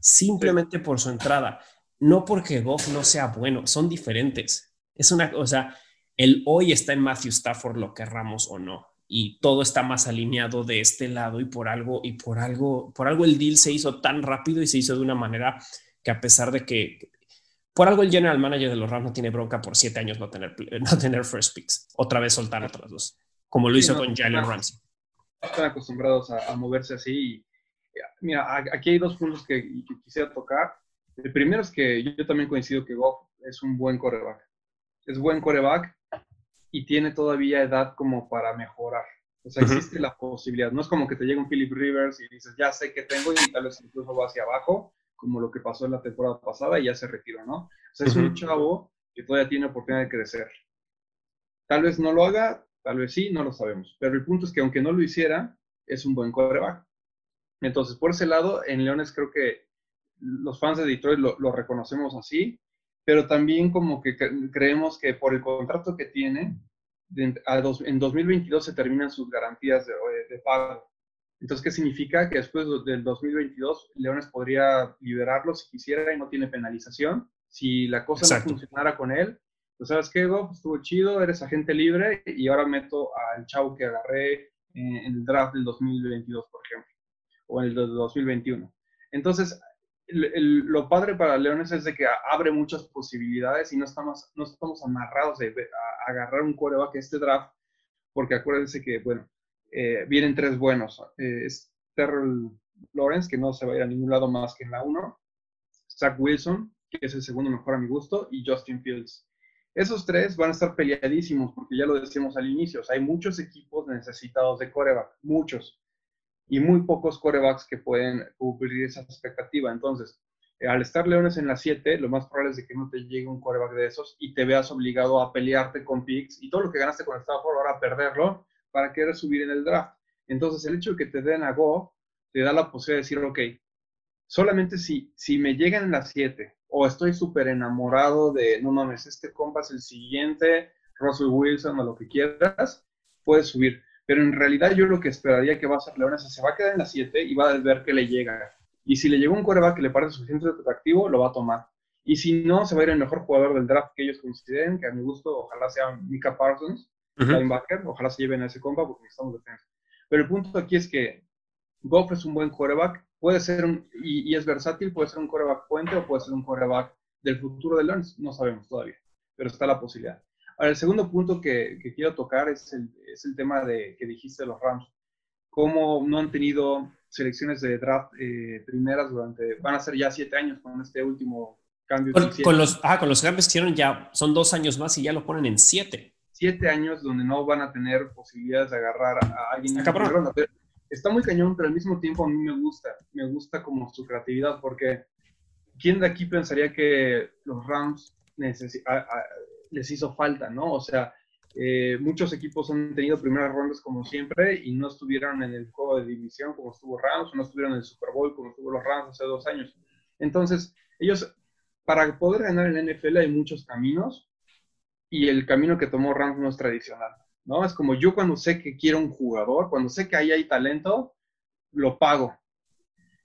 Simplemente 0.00 0.78
por 0.78 1.00
su 1.00 1.10
entrada. 1.10 1.60
No 2.00 2.24
porque 2.24 2.60
Goff 2.60 2.88
no 2.88 3.02
sea 3.02 3.28
bueno, 3.28 3.66
son 3.66 3.88
diferentes. 3.88 4.74
Es 4.94 5.10
una 5.10 5.30
cosa, 5.30 5.76
el 6.16 6.42
hoy 6.46 6.72
está 6.72 6.92
en 6.92 7.00
Matthew 7.00 7.30
Stafford, 7.30 7.76
lo 7.76 7.94
querramos 7.94 8.48
o 8.50 8.58
no. 8.58 8.86
Y 9.08 9.40
todo 9.40 9.62
está 9.62 9.82
más 9.82 10.06
alineado 10.06 10.64
de 10.64 10.80
este 10.80 11.08
lado 11.08 11.40
y 11.40 11.46
por 11.46 11.68
algo, 11.68 12.00
y 12.04 12.12
por 12.12 12.38
algo, 12.38 12.92
por 12.92 13.08
algo 13.08 13.24
el 13.24 13.38
deal 13.38 13.56
se 13.56 13.72
hizo 13.72 14.00
tan 14.00 14.22
rápido 14.22 14.60
y 14.60 14.66
se 14.66 14.78
hizo 14.78 14.94
de 14.94 15.00
una 15.00 15.14
manera 15.14 15.58
que 16.02 16.10
a 16.10 16.20
pesar 16.20 16.52
de 16.52 16.66
que 16.66 17.10
por 17.72 17.88
algo 17.88 18.02
el 18.02 18.10
general 18.10 18.38
manager 18.38 18.70
de 18.70 18.76
los 18.76 18.90
Rams 18.90 19.06
no 19.06 19.12
tiene 19.12 19.30
bronca 19.30 19.60
por 19.62 19.76
siete 19.76 20.00
años 20.00 20.18
no 20.18 20.28
tener, 20.28 20.54
no 20.80 20.98
tener 20.98 21.24
first 21.24 21.54
picks. 21.54 21.88
Otra 21.96 22.20
vez 22.20 22.34
soltar 22.34 22.64
a 22.64 22.68
todos 22.68 22.90
dos, 22.90 23.18
como 23.48 23.68
lo 23.70 23.78
hizo 23.78 23.96
con 23.96 24.14
Jalen 24.14 24.44
Ramsey. 24.44 24.78
Están 25.40 25.66
acostumbrados 25.66 26.30
a, 26.30 26.54
moverse 26.56 26.94
así. 26.94 27.44
mira, 28.20 28.64
aquí 28.72 28.90
hay 28.90 28.98
dos 28.98 29.16
puntos 29.16 29.46
que, 29.46 29.82
quisiera 30.04 30.32
tocar. 30.32 30.74
El 31.16 31.32
primero 31.32 31.62
es 31.62 31.70
que 31.70 32.02
yo, 32.02 32.26
también 32.26 32.48
coincido 32.48 32.84
que 32.84 32.94
Goff 32.94 33.28
es 33.40 33.62
un 33.62 33.76
buen 33.76 33.98
coreback. 33.98 34.40
Es 35.06 35.18
buen 35.18 35.40
coreback 35.40 35.96
y 36.70 36.84
tiene 36.84 37.12
todavía 37.12 37.62
edad 37.62 37.94
como 37.94 38.28
para 38.28 38.54
mejorar. 38.56 39.04
O 39.44 39.50
sea, 39.50 39.62
existe 39.62 39.98
la 39.98 40.14
posibilidad. 40.16 40.70
No 40.70 40.82
es 40.82 40.88
como 40.88 41.08
que 41.08 41.16
te 41.16 41.24
llegue 41.24 41.40
un 41.40 41.48
Philip 41.48 41.72
Rivers 41.72 42.20
y 42.20 42.28
dices, 42.28 42.54
ya 42.58 42.72
sé 42.72 42.92
que 42.92 43.02
tengo 43.02 43.32
y 43.32 43.52
tal 43.52 43.64
vez 43.64 43.80
incluso 43.80 44.14
va 44.14 44.26
hacia 44.26 44.42
abajo 44.42 44.94
como 45.16 45.40
lo 45.40 45.50
que 45.50 45.60
pasó 45.60 45.86
en 45.86 45.92
la 45.92 46.02
temporada 46.02 46.40
pasada 46.40 46.78
y 46.78 46.84
ya 46.84 46.94
se 46.94 47.08
retiró, 47.08 47.44
¿no? 47.44 47.56
O 47.56 47.70
sea, 47.92 48.06
es 48.06 48.14
un 48.14 48.34
chavo 48.34 48.92
que 49.12 49.24
todavía 49.24 49.48
tiene 49.48 49.66
oportunidad 49.66 50.04
de 50.04 50.08
crecer. 50.08 50.48
Tal 51.66 51.82
vez 51.82 51.98
no 51.98 52.12
lo 52.12 52.24
haga, 52.24 52.64
tal 52.82 52.98
vez 52.98 53.12
sí, 53.12 53.30
no 53.30 53.44
lo 53.44 53.52
sabemos. 53.52 53.96
Pero 53.98 54.14
el 54.14 54.24
punto 54.24 54.46
es 54.46 54.52
que 54.52 54.60
aunque 54.60 54.82
no 54.82 54.92
lo 54.92 55.02
hiciera, 55.02 55.56
es 55.86 56.04
un 56.04 56.14
buen 56.14 56.32
quarterback. 56.32 56.84
Entonces, 57.60 57.96
por 57.96 58.10
ese 58.10 58.26
lado, 58.26 58.62
en 58.66 58.84
Leones 58.84 59.12
creo 59.12 59.30
que 59.30 59.68
los 60.20 60.58
fans 60.58 60.78
de 60.78 60.86
Detroit 60.86 61.18
lo, 61.18 61.52
reconocemos 61.52 62.14
así, 62.16 62.60
pero 63.04 63.26
también 63.26 63.70
como 63.70 64.00
que 64.00 64.16
creemos 64.50 64.98
que 64.98 65.14
por 65.14 65.34
el 65.34 65.40
contrato 65.40 65.96
que 65.96 66.06
tiene, 66.06 66.60
en 67.16 67.98
2022 67.98 68.64
se 68.64 68.74
terminan 68.74 69.10
sus 69.10 69.30
garantías 69.30 69.86
de, 69.86 69.94
de 70.28 70.38
pago. 70.40 70.90
Entonces, 71.40 71.64
¿qué 71.64 71.70
significa? 71.70 72.28
Que 72.28 72.38
después 72.38 72.66
del 72.84 73.04
2022 73.04 73.92
Leones 73.94 74.26
podría 74.26 74.96
liberarlo 75.00 75.54
si 75.54 75.70
quisiera 75.70 76.12
y 76.12 76.18
no 76.18 76.28
tiene 76.28 76.48
penalización. 76.48 77.30
Si 77.48 77.86
la 77.86 78.04
cosa 78.04 78.38
no 78.38 78.44
funcionara 78.44 78.96
con 78.96 79.12
él, 79.12 79.38
pues 79.78 79.88
sabes 79.88 80.10
qué, 80.10 80.26
Bob, 80.26 80.50
estuvo 80.52 80.82
chido, 80.82 81.22
eres 81.22 81.40
agente 81.40 81.72
libre 81.72 82.22
y 82.26 82.48
ahora 82.48 82.66
meto 82.66 83.10
al 83.16 83.46
chavo 83.46 83.76
que 83.76 83.84
agarré 83.84 84.50
en, 84.74 84.96
el 84.96 85.24
draft 85.24 85.54
del 85.54 85.64
2022, 85.64 86.46
por 86.50 86.60
ejemplo, 86.66 86.92
o 87.46 87.62
en 87.62 87.68
el 87.68 87.74
del 87.76 87.94
2021. 87.94 88.74
Entonces, 89.12 89.60
lo 90.08 90.88
padre 90.88 91.14
para 91.14 91.38
Leones 91.38 91.70
es 91.70 91.84
de 91.84 91.94
que 91.94 92.06
abre 92.30 92.50
muchas 92.50 92.84
posibilidades 92.88 93.72
y 93.72 93.76
no 93.76 93.84
estamos, 93.84 94.32
no 94.34 94.44
estamos 94.44 94.82
amarrados 94.82 95.38
de, 95.38 95.48
a, 95.48 96.10
agarrar 96.10 96.42
un 96.42 96.56
coreback 96.56 96.96
este 96.96 97.20
draft, 97.20 97.52
porque 98.12 98.34
acuérdense 98.34 98.82
que, 98.82 98.98
bueno, 98.98 99.28
eh, 99.70 100.06
vienen 100.08 100.34
tres 100.34 100.58
buenos. 100.58 101.00
Eh, 101.18 101.44
es 101.44 101.72
Terrell 101.94 102.50
Lawrence, 102.94 103.28
que 103.28 103.38
no 103.38 103.52
se 103.52 103.64
va 103.64 103.74
a 103.74 103.76
ir 103.76 103.82
a 103.82 103.86
ningún 103.86 104.10
lado 104.10 104.28
más 104.28 104.56
que 104.56 104.64
en 104.64 104.72
la 104.72 104.82
1. 104.82 105.20
Zach 105.88 106.18
Wilson, 106.18 106.74
que 106.90 106.98
es 107.06 107.14
el 107.14 107.22
segundo 107.22 107.50
mejor 107.50 107.74
a 107.74 107.78
mi 107.78 107.86
gusto, 107.86 108.28
y 108.32 108.44
Justin 108.44 108.82
Fields. 108.82 109.27
Esos 109.78 110.04
tres 110.04 110.36
van 110.36 110.48
a 110.48 110.54
estar 110.54 110.74
peleadísimos, 110.74 111.52
porque 111.52 111.76
ya 111.76 111.86
lo 111.86 112.00
decíamos 112.00 112.36
al 112.36 112.50
inicio, 112.50 112.82
hay 112.88 112.98
muchos 112.98 113.38
equipos 113.38 113.86
necesitados 113.86 114.58
de 114.58 114.72
coreback, 114.72 115.08
muchos, 115.22 115.80
y 116.48 116.58
muy 116.58 116.82
pocos 116.82 117.16
corebacks 117.20 117.64
que 117.64 117.78
pueden 117.78 118.24
cubrir 118.38 118.86
esa 118.86 119.02
expectativa. 119.02 119.70
Entonces, 119.70 120.20
eh, 120.58 120.66
al 120.66 120.82
estar 120.82 121.06
Leones 121.06 121.36
en 121.36 121.46
la 121.46 121.56
7, 121.56 121.96
lo 122.00 122.08
más 122.08 122.26
probable 122.26 122.50
es 122.50 122.56
de 122.56 122.66
que 122.66 122.74
no 122.74 122.90
te 122.90 123.04
llegue 123.04 123.28
un 123.28 123.40
coreback 123.40 123.74
de 123.74 123.86
esos 123.86 124.16
y 124.18 124.34
te 124.34 124.44
veas 124.44 124.68
obligado 124.72 125.20
a 125.20 125.32
pelearte 125.32 125.84
con 125.84 126.04
picks 126.04 126.42
y 126.42 126.50
todo 126.50 126.62
lo 126.62 126.72
que 126.72 126.80
ganaste 126.80 127.04
con 127.04 127.16
Stafford 127.16 127.58
ahora 127.58 127.78
perderlo 127.78 128.48
para 128.72 128.92
querer 128.92 129.14
subir 129.14 129.42
en 129.42 129.50
el 129.50 129.62
draft. 129.62 129.96
Entonces, 130.26 130.68
el 130.68 130.78
hecho 130.78 130.94
de 130.94 130.96
que 130.96 131.06
te 131.06 131.22
den 131.22 131.44
a 131.44 131.52
Go 131.52 131.94
te 132.32 132.40
da 132.40 132.52
la 132.52 132.72
posibilidad 132.72 132.96
de 132.96 133.02
decir, 133.02 133.18
ok, 133.18 133.38
solamente 134.26 134.76
si, 134.76 135.12
si 135.14 135.38
me 135.38 135.54
llegan 135.54 135.84
en 135.84 135.92
las 135.92 136.10
7 136.10 136.57
o 136.68 136.86
estoy 136.86 137.12
súper 137.14 137.48
enamorado 137.48 138.32
de, 138.32 138.60
no 138.62 138.72
mames, 138.72 139.06
este 139.06 139.32
compa 139.32 139.60
es 139.60 139.70
el 139.70 139.80
siguiente, 139.80 140.70
Russell 140.98 141.28
Wilson 141.28 141.78
o 141.78 141.84
lo 141.84 141.94
que 141.94 142.08
quieras, 142.08 142.86
puedes 143.24 143.48
subir. 143.48 143.82
Pero 144.06 144.22
en 144.22 144.32
realidad 144.32 144.72
yo 144.72 144.86
lo 144.86 145.00
que 145.00 145.08
esperaría 145.08 145.58
que 145.58 145.66
va 145.66 145.74
a 145.74 145.78
hacer 145.78 145.98
Leones 145.98 146.24
es 146.24 146.34
se 146.34 146.42
va 146.42 146.50
a 146.50 146.56
quedar 146.56 146.72
en 146.72 146.78
las 146.78 146.92
7 146.92 147.22
y 147.22 147.34
va 147.34 147.50
a 147.50 147.58
ver 147.58 147.84
que 147.84 147.92
le 147.92 148.06
llega. 148.06 148.54
Y 148.84 148.96
si 148.96 149.08
le 149.08 149.18
llega 149.18 149.32
un 149.32 149.44
coreback 149.44 149.76
que 149.76 149.82
le 149.82 149.90
parece 149.90 150.12
suficientemente 150.12 150.62
atractivo, 150.62 151.08
lo 151.08 151.20
va 151.20 151.28
a 151.28 151.32
tomar. 151.32 151.66
Y 152.04 152.16
si 152.16 152.42
no, 152.42 152.64
se 152.64 152.74
va 152.74 152.80
a 152.80 152.84
ir 152.84 152.90
el 152.90 152.98
mejor 152.98 153.20
jugador 153.20 153.54
del 153.54 153.66
draft 153.66 153.92
que 153.94 154.04
ellos 154.04 154.18
consideren, 154.22 154.78
que 154.78 154.86
a 154.86 154.92
mi 154.92 155.02
gusto 155.02 155.40
ojalá 155.40 155.68
sea 155.68 155.94
Mika 156.08 156.38
Parsons, 156.38 156.90
ojalá 157.84 158.08
se 158.08 158.22
lleven 158.22 158.42
a 158.42 158.46
ese 158.46 158.60
compa 158.60 158.86
porque 158.86 159.02
necesitamos 159.02 159.34
defensa. 159.34 159.66
Pero 160.08 160.22
el 160.22 160.28
punto 160.28 160.58
aquí 160.58 160.76
es 160.76 160.88
que 160.88 161.22
Goff 161.82 162.12
es 162.12 162.24
un 162.24 162.32
buen 162.32 162.48
quarterback, 162.48 163.04
puede 163.20 163.40
ser 163.40 163.64
un, 163.64 163.88
y, 164.02 164.34
es 164.34 164.44
versátil, 164.44 164.92
puede 164.92 165.08
ser 165.08 165.18
un 165.18 165.28
quarterback 165.28 165.66
puente 165.68 165.96
o 165.96 166.06
puede 166.06 166.22
ser 166.22 166.34
un 166.34 166.42
quarterback 166.42 166.94
del 167.22 167.38
futuro 167.40 167.76
de 167.76 167.84
Lawrence, 167.84 168.14
no 168.18 168.32
sabemos 168.32 168.68
todavía, 168.68 168.96
pero 169.36 169.50
está 169.50 169.66
la 169.66 169.80
posibilidad. 169.80 170.22
Ahora, 170.56 170.70
el 170.70 170.76
segundo 170.76 171.10
punto 171.10 171.40
que, 171.40 171.78
quiero 171.94 172.14
tocar 172.14 172.48
es 172.48 172.72
el, 172.72 172.90
es 173.06 173.24
el, 173.24 173.36
tema 173.36 173.64
de, 173.64 173.96
que 173.98 174.06
dijiste 174.06 174.42
de 174.42 174.48
los 174.48 174.60
Rams. 174.60 174.86
Cómo 175.50 176.04
no 176.06 176.18
han 176.18 176.30
tenido 176.30 176.90
selecciones 177.08 177.60
de 177.60 177.78
draft 177.78 178.12
eh, 178.20 178.62
primeras 178.66 179.10
durante, 179.10 179.54
van 179.56 179.74
a 179.74 179.80
ser 179.80 179.96
ya 179.96 180.10
siete 180.10 180.36
años 180.36 180.58
con 180.60 180.80
este 180.80 181.02
último 181.02 181.58
cambio. 181.86 182.12
Con, 182.12 182.30
con 182.42 182.58
los, 182.58 182.80
ah, 182.82 182.98
con 182.98 183.08
los 183.08 183.22
cambios 183.22 183.46
que 183.46 183.50
hicieron 183.50 183.74
ya, 183.74 184.10
son 184.12 184.34
dos 184.34 184.52
años 184.52 184.78
más 184.78 184.96
y 184.98 185.02
ya 185.02 185.12
lo 185.12 185.24
ponen 185.24 185.46
en 185.46 185.58
siete 185.58 186.14
siete 186.38 186.70
años 186.70 187.02
donde 187.02 187.24
no 187.24 187.44
van 187.44 187.62
a 187.62 187.72
tener 187.72 188.12
posibilidades 188.12 188.70
de 188.70 188.76
agarrar 188.76 189.18
a 189.24 189.54
alguien. 189.56 189.78
Está 189.78 189.92
muy 191.10 191.22
cañón, 191.22 191.56
pero 191.56 191.68
al 191.68 191.74
mismo 191.74 192.00
tiempo 192.00 192.24
a 192.24 192.28
mí 192.28 192.36
me 192.36 192.58
gusta. 192.60 192.90
Me 193.12 193.26
gusta 193.26 193.62
como 193.62 193.90
su 193.90 194.06
creatividad, 194.06 194.60
porque 194.60 195.04
¿quién 195.78 196.00
de 196.00 196.06
aquí 196.06 196.26
pensaría 196.26 196.72
que 196.72 197.30
los 197.44 197.66
Rams 197.66 198.16
les 198.36 199.90
hizo 199.90 200.14
falta, 200.14 200.50
no? 200.50 200.74
O 200.74 200.80
sea, 200.80 201.12
eh, 201.54 201.98
muchos 202.00 202.32
equipos 202.32 202.70
han 202.70 202.94
tenido 202.94 203.20
primeras 203.20 203.52
rondas 203.52 203.80
como 203.80 204.04
siempre 204.04 204.60
y 204.62 204.74
no 204.74 204.88
estuvieron 204.88 205.42
en 205.42 205.54
el 205.54 205.70
juego 205.70 205.98
de 205.98 206.06
división 206.06 206.54
como 206.54 206.72
estuvo 206.72 206.98
Rams, 206.98 207.32
o 207.32 207.36
no 207.36 207.42
estuvieron 207.42 207.72
en 207.72 207.78
el 207.78 207.84
Super 207.84 208.10
Bowl 208.14 208.34
como 208.34 208.50
estuvo 208.50 208.70
los 208.70 208.84
Rams 208.84 209.10
hace 209.10 209.24
dos 209.24 209.46
años. 209.46 209.74
Entonces, 210.18 210.74
ellos, 210.98 211.34
para 211.84 212.18
poder 212.18 212.42
ganar 212.42 212.66
en 212.66 212.74
la 212.74 212.92
NFL 212.92 213.16
hay 213.18 213.30
muchos 213.30 213.64
caminos, 213.64 214.28
y 215.10 215.28
el 215.28 215.46
camino 215.46 215.78
que 215.78 215.86
tomó 215.86 216.12
Rams 216.14 216.38
no 216.38 216.48
es 216.48 216.56
tradicional, 216.56 217.12
¿no? 217.48 217.64
Es 217.64 217.72
como 217.72 217.94
yo 217.94 218.14
cuando 218.14 218.36
sé 218.36 218.62
que 218.62 218.76
quiero 218.76 218.98
un 218.98 219.10
jugador, 219.10 219.70
cuando 219.70 219.88
sé 219.88 220.06
que 220.06 220.16
ahí 220.16 220.30
hay 220.30 220.44
talento, 220.44 221.14
lo 221.72 221.98
pago. 221.98 222.36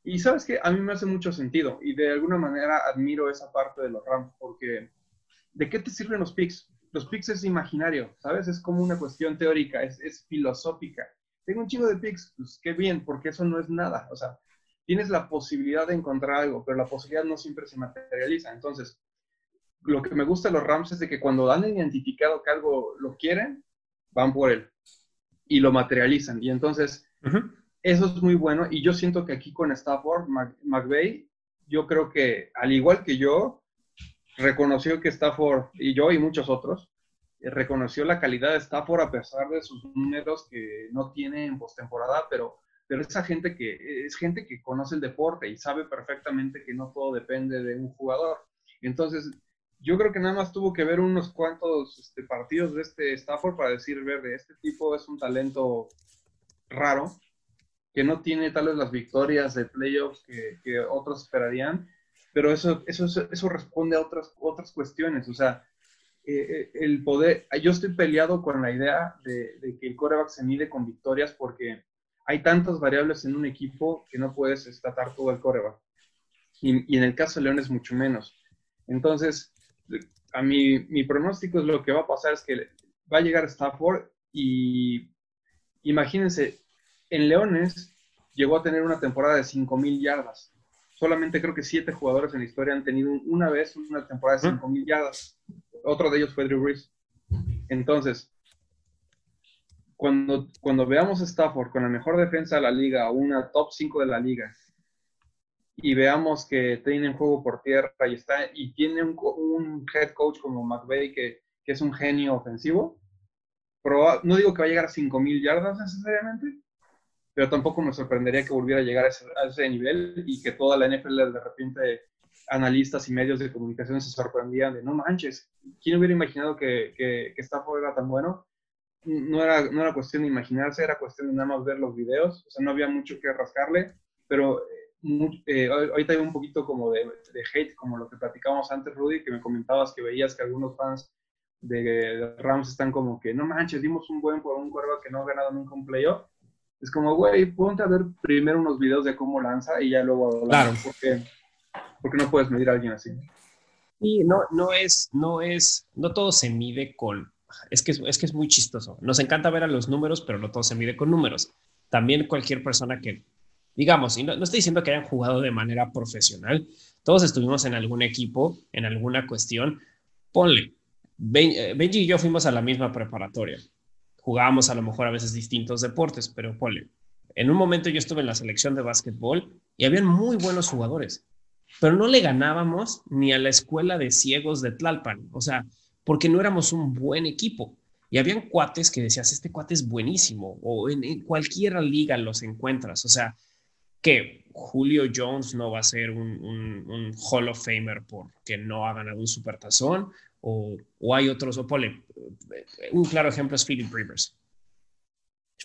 Y 0.01 0.17
sabes 0.17 0.45
que 0.45 0.59
a 0.63 0.71
mí 0.71 0.79
me 0.79 0.93
hace 0.93 1.05
mucho 1.05 1.33
sentido 1.33 1.79
y 1.81 1.93
de 1.93 2.11
alguna 2.11 2.37
manera 2.37 2.79
admiro 2.91 3.29
esa 3.29 3.51
parte 3.51 3.81
de 3.81 3.89
los 3.89 4.03
Rams 4.05 4.33
porque 4.39 4.91
¿de 5.53 5.69
qué 5.69 5.79
te 5.79 5.91
sirven 5.91 6.21
los 6.21 6.31
picks? 6.31 6.69
Los 6.93 7.05
picks 7.07 7.29
es 7.29 7.43
imaginario, 7.43 8.15
¿sabes? 8.19 8.47
Es 8.47 8.61
como 8.61 8.81
una 8.81 8.97
cuestión 8.97 9.37
teórica, 9.37 9.83
es, 9.83 9.99
es 9.99 10.25
filosófica. 10.27 11.05
Tengo 11.45 11.61
un 11.61 11.67
chingo 11.67 11.87
de 11.87 11.97
picks, 11.97 12.33
pues 12.37 12.59
qué 12.63 12.71
bien, 12.71 13.03
porque 13.03 13.29
eso 13.29 13.43
no 13.43 13.59
es 13.59 13.69
nada. 13.69 14.07
O 14.09 14.15
sea, 14.15 14.39
tienes 14.85 15.09
la 15.09 15.27
posibilidad 15.27 15.85
de 15.85 15.95
encontrar 15.95 16.41
algo, 16.41 16.63
pero 16.63 16.77
la 16.77 16.85
posibilidad 16.85 17.25
no 17.25 17.35
siempre 17.35 17.67
se 17.67 17.77
materializa. 17.77 18.53
Entonces, 18.53 18.97
lo 19.81 20.01
que 20.01 20.15
me 20.15 20.23
gusta 20.23 20.47
de 20.47 20.53
los 20.53 20.63
Rams 20.63 20.93
es 20.93 20.99
de 20.99 21.09
que 21.09 21.19
cuando 21.19 21.51
han 21.51 21.65
identificado 21.65 22.41
que 22.41 22.51
algo 22.51 22.95
lo 22.99 23.17
quieren, 23.17 23.65
van 24.13 24.33
por 24.33 24.51
él 24.51 24.69
y 25.47 25.59
lo 25.59 25.71
materializan. 25.71 26.41
Y 26.41 26.49
entonces, 26.49 27.07
eso 27.81 28.05
es 28.05 28.21
muy 28.21 28.35
bueno. 28.35 28.67
Y 28.69 28.81
yo 28.81 28.93
siento 28.93 29.25
que 29.25 29.33
aquí 29.33 29.53
con 29.53 29.71
Stafford, 29.71 30.27
McVeigh, 30.63 31.29
yo 31.67 31.87
creo 31.87 32.09
que 32.09 32.51
al 32.55 32.71
igual 32.71 33.03
que 33.03 33.17
yo, 33.17 33.63
reconoció 34.37 34.99
que 34.99 35.09
Stafford, 35.09 35.69
y 35.75 35.93
yo 35.93 36.11
y 36.11 36.17
muchos 36.17 36.49
otros, 36.49 36.89
eh, 37.39 37.49
reconoció 37.49 38.05
la 38.05 38.19
calidad 38.19 38.51
de 38.51 38.57
Stafford 38.57 39.01
a 39.01 39.11
pesar 39.11 39.49
de 39.49 39.61
sus 39.61 39.83
números 39.95 40.47
que 40.49 40.89
no 40.91 41.11
tiene 41.11 41.45
en 41.45 41.59
postemporada, 41.59 42.23
pero, 42.29 42.59
pero 42.87 43.01
esa 43.01 43.23
gente 43.23 43.55
que 43.55 44.05
es 44.05 44.15
gente 44.15 44.45
que 44.45 44.61
conoce 44.61 44.95
el 44.95 45.01
deporte 45.01 45.47
y 45.47 45.57
sabe 45.57 45.85
perfectamente 45.85 46.63
que 46.63 46.73
no 46.73 46.91
todo 46.93 47.13
depende 47.13 47.61
de 47.63 47.75
un 47.75 47.89
jugador. 47.93 48.37
Entonces, 48.81 49.31
yo 49.83 49.97
creo 49.97 50.11
que 50.11 50.19
nada 50.19 50.35
más 50.35 50.51
tuvo 50.51 50.73
que 50.73 50.83
ver 50.83 50.99
unos 50.99 51.31
cuantos 51.31 51.99
este, 51.99 52.23
partidos 52.23 52.73
de 52.73 52.81
este 52.81 53.13
Stafford 53.13 53.55
para 53.57 53.69
decir, 53.69 54.03
verde, 54.03 54.35
este 54.35 54.55
tipo 54.61 54.95
es 54.95 55.07
un 55.07 55.19
talento 55.19 55.89
raro, 56.69 57.11
que 57.93 58.03
no 58.03 58.21
tiene 58.21 58.51
tal 58.51 58.67
vez 58.67 58.75
las 58.75 58.91
victorias 58.91 59.53
de 59.53 59.65
playoffs 59.65 60.23
que, 60.25 60.79
otros 60.79 61.23
esperarían, 61.23 61.87
pero 62.33 62.51
eso, 62.51 62.83
eso, 62.87 63.05
eso 63.31 63.49
responde 63.49 63.95
a 63.95 64.01
otras, 64.01 64.33
otras 64.39 64.71
cuestiones. 64.71 65.29
O 65.29 65.33
sea, 65.33 65.63
eh, 66.25 66.71
el 66.75 67.03
poder, 67.03 67.47
yo 67.61 67.71
estoy 67.71 67.93
peleado 67.93 68.41
con 68.41 68.61
la 68.61 68.71
idea 68.71 69.15
de, 69.23 69.77
que 69.79 69.87
el 69.87 69.95
coreback 69.95 70.29
se 70.29 70.43
mide 70.43 70.69
con 70.69 70.85
victorias 70.85 71.33
porque 71.33 71.83
hay 72.25 72.41
tantas 72.41 72.79
variables 72.79 73.25
en 73.25 73.35
un 73.35 73.45
equipo 73.45 74.05
que 74.09 74.17
no 74.17 74.33
puedes 74.33 74.65
estatar 74.65 75.13
todo 75.15 75.31
el 75.31 75.39
coreback. 75.39 75.75
Y, 76.61 76.95
en 76.97 77.03
el 77.03 77.13
caso 77.13 77.39
de 77.39 77.45
León 77.45 77.59
es 77.59 77.69
mucho 77.69 77.93
menos. 77.93 78.39
Entonces, 78.87 79.52
a 80.33 80.41
mí, 80.41 80.79
mi 80.89 81.03
pronóstico 81.03 81.59
es 81.59 81.65
lo 81.65 81.83
que 81.83 81.91
va 81.91 82.01
a 82.01 82.07
pasar 82.07 82.33
es 82.33 82.41
que 82.41 82.69
va 83.11 83.19
a 83.19 83.21
llegar 83.21 83.45
Stafford 83.45 84.05
y 84.31 85.09
imagínense, 85.83 86.61
en 87.09 87.29
Leones 87.29 87.95
llegó 88.33 88.57
a 88.57 88.63
tener 88.63 88.81
una 88.81 88.99
temporada 88.99 89.35
de 89.35 89.43
5.000 89.43 90.01
yardas. 90.01 90.51
Solamente 90.95 91.41
creo 91.41 91.53
que 91.53 91.63
siete 91.63 91.91
jugadores 91.91 92.33
en 92.33 92.39
la 92.39 92.45
historia 92.45 92.73
han 92.73 92.83
tenido 92.83 93.11
una 93.25 93.49
vez 93.49 93.75
una 93.75 94.07
temporada 94.07 94.39
de 94.41 94.49
5.000 94.49 94.85
yardas. 94.87 95.39
Otro 95.83 96.09
de 96.09 96.17
ellos 96.17 96.33
fue 96.33 96.45
Drew 96.45 96.63
Brees. 96.63 96.91
Entonces, 97.69 98.31
cuando, 99.95 100.49
cuando 100.61 100.85
veamos 100.85 101.21
a 101.21 101.25
Stafford 101.25 101.71
con 101.71 101.83
la 101.83 101.89
mejor 101.89 102.17
defensa 102.17 102.55
de 102.55 102.61
la 102.63 102.71
liga, 102.71 103.11
una 103.11 103.51
top 103.51 103.71
5 103.71 103.99
de 104.01 104.05
la 104.05 104.19
liga, 104.19 104.55
y 105.75 105.95
veamos 105.95 106.47
que 106.47 106.81
tiene 106.83 107.13
juego 107.13 107.43
por 107.43 107.61
tierra 107.61 107.93
y, 108.07 108.13
está, 108.13 108.35
y 108.53 108.73
tiene 108.73 109.03
un, 109.03 109.85
head 109.93 110.13
coach 110.13 110.39
como 110.39 110.63
McVeigh 110.63 111.13
que, 111.13 111.41
que 111.63 111.71
es 111.71 111.81
un 111.81 111.93
genio 111.93 112.35
ofensivo, 112.35 112.99
no 114.23 114.35
digo 114.35 114.53
que 114.53 114.61
va 114.61 114.65
a 114.65 114.69
llegar 114.69 114.85
a 114.85 114.89
5.000 114.89 115.43
yardas 115.43 115.77
necesariamente, 115.77 116.59
pero 117.33 117.49
tampoco 117.49 117.81
me 117.81 117.93
sorprendería 117.93 118.45
que 118.45 118.53
volviera 118.53 118.81
a 118.81 118.83
llegar 118.83 119.05
a 119.05 119.47
ese, 119.47 119.69
nivel 119.69 120.23
y 120.27 120.41
que 120.41 120.51
toda 120.51 120.77
la 120.77 120.87
NFL 120.87 121.33
de 121.33 121.39
repente 121.39 122.01
analistas 122.49 123.07
y 123.09 123.13
medios 123.13 123.39
de 123.39 123.51
comunicación 123.51 123.99
se 124.01 124.11
sorprendían 124.11 124.73
de 124.73 124.83
no 124.83 124.93
manches, 124.93 125.49
¿quién 125.81 125.97
hubiera 125.97 126.13
imaginado 126.13 126.55
que, 126.55 126.93
que, 126.95 127.33
que 127.35 127.41
Stafford 127.41 127.83
era 127.83 127.95
tan 127.95 128.07
bueno? 128.07 128.45
No 129.05 129.43
era, 129.43 129.69
no 129.69 129.81
era 129.81 129.93
cuestión 129.93 130.23
de 130.23 130.29
imaginarse, 130.29 130.83
era 130.83 130.97
cuestión 130.97 131.27
de 131.27 131.33
nada 131.33 131.57
más 131.57 131.65
ver 131.65 131.77
los 131.77 131.95
videos, 131.95 132.45
o 132.47 132.51
sea, 132.51 132.63
no 132.63 132.71
había 132.71 132.87
mucho 132.87 133.19
que 133.19 133.33
rascarle, 133.33 133.95
pero 134.27 134.61
eh, 135.45 135.69
ahorita 135.69 136.13
hay 136.13 136.19
un 136.19 136.33
poquito 136.33 136.65
como 136.65 136.91
de, 136.91 137.05
de, 137.05 137.43
hate, 137.53 137.75
como 137.75 137.97
lo 137.97 138.09
que 138.09 138.17
platicábamos 138.17 138.71
antes, 138.71 138.95
Rudy, 138.95 139.23
que 139.23 139.31
me 139.31 139.41
comentabas 139.41 139.93
que 139.93 140.01
veías 140.01 140.35
que 140.35 140.43
algunos 140.43 140.75
fans 140.77 141.11
de 141.61 142.35
Rams 142.39 142.69
están 142.69 142.91
como 142.91 143.19
que, 143.19 143.33
no 143.33 143.45
manches, 143.45 143.81
dimos 143.81 144.09
un 144.09 144.21
buen 144.21 144.41
por 144.41 144.57
un 144.57 144.69
cuervo 144.69 144.99
que 145.01 145.09
no 145.09 145.21
ha 145.21 145.25
ganado 145.25 145.51
nunca 145.51 145.75
un 145.75 145.85
playoff. 145.85 146.23
Es 146.81 146.91
como, 146.91 147.15
güey, 147.15 147.45
ponte 147.45 147.81
a 147.81 147.87
ver 147.87 148.01
primero 148.21 148.59
unos 148.59 148.77
videos 148.77 149.05
de 149.05 149.15
cómo 149.15 149.39
lanza 149.41 149.81
y 149.81 149.91
ya 149.91 150.03
luego 150.03 150.47
Claro. 150.47 150.73
Porque, 150.83 151.23
porque 152.01 152.17
no 152.17 152.29
puedes 152.29 152.49
medir 152.49 152.69
a 152.69 152.73
alguien 152.73 152.91
así. 152.91 153.11
Y 154.01 154.23
no, 154.25 154.41
no 154.51 154.73
es, 154.73 155.09
no 155.13 155.41
es, 155.41 155.87
no 155.93 156.13
todo 156.13 156.33
se 156.33 156.49
mide 156.49 156.93
con, 156.97 157.31
es 157.69 157.81
que 157.81 157.91
es, 157.91 158.17
que 158.17 158.25
es 158.25 158.33
muy 158.33 158.47
chistoso. 158.47 158.97
Nos 159.01 159.19
encanta 159.19 159.49
ver 159.49 159.63
a 159.63 159.67
los 159.67 159.89
números, 159.89 160.21
pero 160.21 160.39
no 160.39 160.51
todo 160.51 160.63
se 160.63 160.75
mide 160.75 160.95
con 160.95 161.11
números. 161.11 161.51
También 161.89 162.27
cualquier 162.27 162.63
persona 162.63 162.99
que, 162.99 163.23
digamos, 163.75 164.17
y 164.17 164.23
no, 164.23 164.35
no 164.35 164.43
estoy 164.43 164.59
diciendo 164.59 164.83
que 164.83 164.91
hayan 164.91 165.05
jugado 165.05 165.41
de 165.41 165.51
manera 165.51 165.91
profesional, 165.91 166.67
todos 167.03 167.23
estuvimos 167.23 167.65
en 167.65 167.73
algún 167.73 168.01
equipo, 168.01 168.57
en 168.71 168.85
alguna 168.85 169.27
cuestión, 169.27 169.79
ponle, 170.31 170.73
eh, 171.35 171.73
Benji 171.75 171.99
y 171.99 172.07
yo 172.07 172.17
fuimos 172.17 172.45
a 172.45 172.51
la 172.51 172.61
misma 172.61 172.91
preparatoria. 172.91 173.57
Jugábamos 174.21 174.69
a 174.69 174.75
lo 174.75 174.81
mejor 174.81 175.07
a 175.07 175.11
veces 175.11 175.33
distintos 175.33 175.81
deportes, 175.81 176.29
pero 176.29 176.57
ponle. 176.57 176.87
En 177.35 177.49
un 177.49 177.57
momento 177.57 177.89
yo 177.89 177.97
estuve 177.97 178.21
en 178.21 178.27
la 178.27 178.35
selección 178.35 178.75
de 178.75 178.81
básquetbol 178.81 179.59
y 179.75 179.85
habían 179.85 180.05
muy 180.05 180.37
buenos 180.37 180.69
jugadores, 180.69 181.25
pero 181.81 181.95
no 181.95 182.07
le 182.07 182.21
ganábamos 182.21 183.01
ni 183.09 183.33
a 183.33 183.39
la 183.39 183.49
escuela 183.49 183.97
de 183.97 184.11
ciegos 184.11 184.61
de 184.61 184.71
Tlalpan, 184.71 185.29
o 185.31 185.41
sea, 185.41 185.65
porque 186.03 186.29
no 186.29 186.39
éramos 186.39 186.73
un 186.73 186.93
buen 186.93 187.25
equipo. 187.25 187.77
Y 188.09 188.19
habían 188.19 188.47
cuates 188.49 188.91
que 188.91 189.01
decías, 189.01 189.31
este 189.31 189.51
cuate 189.51 189.73
es 189.73 189.87
buenísimo, 189.87 190.59
o 190.61 190.89
en, 190.89 191.03
en 191.03 191.21
cualquier 191.21 191.81
liga 191.81 192.15
los 192.17 192.43
encuentras, 192.43 193.03
o 193.05 193.09
sea, 193.09 193.35
que 194.03 194.43
Julio 194.51 195.05
Jones 195.13 195.55
no 195.55 195.71
va 195.71 195.79
a 195.79 195.83
ser 195.83 196.11
un, 196.11 197.11
Hall 197.17 197.49
of 197.49 197.63
Famer 197.63 198.03
porque 198.07 198.57
no 198.57 198.85
ha 198.85 198.93
ganado 198.93 199.19
un 199.19 199.27
supertazón, 199.27 200.11
o, 200.41 200.77
o 200.99 201.15
hay 201.15 201.29
otros, 201.29 201.57
o 201.57 201.65
pole, 201.65 202.03
un 202.91 203.05
claro 203.05 203.29
ejemplo 203.29 203.55
es 203.55 203.65
Philip 203.65 203.91
Rivers. 203.91 204.37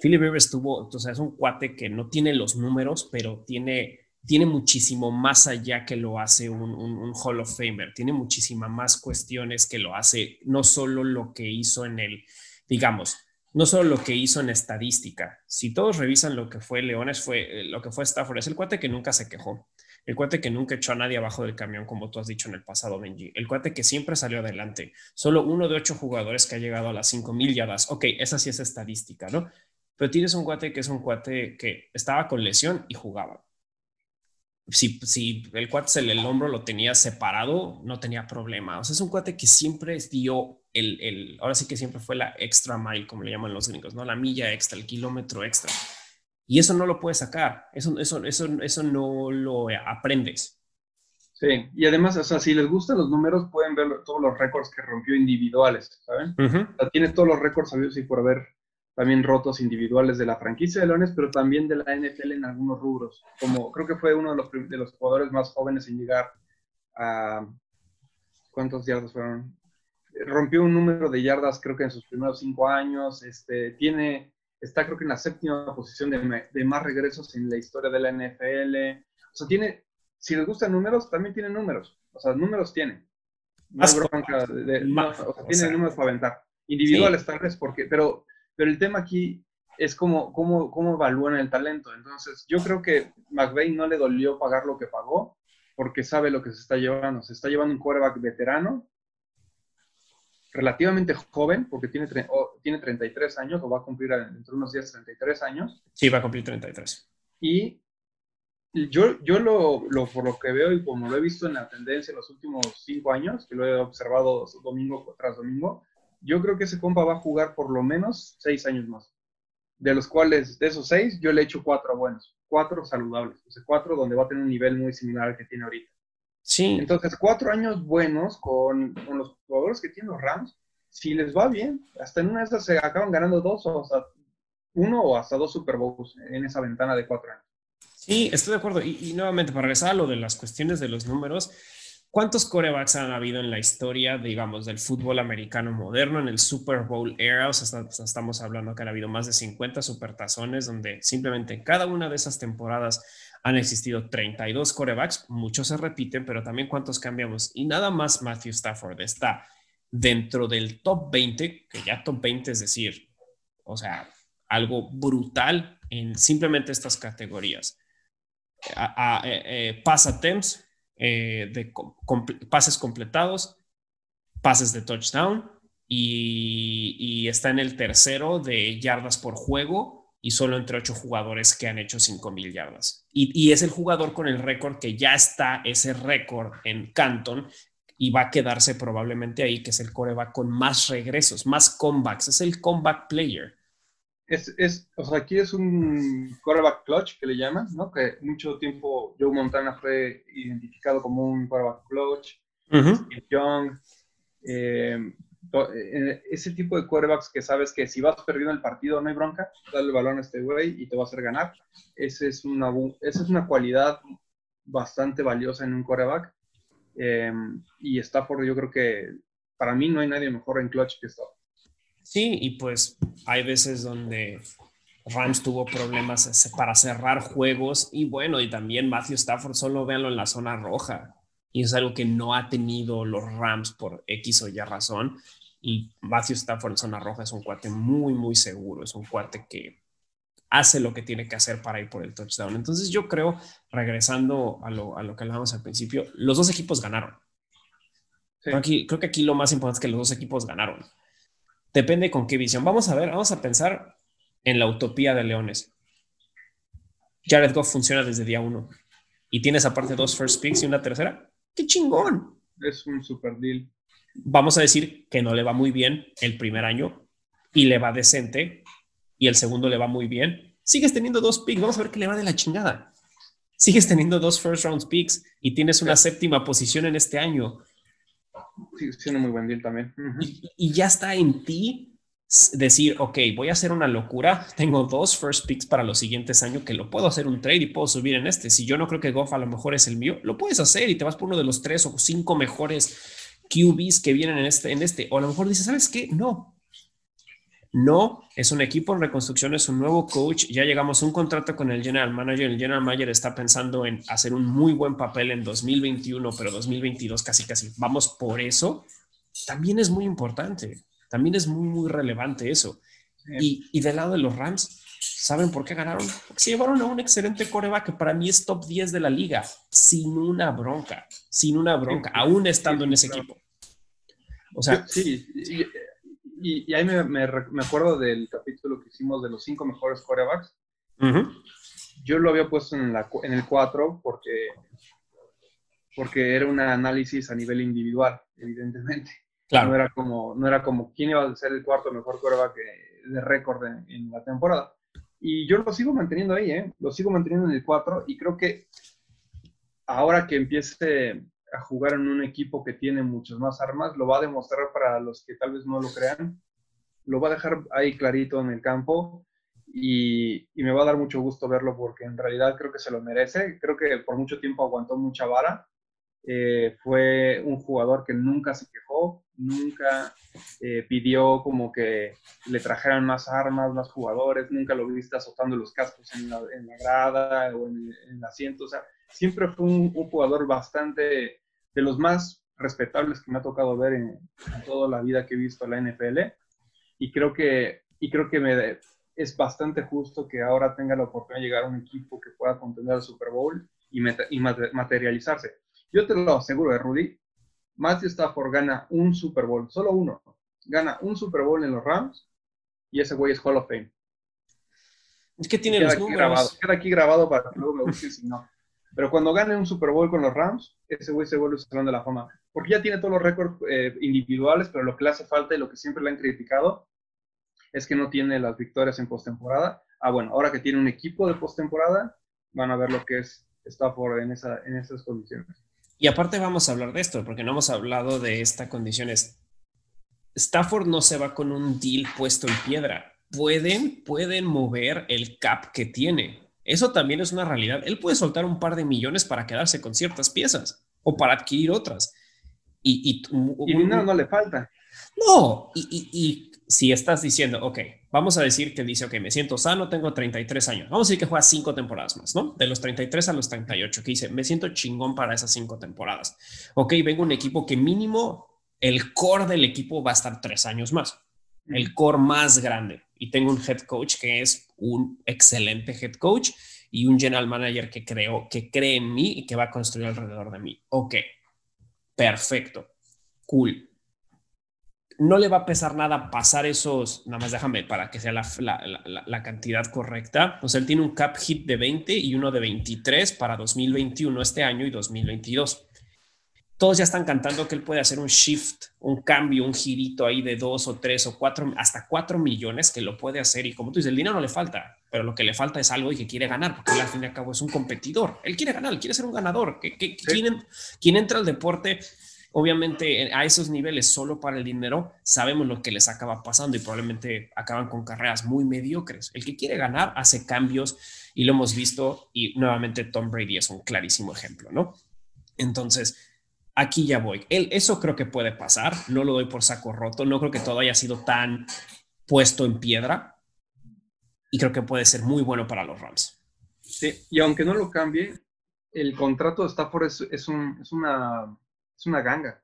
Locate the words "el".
11.98-12.24, 18.46-18.54, 20.06-20.14, 22.54-22.64, 23.34-23.46, 35.54-35.68, 36.00-36.18, 40.72-41.00, 41.00-41.38, 44.78-44.86, 88.70-88.78, 91.36-91.50, 146.28-146.38, 177.58-177.76, 183.62-183.70, 184.26-184.38, 189.80-189.92, 192.40-192.60, 208.52-208.60, 209.86-209.92, 242.04-242.14, 266.20-266.38, 269.26-269.34, 289.88-289.96, 301.70-301.82, 302.50-302.58, 333.32-333.44, 341.52-341.64, 347.56-347.64, 358.50-358.60, 378.10-378.24, 435.08-435.38, 458.80-459.12, 461.66-461.94, 494.10-494.16, 504.56-504.64, 509.34-509.44, 528.90-529.14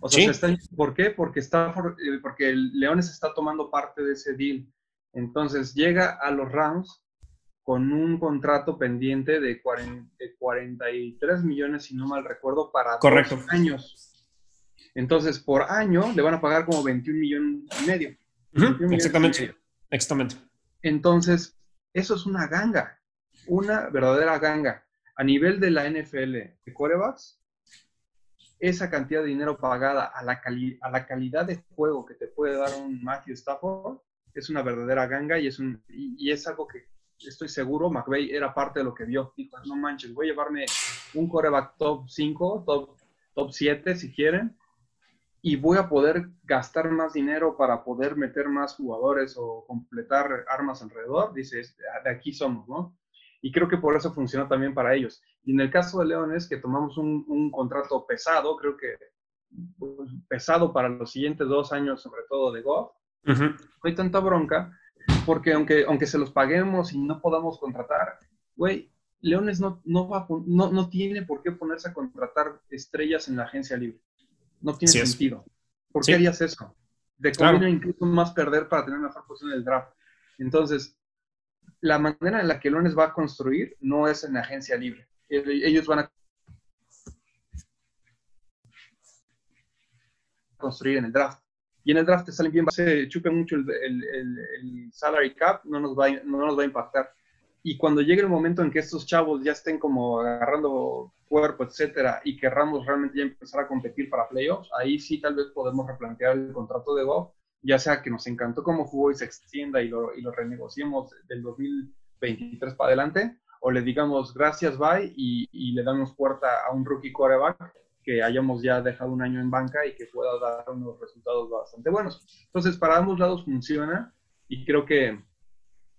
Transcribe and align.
O 0.00 0.08
sea, 0.08 0.32
¿por 0.76 0.94
qué? 0.94 1.10
Porque, 1.10 1.40
está, 1.40 1.74
eh, 1.98 2.18
porque 2.22 2.48
el 2.50 2.70
Leones 2.78 3.10
está 3.10 3.34
tomando 3.34 3.70
parte 3.70 4.02
de 4.02 4.12
ese 4.12 4.34
deal. 4.34 4.64
Entonces 5.12 5.74
llega 5.74 6.18
a 6.22 6.30
los 6.30 6.52
Rams 6.52 7.02
con 7.64 7.92
un 7.92 8.18
contrato 8.18 8.78
pendiente 8.78 9.40
de, 9.40 9.60
43 9.60 11.44
millones, 11.44 11.84
si 11.84 11.96
no 11.96 12.06
mal 12.06 12.24
recuerdo, 12.24 12.70
para 12.72 12.98
Correcto. 12.98 13.40
años. 13.48 14.14
Entonces, 14.94 15.38
por 15.38 15.62
año 15.62 16.12
le 16.14 16.22
van 16.22 16.34
a 16.34 16.40
pagar 16.40 16.64
como 16.64 16.82
21 16.82 17.18
millones 17.18 17.64
y 17.82 17.86
medio. 17.86 18.16
exactamente. 18.92 19.54
Exactamente. 19.90 20.36
Entonces, 20.82 21.58
eso 21.92 22.14
es 22.14 22.24
una 22.26 22.46
ganga, 22.46 23.00
una 23.46 23.90
verdadera 23.90 24.38
ganga. 24.38 24.84
A 25.16 25.24
nivel 25.24 25.58
de 25.58 25.70
la 25.72 25.90
NFL 25.90 26.32
de 26.64 26.72
corebacks, 26.72 27.37
esa 28.60 28.90
cantidad 28.90 29.22
de 29.22 29.28
dinero 29.28 29.58
pagada 29.58 30.04
a 30.04 30.22
la, 30.22 30.40
a 30.80 30.90
la 30.90 31.06
calidad 31.06 31.46
de 31.46 31.62
juego 31.74 32.04
que 32.04 32.14
te 32.14 32.26
puede 32.26 32.56
dar 32.56 32.70
un 32.74 33.02
Matthew 33.02 33.34
Stafford 33.34 33.98
es 34.38 34.48
una 34.50 34.62
verdadera 34.62 35.06
ganga 35.06 35.38
y 35.38 35.46
es, 35.46 35.58
un, 35.58 35.82
y, 35.88 36.30
es 36.30 36.46
algo 36.46 36.66
que 36.66 36.86
estoy 37.18 37.48
seguro 37.48 37.90
McVeigh 37.90 38.34
era 38.34 38.54
parte 38.54 38.80
de 38.80 38.84
lo 38.84 38.94
que 38.94 39.04
vio. 39.04 39.32
Dijo, 39.36 39.56
no 39.66 39.76
manches, 39.76 40.14
voy 40.14 40.26
a 40.26 40.30
llevarme 40.30 40.66
un 41.14 41.28
coreback 41.28 41.76
top 41.76 42.08
5, 42.08 42.64
top, 42.66 42.96
top 43.34 43.50
7 43.50 43.96
si 43.96 44.12
quieren, 44.12 44.56
y 45.40 45.56
voy 45.56 45.78
a 45.78 45.88
poder 45.88 46.28
gastar 46.44 46.90
más 46.90 47.12
dinero 47.12 47.56
para 47.56 47.84
poder 47.84 48.16
meter 48.16 48.48
más 48.48 48.74
jugadores 48.74 49.36
o 49.36 49.64
completar 49.66 50.44
armas 50.48 50.82
alrededor. 50.82 51.32
Dice, 51.32 51.62
de 52.04 52.10
aquí 52.10 52.32
somos, 52.32 52.68
¿no? 52.68 52.97
Y 53.40 53.52
creo 53.52 53.68
que 53.68 53.76
por 53.76 53.96
eso 53.96 54.12
funciona 54.12 54.48
también 54.48 54.74
para 54.74 54.94
ellos. 54.94 55.22
Y 55.44 55.52
en 55.52 55.60
el 55.60 55.70
caso 55.70 56.00
de 56.00 56.06
Leones, 56.06 56.48
que 56.48 56.56
tomamos 56.56 56.98
un, 56.98 57.50
contrato 57.50 58.04
pesado, 58.06 58.56
creo 58.56 58.76
que 58.76 58.96
pues, 59.78 60.10
pesado 60.28 60.72
para 60.72 60.88
los 60.88 61.12
siguientes 61.12 61.46
dos 61.48 61.72
años, 61.72 62.02
sobre 62.02 62.22
todo 62.28 62.52
de 62.52 62.62
Goff, 62.62 62.92
no 63.24 63.56
hay 63.84 63.94
tanta 63.94 64.20
bronca, 64.20 64.76
porque 65.26 65.52
aunque, 65.52 65.84
aunque 65.86 66.06
se 66.06 66.18
los 66.18 66.30
paguemos 66.30 66.92
y 66.92 66.98
no 66.98 67.20
podamos 67.20 67.58
contratar, 67.58 68.18
güey, 68.56 68.90
Leones 69.20 69.60
no, 69.60 69.80
no, 69.84 70.08
va, 70.08 70.26
no, 70.46 70.70
no 70.70 70.88
tiene 70.88 71.22
por 71.22 71.42
qué 71.42 71.52
ponerse 71.52 71.88
a 71.88 71.94
contratar 71.94 72.60
estrellas 72.70 73.28
en 73.28 73.36
la 73.36 73.44
agencia 73.44 73.76
libre. 73.76 74.00
No 74.60 74.76
tiene 74.76 74.92
sentido. 74.92 75.44
¿Por 75.92 76.04
qué 76.04 76.14
harías 76.14 76.40
eso? 76.40 76.74
De 77.16 77.32
claro. 77.32 77.66
incluso 77.66 78.04
más 78.04 78.32
perder 78.32 78.68
para 78.68 78.84
tener 78.84 79.00
mejor 79.00 79.24
posición 79.26 79.52
en 79.52 79.58
el 79.58 79.64
draft. 79.64 79.92
Entonces, 80.38 80.97
la 81.80 81.98
manera 81.98 82.40
en 82.40 82.48
la 82.48 82.58
que 82.58 82.70
Leones 82.70 82.96
va 82.96 83.06
a 83.06 83.12
construir 83.12 83.76
no 83.80 84.08
es 84.08 84.24
en 84.24 84.36
agencia 84.36 84.76
libre. 84.76 85.06
Ellos 85.28 85.86
van 85.86 86.00
a 86.00 86.12
construir 90.56 90.98
en 90.98 91.06
el 91.06 91.12
draft. 91.12 91.42
Y 91.84 91.92
en 91.92 91.98
el 91.98 92.06
draft 92.06 92.26
te 92.26 92.32
salen 92.32 92.52
bien, 92.52 92.66
se 92.70 93.08
chupe 93.08 93.30
mucho 93.30 93.56
el, 93.56 94.90
salary 94.92 95.34
cap, 95.34 95.64
no 95.64 95.80
nos, 95.80 95.96
va, 95.96 96.10
no 96.10 96.44
nos 96.44 96.58
va 96.58 96.62
a 96.62 96.66
impactar. 96.66 97.10
Y 97.62 97.76
cuando 97.76 98.02
llegue 98.02 98.22
el 98.22 98.28
momento 98.28 98.62
en 98.62 98.70
que 98.70 98.80
estos 98.80 99.06
chavos 99.06 99.42
ya 99.42 99.52
estén 99.52 99.78
como 99.78 100.20
agarrando 100.20 101.12
cuerpo, 101.28 101.64
etcétera, 101.64 102.20
y 102.24 102.36
querramos 102.36 102.84
realmente 102.86 103.18
ya 103.18 103.24
empezar 103.24 103.60
a 103.60 103.68
competir 103.68 104.10
para 104.10 104.28
playoffs, 104.28 104.68
ahí 104.78 104.98
sí 104.98 105.20
tal 105.20 105.34
vez 105.34 105.46
podemos 105.54 105.86
replantear 105.86 106.36
el 106.36 106.52
contrato 106.52 106.94
de 106.94 107.04
Goff 107.04 107.32
ya 107.62 107.78
sea 107.78 108.02
que 108.02 108.10
nos 108.10 108.26
encantó 108.26 108.62
cómo 108.62 108.86
jugó 108.86 109.10
y 109.10 109.14
se 109.14 109.24
extienda 109.24 109.82
y 109.82 109.88
lo, 109.88 110.14
y 110.14 110.22
lo 110.22 110.32
renegociemos 110.32 111.10
del 111.28 111.42
2023 111.42 112.74
para 112.74 112.88
adelante, 112.88 113.38
o 113.60 113.70
le 113.70 113.82
digamos 113.82 114.32
gracias, 114.34 114.78
bye, 114.78 115.12
y, 115.16 115.48
y, 115.50 115.72
le 115.72 115.82
damos 115.82 116.14
puerta 116.14 116.66
a 116.66 116.72
un 116.72 116.84
rookie 116.84 117.12
quarterback 117.12 117.72
que 118.08 118.22
hayamos 118.22 118.62
ya 118.62 118.80
dejado 118.80 119.12
un 119.12 119.22
año 119.22 119.40
en 119.40 119.50
banca 119.50 119.84
y 119.84 119.94
que 119.94 120.06
pueda 120.06 120.38
dar 120.38 120.64
unos 120.70 120.98
resultados 120.98 121.50
bastante 121.50 121.90
buenos. 121.90 122.24
Entonces, 122.46 122.78
para 122.78 122.96
ambos 122.96 123.18
lados 123.18 123.44
funciona 123.44 124.14
y 124.48 124.64
creo 124.64 124.86
que, 124.86 125.22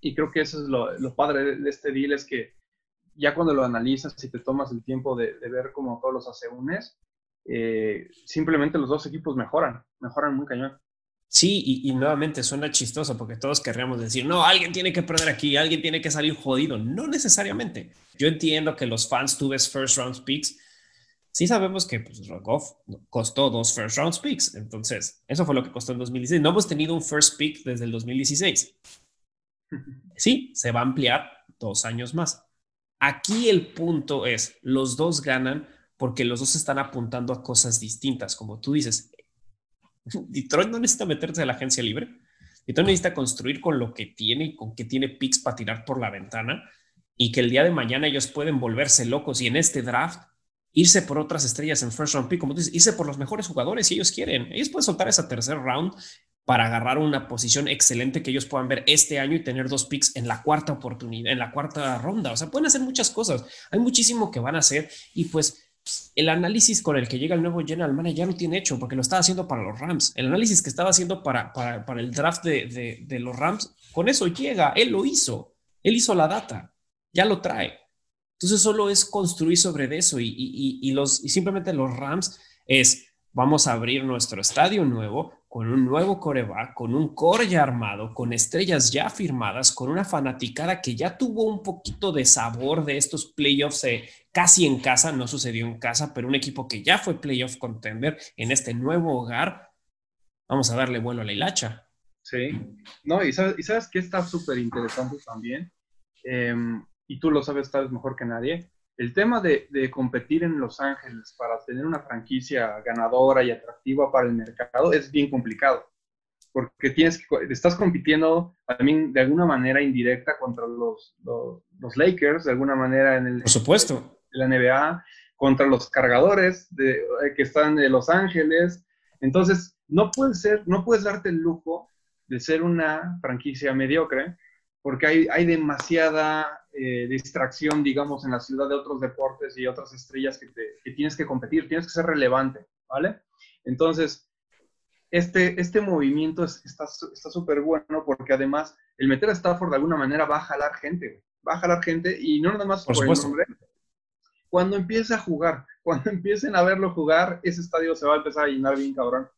y 0.01 0.15
creo 0.15 0.31
que 0.31 0.41
eso 0.41 0.59
es 0.63 0.67
lo, 0.67 1.15
padre 1.15 1.57
de, 1.57 1.69
este 1.69 1.91
deal, 1.91 2.13
es 2.13 2.25
que 2.25 2.55
ya 3.13 3.35
cuando 3.35 3.53
lo 3.53 3.63
analizas 3.63 4.23
y 4.23 4.31
te 4.31 4.39
tomas 4.39 4.71
el 4.71 4.83
tiempo 4.83 5.15
de, 5.15 5.33
ver 5.51 5.71
como 5.71 5.99
todos 6.01 6.13
los 6.15 6.27
asegúnes, 6.27 6.97
eh, 7.45 8.07
simplemente 8.25 8.79
los 8.79 8.89
dos 8.89 9.05
equipos 9.05 9.35
mejoran, 9.35 9.83
mejoran 9.99 10.35
muy 10.35 10.47
cañón. 10.47 10.79
Sí, 11.31 11.63
y, 11.83 11.93
nuevamente 11.93 12.41
suena 12.41 12.71
chistoso 12.71 13.15
porque 13.15 13.37
todos 13.37 13.61
querríamos 13.61 14.01
decir, 14.01 14.25
no, 14.25 14.43
alguien 14.43 14.71
tiene 14.71 14.91
que 14.91 15.03
perder 15.03 15.29
aquí, 15.29 15.55
alguien 15.55 15.79
tiene 15.79 16.01
que 16.01 16.09
salir 16.09 16.33
jodido. 16.33 16.79
No 16.79 17.07
necesariamente. 17.07 17.93
Yo 18.17 18.27
entiendo 18.27 18.75
que 18.75 18.87
los 18.87 19.07
fans 19.07 19.37
tú 19.37 19.49
ves 19.49 19.69
first 19.69 19.97
round 19.97 20.23
picks. 20.23 20.57
Sí 21.31 21.45
sabemos 21.45 21.85
que 21.85 21.99
pues, 21.99 22.27
Goff 22.41 22.71
costó 23.11 23.51
dos 23.51 23.75
first 23.75 23.97
round 23.97 24.19
picks. 24.19 24.55
Entonces, 24.55 25.23
eso 25.27 25.45
fue 25.45 25.53
lo 25.53 25.63
que 25.63 25.71
costó 25.71 25.91
en 25.91 25.99
2016. 25.99 26.41
No 26.41 26.49
hemos 26.49 26.67
tenido 26.67 26.95
un 26.95 27.03
first 27.03 27.37
pick 27.37 27.63
desde 27.63 27.85
el 27.85 27.91
2016. 27.91 28.75
Sí, 30.17 30.51
se 30.53 30.71
va 30.71 30.81
a 30.81 30.83
ampliar 30.83 31.29
dos 31.59 31.85
años 31.85 32.13
más. 32.13 32.43
Aquí 32.99 33.47
el 33.47 33.67
punto 33.67 34.25
es, 34.25 34.57
los 34.63 34.97
dos 34.97 35.21
ganan 35.21 35.69
porque 35.95 36.25
los 36.25 36.41
dos 36.41 36.55
están 36.55 36.79
apuntando 36.79 37.31
a 37.31 37.43
cosas 37.43 37.79
distintas. 37.79 38.35
Como 38.35 38.59
tú 38.59 38.73
dices, 38.73 39.11
Detroit 40.27 40.69
no 40.69 40.79
necesita 40.79 41.05
meterse 41.05 41.41
a 41.41 41.45
la 41.45 41.53
agencia 41.53 41.83
libre. 41.83 42.07
Detroit 42.65 42.87
necesita 42.87 43.13
construir 43.13 43.61
con 43.61 43.79
lo 43.79 43.93
que 43.93 44.07
tiene 44.07 44.45
y 44.45 44.55
con 44.55 44.75
que 44.75 44.85
tiene 44.85 45.09
picks 45.09 45.39
para 45.39 45.55
tirar 45.55 45.85
por 45.85 45.99
la 45.99 46.09
ventana 46.09 46.63
y 47.15 47.31
que 47.31 47.41
el 47.41 47.49
día 47.49 47.63
de 47.63 47.71
mañana 47.71 48.07
ellos 48.07 48.27
pueden 48.27 48.59
volverse 48.59 49.05
locos 49.05 49.41
y 49.41 49.47
en 49.47 49.57
este 49.57 49.81
draft 49.81 50.21
irse 50.71 51.01
por 51.01 51.17
otras 51.17 51.43
estrellas 51.45 51.81
en 51.83 51.91
first 51.91 52.13
round 52.13 52.29
pick, 52.29 52.39
como 52.39 52.53
dices, 52.53 52.73
irse 52.73 52.93
por 52.93 53.07
los 53.07 53.17
mejores 53.17 53.47
jugadores 53.47 53.87
si 53.87 53.95
ellos 53.95 54.11
quieren. 54.11 54.51
Ellos 54.53 54.69
pueden 54.69 54.85
soltar 54.85 55.07
esa 55.07 55.27
tercer 55.27 55.57
round 55.57 55.93
para 56.45 56.65
agarrar 56.65 56.97
una 56.97 57.27
posición 57.27 57.67
excelente 57.67 58.23
que 58.23 58.31
ellos 58.31 58.45
puedan 58.45 58.67
ver 58.67 58.83
este 58.87 59.19
año 59.19 59.35
y 59.35 59.43
tener 59.43 59.69
dos 59.69 59.85
picks 59.85 60.15
en 60.15 60.27
la 60.27 60.41
cuarta 60.41 60.73
oportunidad, 60.73 61.31
en 61.31 61.39
la 61.39 61.51
cuarta 61.51 61.97
ronda. 61.99 62.31
O 62.31 62.37
sea, 62.37 62.49
pueden 62.49 62.65
hacer 62.65 62.81
muchas 62.81 63.11
cosas. 63.11 63.45
Hay 63.69 63.79
muchísimo 63.79 64.31
que 64.31 64.39
van 64.39 64.55
a 64.55 64.59
hacer 64.59 64.89
y 65.13 65.25
pues 65.25 65.68
el 66.15 66.29
análisis 66.29 66.81
con 66.81 66.97
el 66.97 67.07
que 67.07 67.19
llega 67.19 67.35
el 67.35 67.41
nuevo 67.41 67.59
general 67.65 67.93
manager 67.93 68.17
ya 68.17 68.25
lo 68.25 68.35
tiene 68.35 68.57
hecho 68.57 68.77
porque 68.79 68.95
lo 68.95 69.01
estaba 69.01 69.21
haciendo 69.21 69.47
para 69.47 69.63
los 69.63 69.79
Rams. 69.79 70.13
El 70.15 70.27
análisis 70.27 70.61
que 70.61 70.69
estaba 70.69 70.89
haciendo 70.89 71.23
para, 71.23 71.53
para, 71.53 72.01
el 72.01 72.11
draft 72.11 72.43
de, 72.43 73.05
de, 73.05 73.19
los 73.19 73.35
Rams, 73.35 73.75
con 73.91 74.09
eso 74.09 74.27
llega, 74.27 74.73
él 74.75 74.89
lo 74.89 75.05
hizo, 75.05 75.55
él 75.83 75.95
hizo 75.95 76.15
la 76.15 76.27
data, 76.27 76.73
ya 77.13 77.25
lo 77.25 77.41
trae. 77.41 77.73
Entonces 78.33 78.61
solo 78.61 78.89
es 78.89 79.05
construir 79.05 79.57
sobre 79.57 79.97
eso 79.97 80.19
y, 80.19 80.27
y, 80.27 80.79
y, 80.81 80.91
los, 80.91 81.23
y 81.23 81.29
simplemente 81.29 81.73
los 81.73 81.95
Rams 81.95 82.39
es, 82.65 83.13
vamos 83.33 83.67
a 83.67 83.73
abrir 83.73 84.03
nuestro 84.03 84.41
estadio 84.41 84.85
nuevo, 84.85 85.33
con 85.49 85.67
un 85.67 85.83
nuevo 85.83 86.19
coreback, 86.19 86.75
con 86.75 86.93
un 86.93 87.15
core 87.15 87.47
ya 87.47 87.63
armado, 87.63 88.13
con 88.13 88.31
estrellas 88.33 88.91
ya 88.91 89.09
firmadas, 89.09 89.71
con 89.71 89.89
una 89.89 90.05
fanaticada 90.05 90.79
que 90.79 90.95
ya 90.95 91.17
tuvo 91.17 91.45
un 91.45 91.63
poquito 91.63 92.11
de 92.11 92.23
sabor 92.23 92.85
de 92.85 92.97
estos 92.97 93.25
playoffs 93.25 93.83
eh, 93.85 94.07
casi 94.31 94.65
en 94.65 94.79
casa, 94.79 95.11
no 95.11 95.27
sucedió 95.27 95.65
en 95.65 95.79
casa, 95.79 96.13
pero 96.13 96.27
un 96.27 96.35
equipo 96.35 96.67
que 96.67 96.83
ya 96.83 96.97
fue 96.97 97.19
playoff 97.19 97.57
contender 97.57 98.17
en 98.37 98.51
este 98.51 98.73
nuevo 98.73 99.19
hogar, 99.19 99.69
vamos 100.47 100.71
a 100.71 100.75
darle 100.75 100.99
vuelo 100.99 101.21
a 101.21 101.25
la 101.25 101.33
hilacha. 101.33 101.87
Sí, 102.21 102.77
no, 103.03 103.23
y 103.23 103.33
sabes, 103.33 103.57
y 103.57 103.63
sabes 103.63 103.87
que 103.87 103.99
está 103.99 104.23
súper 104.23 104.57
interesante 104.59 105.17
también, 105.25 105.71
em, 106.23 106.85
y 107.07 107.19
tú 107.19 107.31
lo 107.31 107.41
sabes 107.41 107.71
tal 107.71 107.83
vez 107.83 107.91
mejor 107.91 108.15
que 108.15 108.25
nadie, 108.25 108.71
el 108.97 109.13
tema 109.13 109.39
de, 109.39 109.67
de, 109.71 109.89
competir 109.89 110.43
en 110.43 110.59
Los 110.59 110.81
Ángeles 110.81 111.33
para 111.37 111.57
tener 111.65 111.85
una 111.85 112.01
franquicia 112.01 112.81
ganadora 112.81 113.41
y 113.41 113.49
atractiva 113.49 114.11
para 114.11 114.27
el 114.27 114.33
mercado 114.33 114.91
es 114.91 115.09
bien 115.09 115.31
complicado, 115.31 115.89
porque 116.51 116.89
tienes 116.89 117.17
que, 117.17 117.25
estás 117.49 117.75
compitiendo 117.75 118.57
también 118.67 119.13
de 119.13 119.21
alguna 119.21 119.45
manera 119.45 119.81
indirecta 119.81 120.37
contra 120.37 120.67
los, 120.67 121.15
los, 121.23 121.97
Lakers, 121.97 122.43
de 122.43 122.51
alguna 122.51 122.75
manera 122.75 123.17
en 123.17 123.27
el... 123.27 123.41
Por 123.41 123.49
supuesto. 123.49 124.18
La 124.31 124.47
NBA, 124.47 125.03
contra 125.35 125.65
los 125.67 125.89
cargadores 125.89 126.67
de, 126.75 127.01
que 127.35 127.43
están 127.43 127.75
de 127.75 127.89
Los 127.89 128.09
Ángeles. 128.09 128.85
Entonces, 129.21 129.77
no 129.87 130.11
puedes 130.11 130.41
ser, 130.41 130.63
no 130.67 130.83
puedes 130.83 131.03
darte 131.03 131.29
el 131.29 131.37
lujo 131.37 131.89
de 132.27 132.39
ser 132.39 132.61
una 132.61 133.17
franquicia 133.21 133.73
mediocre, 133.73 134.37
porque 134.81 135.07
hay, 135.07 135.27
hay 135.31 135.45
demasiada 135.45 136.61
eh, 136.73 137.07
distracción, 137.09 137.83
digamos, 137.83 138.25
en 138.25 138.31
la 138.31 138.39
ciudad 138.39 138.69
de 138.69 138.75
otros 138.75 139.01
deportes 139.01 139.57
y 139.57 139.65
otras 139.65 139.93
estrellas 139.93 140.37
que, 140.37 140.51
que 140.83 140.91
tienes 140.91 141.15
que 141.15 141.25
competir, 141.25 141.67
tienes 141.67 141.87
que 141.87 141.93
ser 141.93 142.05
relevante, 142.05 142.65
¿vale? 142.87 143.21
Entonces, 143.63 144.29
este, 145.11 145.59
este 145.59 145.81
movimiento 145.81 146.43
está 146.43 146.85
súper 146.87 147.61
bueno 147.61 148.03
porque 148.05 148.33
además 148.33 148.77
el 148.97 149.07
meter 149.07 149.29
a 149.29 149.33
Stafford 149.33 149.71
de 149.71 149.77
alguna 149.77 149.95
manera 149.95 150.25
va 150.25 150.37
a 150.37 150.41
jalar 150.41 150.75
gente, 150.75 151.23
va 151.47 151.53
a 151.53 151.59
jalar 151.59 151.83
gente 151.83 152.15
y 152.19 152.41
no 152.41 152.51
nada 152.51 152.65
más 152.65 152.85
por, 152.85 152.95
por 152.95 153.05
el 153.07 153.23
nombre. 153.23 153.45
Cuando 154.49 154.75
empiece 154.75 155.13
a 155.13 155.19
jugar, 155.19 155.65
cuando 155.83 156.09
empiecen 156.11 156.55
a 156.55 156.63
verlo 156.63 156.93
jugar, 156.93 157.39
ese 157.43 157.61
estadio 157.61 157.95
se 157.95 158.07
va 158.07 158.15
a 158.15 158.17
empezar 158.17 158.45
a 158.45 158.47
llenar 158.47 158.77
bien 158.77 158.93
cabrón. 158.93 159.29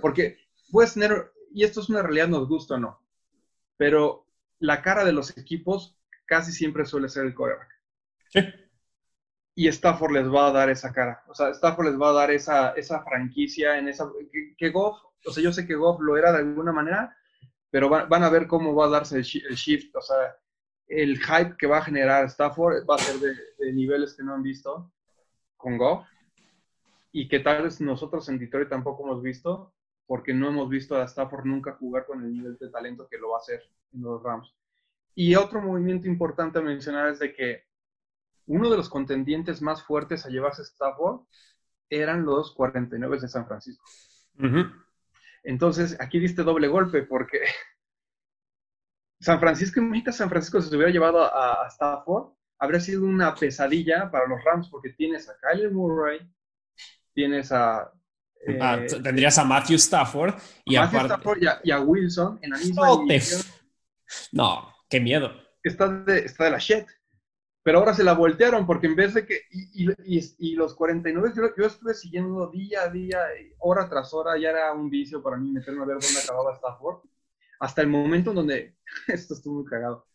Porque 0.00 0.38
puedes 0.70 0.94
tener, 0.94 1.32
y 1.52 1.64
esto 1.64 1.80
es 1.80 1.88
una 1.88 2.02
realidad, 2.02 2.28
nos 2.28 2.48
gusta 2.48 2.74
o 2.74 2.78
no, 2.78 3.00
pero 3.76 4.26
la 4.58 4.82
cara 4.82 5.04
de 5.04 5.12
los 5.12 5.36
equipos 5.36 5.96
casi 6.26 6.52
siempre 6.52 6.86
suele 6.86 7.08
ser 7.08 7.26
el 7.26 7.34
quarterback. 7.34 7.68
Sí. 8.30 8.40
Y 9.56 9.68
Stafford 9.68 10.12
les 10.12 10.26
va 10.26 10.48
a 10.48 10.52
dar 10.52 10.70
esa 10.70 10.92
cara. 10.92 11.22
O 11.28 11.34
sea, 11.34 11.50
Stafford 11.50 11.86
les 11.86 12.00
va 12.00 12.10
a 12.10 12.14
dar 12.14 12.30
esa, 12.30 12.70
esa 12.70 13.02
franquicia 13.04 13.78
en 13.78 13.88
esa... 13.88 14.10
Que, 14.58 14.70
Goff, 14.70 14.98
o 15.26 15.30
sea, 15.30 15.44
yo 15.44 15.52
sé 15.52 15.66
que 15.66 15.76
Goff 15.76 16.00
lo 16.00 16.16
era 16.16 16.32
de 16.32 16.38
alguna 16.38 16.72
manera, 16.72 17.16
pero 17.70 17.88
van 17.88 18.22
a 18.22 18.30
ver 18.30 18.46
cómo 18.46 18.74
va 18.74 18.86
a 18.86 18.90
darse 18.90 19.16
el, 19.16 19.22
shift. 19.22 19.94
O 19.94 20.00
sea, 20.00 20.36
el 20.88 21.18
hype 21.18 21.56
que 21.58 21.66
va 21.66 21.78
a 21.78 21.84
generar 21.84 22.24
Stafford 22.26 22.84
va 22.88 22.96
a 22.96 22.98
ser 22.98 23.16
de, 23.18 23.72
niveles 23.72 24.14
que 24.14 24.22
no 24.22 24.34
han 24.34 24.42
visto 24.42 24.92
con 25.56 25.78
Goff 25.78 26.06
y 27.12 27.28
que 27.28 27.40
tal 27.40 27.62
vez 27.62 27.80
nosotros 27.80 28.28
en 28.28 28.38
Detroit 28.38 28.68
tampoco 28.68 29.04
hemos 29.04 29.22
visto 29.22 29.72
porque 30.06 30.34
no 30.34 30.48
hemos 30.48 30.68
visto 30.68 30.96
a 30.96 31.04
Stafford 31.04 31.46
nunca 31.46 31.72
jugar 31.72 32.04
con 32.06 32.22
el 32.22 32.32
nivel 32.32 32.58
de 32.58 32.68
talento 32.68 33.08
que 33.08 33.18
lo 33.18 33.30
va 33.30 33.36
a 33.36 33.40
hacer 33.40 33.62
en 33.92 34.02
los 34.02 34.22
Rams. 34.22 34.54
Y 35.14 35.34
otro 35.36 35.62
movimiento 35.62 36.08
importante 36.08 36.58
a 36.58 36.62
mencionar 36.62 37.08
es 37.08 37.20
de 37.20 37.32
que 37.32 37.64
uno 38.46 38.68
de 38.68 38.76
los 38.76 38.90
contendientes 38.90 39.62
más 39.62 39.82
fuertes 39.82 40.26
a 40.26 40.28
llevarse 40.28 40.62
Stafford 40.62 41.22
eran 41.88 42.24
los 42.24 42.52
49 42.54 43.20
de 43.20 43.28
San 43.28 43.46
Francisco. 43.46 43.84
Entonces, 45.44 45.96
aquí 46.00 46.18
diste 46.18 46.42
doble 46.42 46.68
golpe 46.68 47.02
porque 47.02 47.40
San 49.24 49.40
Francisco, 49.40 49.80
imagínate 49.80 50.12
San 50.12 50.28
Francisco 50.28 50.60
se 50.60 50.76
hubiera 50.76 50.92
llevado 50.92 51.24
a, 51.24 51.66
Stafford, 51.68 52.34
habría 52.58 52.78
sido 52.78 53.06
una 53.06 53.34
pesadilla 53.34 54.10
para 54.10 54.26
los 54.26 54.44
Rams 54.44 54.68
porque 54.68 54.90
tienes 54.90 55.26
a 55.30 55.36
Kyler 55.40 55.72
Murray, 55.72 56.20
tienes 57.14 57.50
a... 57.50 57.90
Ah, 58.60 58.76
eh, 58.78 58.86
tendrías 59.02 59.38
a 59.38 59.44
Matthew 59.44 59.76
Stafford 59.76 60.34
y, 60.66 60.76
a, 60.76 60.84
Stafford 60.84 61.38
y, 61.62 61.70
a, 61.70 61.80
Wilson 61.80 62.38
en 62.42 62.50
la 62.50 62.58
misma 62.58 62.86
No, 64.32 64.74
qué 64.90 65.00
miedo. 65.00 65.32
Está 65.62 65.88
de, 65.88 66.18
está 66.18 66.44
de 66.44 66.50
la 66.50 66.58
shit. 66.58 66.84
Pero 67.62 67.78
ahora 67.78 67.94
se 67.94 68.04
la 68.04 68.12
voltearon 68.12 68.66
porque 68.66 68.88
en 68.88 68.94
vez 68.94 69.14
de 69.14 69.24
que... 69.24 69.40
Y, 69.50 69.88
y, 70.38 70.54
los 70.54 70.74
49, 70.74 71.32
yo, 71.34 71.42
yo, 71.56 71.66
estuve 71.66 71.94
siguiendo 71.94 72.50
día 72.50 72.82
a 72.82 72.90
día, 72.90 73.20
hora 73.60 73.88
tras 73.88 74.12
hora, 74.12 74.36
ya 74.36 74.50
era 74.50 74.74
un 74.74 74.90
vicio 74.90 75.22
para 75.22 75.38
mí 75.38 75.50
meterme 75.50 75.82
a 75.82 75.86
ver 75.86 75.96
dónde 75.98 76.20
acababa 76.20 76.52
Stafford. 76.56 76.98
Hasta 77.60 77.82
el 77.82 77.88
momento 77.88 78.30
en 78.30 78.36
donde... 78.36 78.74
esto 79.08 79.34
estuvo 79.34 79.54
muy 79.60 79.64
cagado. 79.64 80.06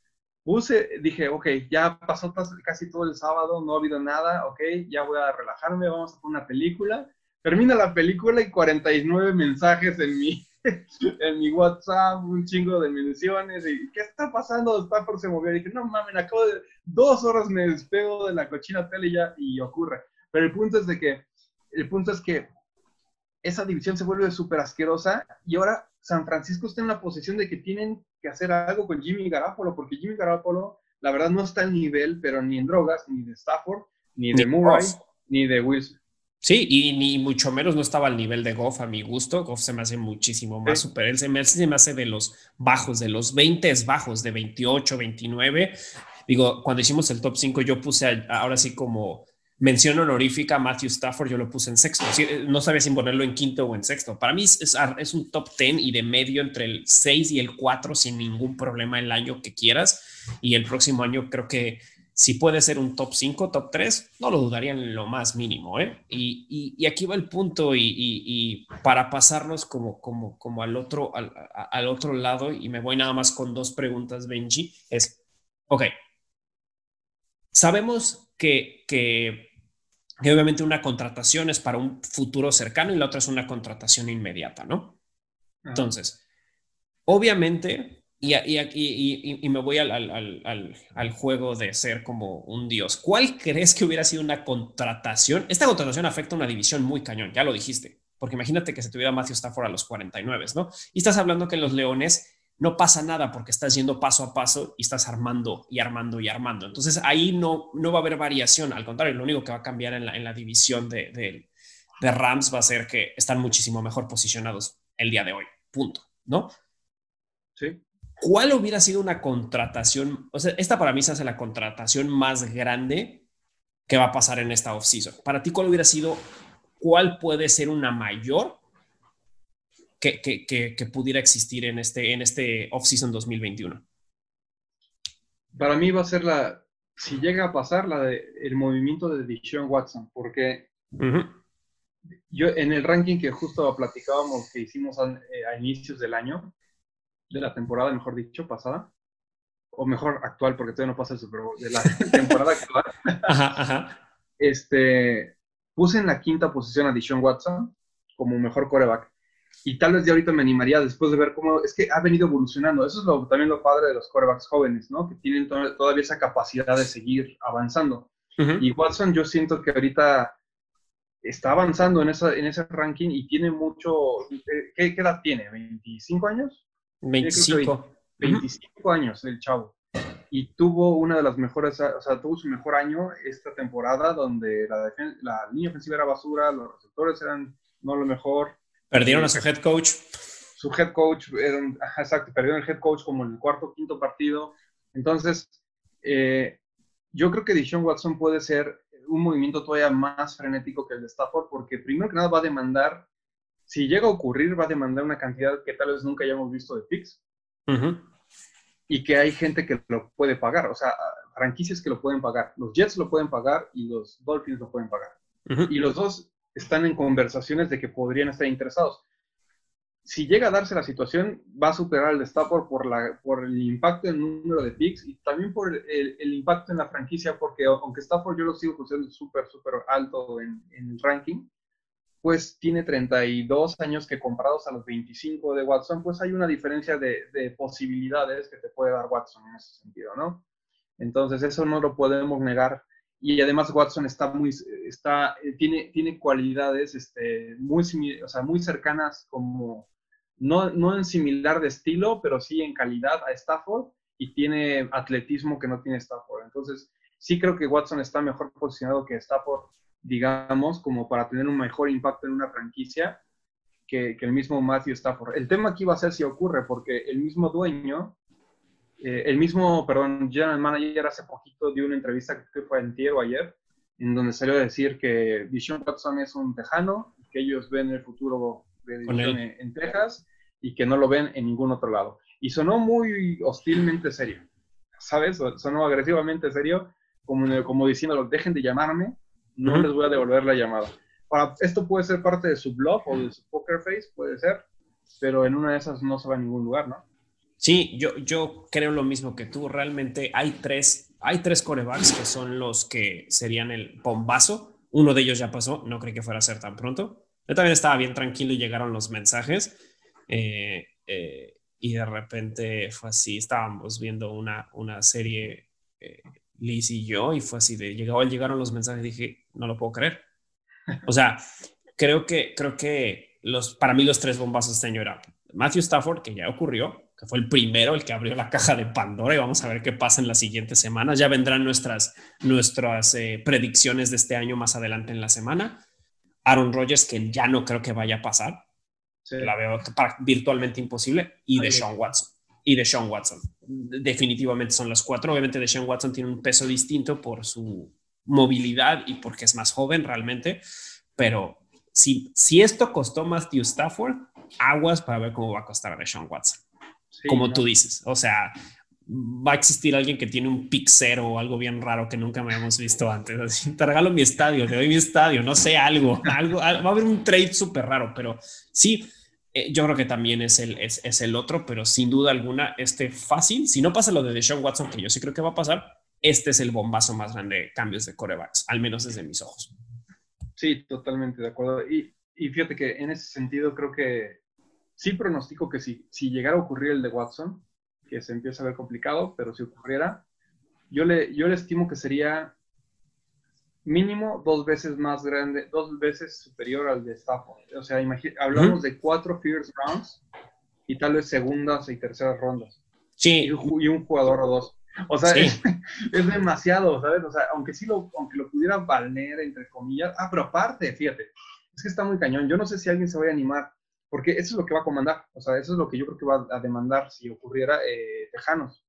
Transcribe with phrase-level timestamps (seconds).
[0.43, 2.33] Puse, dije, ok, ya pasó
[2.63, 6.21] casi todo el sábado, no ha habido nada, ok, ya voy a relajarme, vamos a
[6.21, 7.09] poner una película.
[7.43, 10.47] Termina la película y 49 mensajes en mi,
[11.19, 14.83] en mi WhatsApp, un chingo de menciones, y ¿qué está pasando?
[14.85, 18.49] Stafford se movió, y dije, no mames, acabo de, dos horas me despego de la
[18.49, 20.01] cochina tele y ya, y ocurre.
[20.31, 21.25] Pero el punto es de que,
[21.71, 22.49] el punto es que
[23.41, 27.49] esa división se vuelve súper asquerosa, y ahora San Francisco está en la posición de
[27.49, 31.61] que tienen que hacer algo con Jimmy Garapolo, porque Jimmy Garapolo, la verdad, no está
[31.61, 33.83] al nivel, pero ni en drogas, ni de Stafford,
[34.15, 34.85] ni de Murray,
[35.27, 35.99] ni de Wilson.
[36.41, 39.43] Sí, y ni mucho menos no estaba al nivel de Goff a mi gusto.
[39.43, 41.05] Goff se me hace muchísimo más super.
[41.05, 44.31] Él se me, hace, se me hace de los bajos, de los 20 bajos, de
[44.31, 45.73] 28, 29.
[46.29, 49.25] Digo, cuando hicimos el top 5, yo puse ahora sí como
[49.59, 52.05] mención honorífica a Matthew Stafford, yo lo puse en sexto.
[52.47, 54.17] No sabía si ponerlo en quinto o en sexto.
[54.17, 57.55] Para mí es, es un top 10 y de medio entre el 6 y el
[57.55, 60.01] 4 sin ningún problema el año que quieras.
[60.41, 61.79] Y el próximo año creo que
[62.19, 65.79] si puede ser un top 5, top 3, no lo dudaría en lo más mínimo.
[65.79, 66.03] ¿eh?
[66.09, 72.11] Y, aquí va el punto y, para pasarnos como, como, como al, otro, al, otro
[72.11, 75.23] lado, y me voy nada más con dos preguntas, Benji, es,
[75.67, 75.83] ok,
[77.53, 79.48] sabemos que, que,
[80.21, 84.09] que obviamente una contratación es para un futuro cercano y la otra es una contratación
[84.09, 84.99] inmediata, ¿no?
[85.63, 86.25] Entonces,
[87.05, 92.67] obviamente y, y, y, me voy al, al, al, al, juego de ser como un
[92.67, 92.97] dios.
[92.97, 95.45] ¿Cuál crees que hubiera sido una contratación?
[95.47, 98.91] Esta contratación afecta a una división muy cañón, ya lo dijiste, porque imagínate que se
[98.91, 100.69] tuviera Matthew Stafford a los 49, ¿no?
[100.91, 104.75] Y estás hablando que los Leones no pasa nada porque estás yendo paso a paso
[104.77, 106.65] y estás armando y armando y armando.
[106.65, 109.63] Entonces ahí no, no va a haber variación, al contrario, lo único que va a
[109.63, 111.49] cambiar en la, en la división de, de,
[112.01, 116.01] de Rams va a ser que están muchísimo mejor posicionados el día de hoy, punto,
[116.25, 116.51] ¿no?
[117.55, 117.81] Sí.
[118.21, 120.29] ¿Cuál hubiera sido una contratación?
[120.33, 123.25] O sea, esta para mí se hace la contratación más grande
[123.87, 125.15] que va a pasar en esta offseason.
[125.23, 126.17] Para ti, ¿cuál hubiera sido,
[126.77, 128.58] cuál puede ser una mayor
[129.99, 133.83] que, que, que, pudiera existir en este, en este offseason 2021?
[135.57, 136.63] Para mí va a ser la,
[136.95, 140.69] si llega a pasar, la de, el movimiento de Deshaun Watson, porque
[142.29, 146.53] yo en el ranking que justo platicábamos que hicimos eh, a, inicios del año,
[147.29, 148.91] de la temporada, mejor dicho, pasada,
[149.71, 151.81] o mejor actual, porque todavía no pasa eso, pero de la
[152.11, 153.97] temporada actual,
[154.37, 155.37] Este,
[155.73, 157.75] puse en la quinta posición a Dishon Watson
[158.15, 159.11] como mejor coreback.
[159.65, 162.27] Y tal vez ya ahorita me animaría después de ver cómo es que ha venido
[162.27, 162.85] evolucionando.
[162.85, 165.07] Eso es lo, también lo padre de los corebacks jóvenes, ¿no?
[165.09, 168.09] Que tienen todavía esa capacidad de seguir avanzando.
[168.61, 170.33] Y Watson yo siento que ahorita
[171.21, 173.91] está avanzando en, esa, en ese ranking y tiene mucho...
[174.75, 175.49] ¿Qué, edad tiene?
[175.51, 176.65] ¿25 años?
[177.01, 177.95] 25.
[178.17, 179.75] 25 años el chavo.
[180.29, 184.67] Y tuvo una de las mejores, o sea, tuvo su mejor año esta temporada donde
[184.69, 188.58] la, la línea ofensiva era basura, los receptores eran no lo mejor.
[188.89, 189.89] Perdieron a su head coach.
[190.55, 191.29] Su head coach,
[191.97, 194.53] exacto, perdieron el head coach como en el cuarto o quinto partido.
[194.93, 195.49] Entonces,
[196.01, 196.59] eh,
[197.11, 201.07] yo creo que Dishon Watson puede ser un movimiento todavía más frenético que el de
[201.07, 203.07] Stafford, porque primero que nada va a demandar,
[203.63, 206.75] si llega a ocurrir, va a demandar una cantidad que tal vez nunca hayamos visto
[206.75, 207.21] de picks.
[208.87, 210.91] Y que hay gente que lo puede pagar, o sea,
[211.35, 212.53] franquicias que lo pueden pagar.
[212.57, 215.09] Los Jets lo pueden pagar y los Dolphins lo pueden pagar.
[215.69, 219.03] Y los dos están en conversaciones de que podrían estar interesados.
[220.03, 223.61] Si llega a darse la situación, va a superar de Stafford por, la, por el
[223.61, 227.65] impacto en el número de picks y también por el, impacto en la franquicia, porque
[227.65, 231.47] aunque Stafford yo lo sigo considerando súper, súper alto en, el ranking,
[232.21, 236.97] pues tiene 32 años que comparados a los 25 de Watson, pues hay una diferencia
[236.97, 240.43] de, de, posibilidades que te puede dar Watson en ese sentido, ¿no?
[240.97, 242.83] Entonces eso no lo podemos negar
[243.21, 244.49] y además Watson está muy,
[244.85, 247.83] está, eh, tiene, tiene cualidades este, muy,
[248.21, 249.89] o sea, muy cercanas como,
[250.37, 255.59] no, no en similar de estilo, pero sí en calidad a Stafford y tiene atletismo
[255.59, 256.45] que no tiene Stafford.
[256.45, 259.65] Entonces, sí creo que Watson está mejor posicionado que Stafford,
[260.01, 263.21] digamos, como para tener un mejor impacto en una franquicia
[263.85, 265.35] que, que el mismo Matthew Stafford.
[265.35, 268.17] El tema aquí va a ser si ocurre, porque el mismo dueño
[269.01, 273.21] eh, el mismo, perdón, general manager hace poquito dio una entrevista que fue en o
[273.21, 273.55] ayer,
[273.97, 278.01] en donde salió a decir que Vision Watson es un tejano, que ellos ven el
[278.01, 280.27] futuro de en, Texas
[280.61, 282.19] y que no lo ven en ningún otro lado.
[282.41, 284.41] Y sonó muy hostilmente serio,
[284.97, 285.41] ¿sabes?
[285.57, 286.93] Sonó agresivamente serio,
[287.25, 289.15] como, como diciéndolo, dejen de llamarme,
[289.55, 290.89] no les voy a devolver la llamada.
[291.59, 294.65] Esto puede ser parte de su blog o de su poker face, puede ser,
[295.21, 297.08] pero en una de esas no se va a ningún lugar, ¿no?
[297.59, 299.67] Sí, yo, yo creo lo mismo que tú.
[299.67, 304.79] Realmente hay tres, hay tres corebacks que son los que serían el bombazo.
[304.91, 307.25] Uno de ellos ya pasó, no creí que fuera a ser tan pronto.
[307.45, 309.77] Yo también estaba bien tranquilo y llegaron los mensajes.
[310.29, 315.67] Eh, eh, y de repente fue así, estábamos viendo una, una serie,
[315.99, 316.21] eh,
[316.59, 319.91] Liz y yo, y fue así de, llegó, llegaron los mensajes dije, no lo puedo
[319.91, 320.21] creer.
[321.07, 321.37] O sea,
[321.97, 325.19] creo que, creo que los, para mí los tres bombazos este año eran
[325.53, 328.85] Matthew Stafford, que ya ocurrió, que fue el primero, el que abrió la caja de
[328.85, 331.19] Pandora y vamos a ver qué pasa en las siguientes semanas.
[331.19, 335.85] Ya vendrán nuestras, nuestras eh, predicciones de este año más adelante en la semana.
[336.45, 338.63] Aaron Rodgers, que ya no creo que vaya a pasar.
[339.31, 339.79] La veo
[340.19, 341.41] virtualmente imposible.
[341.45, 342.29] Y de Sean Watson.
[342.63, 343.39] Y de Sean Watson.
[343.59, 345.33] Definitivamente son las cuatro.
[345.33, 347.93] Obviamente de Sean Watson tiene un peso distinto por su
[348.25, 350.61] movilidad y porque es más joven realmente.
[351.17, 351.59] Pero
[351.91, 354.15] si, si esto costó Matthew Stafford,
[354.57, 356.29] aguas para ver cómo va a costar a de Sean
[357.27, 358.01] Como tú dices.
[358.05, 358.51] O sea,
[359.09, 362.53] va a existir alguien que tiene un pixero o algo bien raro que nunca me
[362.53, 363.69] habíamos visto antes.
[363.75, 367.03] te regalo mi estadio, te doy mi estadio, no sé, algo, algo, va a haber
[367.03, 368.37] un trade súper raro, pero
[368.71, 369.09] sí,
[369.53, 372.75] eh, yo creo que también es el, es, es, el otro, pero sin duda alguna,
[372.77, 375.49] este fácil, si no pasa lo de Deshaun Watson, que yo sí creo que va
[375.49, 375.85] a pasar,
[376.21, 379.73] este es el bombazo más grande de cambios de corebacks, al menos desde mis ojos.
[380.55, 381.89] Sí, totalmente de acuerdo.
[381.89, 384.41] Y, y fíjate que en ese sentido creo que
[384.99, 387.63] sí pronostico que si, si llegara a ocurrir el de Watson,
[388.05, 390.25] que se empieza a ver complicado, pero si ocurriera,
[390.89, 392.53] yo le, yo le estimo que sería
[393.85, 397.61] mínimo dos veces más grande, dos veces superior al de Stafford.
[397.77, 398.05] O sea,
[398.41, 400.21] hablamos de cuatro first rounds
[400.85, 402.83] y tal vez segundas y terceras rondas.
[403.15, 403.45] Sí.
[403.45, 403.51] Y,
[403.87, 404.75] un jugador o dos.
[405.07, 405.61] O sea, es,
[406.11, 407.23] demasiado, ¿sabes?
[407.23, 410.13] O sea, aunque sí lo, aunque lo pudiera valer, entre comillas.
[410.19, 411.23] Ah, pero aparte, fíjate,
[411.73, 412.49] es que está muy cañón.
[412.49, 413.78] Yo no sé si alguien se va a animar
[414.09, 416.05] porque eso es lo que va a comandar, o sea, eso es lo que yo
[416.05, 418.83] creo que va a demandar si ocurriera eh, Tejanos.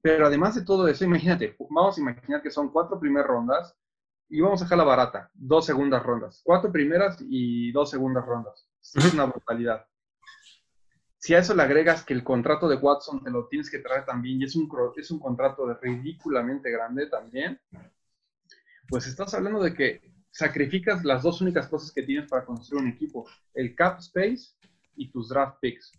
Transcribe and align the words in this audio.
Pero 0.00 0.26
además 0.26 0.54
de 0.54 0.64
todo 0.64 0.88
eso, 0.88 1.04
imagínate, 1.04 1.56
vamos 1.70 1.98
a 1.98 2.00
imaginar 2.00 2.42
que 2.42 2.50
son 2.50 2.70
cuatro 2.70 2.98
primeras 2.98 3.28
rondas 3.28 3.76
y 4.28 4.40
vamos 4.40 4.60
a 4.60 4.64
dejar 4.64 4.78
la 4.78 4.84
barata, 4.84 5.30
dos 5.34 5.66
segundas 5.66 6.02
rondas, 6.02 6.40
cuatro 6.44 6.70
primeras 6.70 7.18
y 7.20 7.72
dos 7.72 7.90
segundas 7.90 8.24
rondas. 8.24 8.68
Es 8.80 9.12
una 9.12 9.24
brutalidad. 9.24 9.86
Si 11.18 11.34
a 11.34 11.40
eso 11.40 11.54
le 11.54 11.62
agregas 11.62 12.04
que 12.04 12.14
el 12.14 12.22
contrato 12.22 12.68
de 12.68 12.76
Watson 12.76 13.22
te 13.24 13.30
lo 13.30 13.48
tienes 13.48 13.70
que 13.70 13.80
traer 13.80 14.04
también 14.04 14.40
y 14.40 14.44
es 14.44 14.54
un, 14.54 14.70
es 14.96 15.10
un 15.10 15.18
contrato 15.18 15.66
de 15.66 15.74
ridículamente 15.74 16.70
grande 16.70 17.08
también, 17.08 17.60
pues 18.88 19.06
estás 19.06 19.34
hablando 19.34 19.60
de 19.60 19.74
que 19.74 20.00
sacrificas 20.38 21.04
las 21.04 21.24
dos 21.24 21.40
únicas 21.40 21.66
cosas 21.66 21.90
que 21.90 22.04
tienes 22.04 22.30
para 22.30 22.44
construir 22.44 22.84
un 22.84 22.90
equipo, 22.90 23.28
el 23.54 23.74
cap 23.74 23.98
space 23.98 24.54
y 24.94 25.10
tus 25.10 25.30
draft 25.30 25.58
picks. 25.60 25.90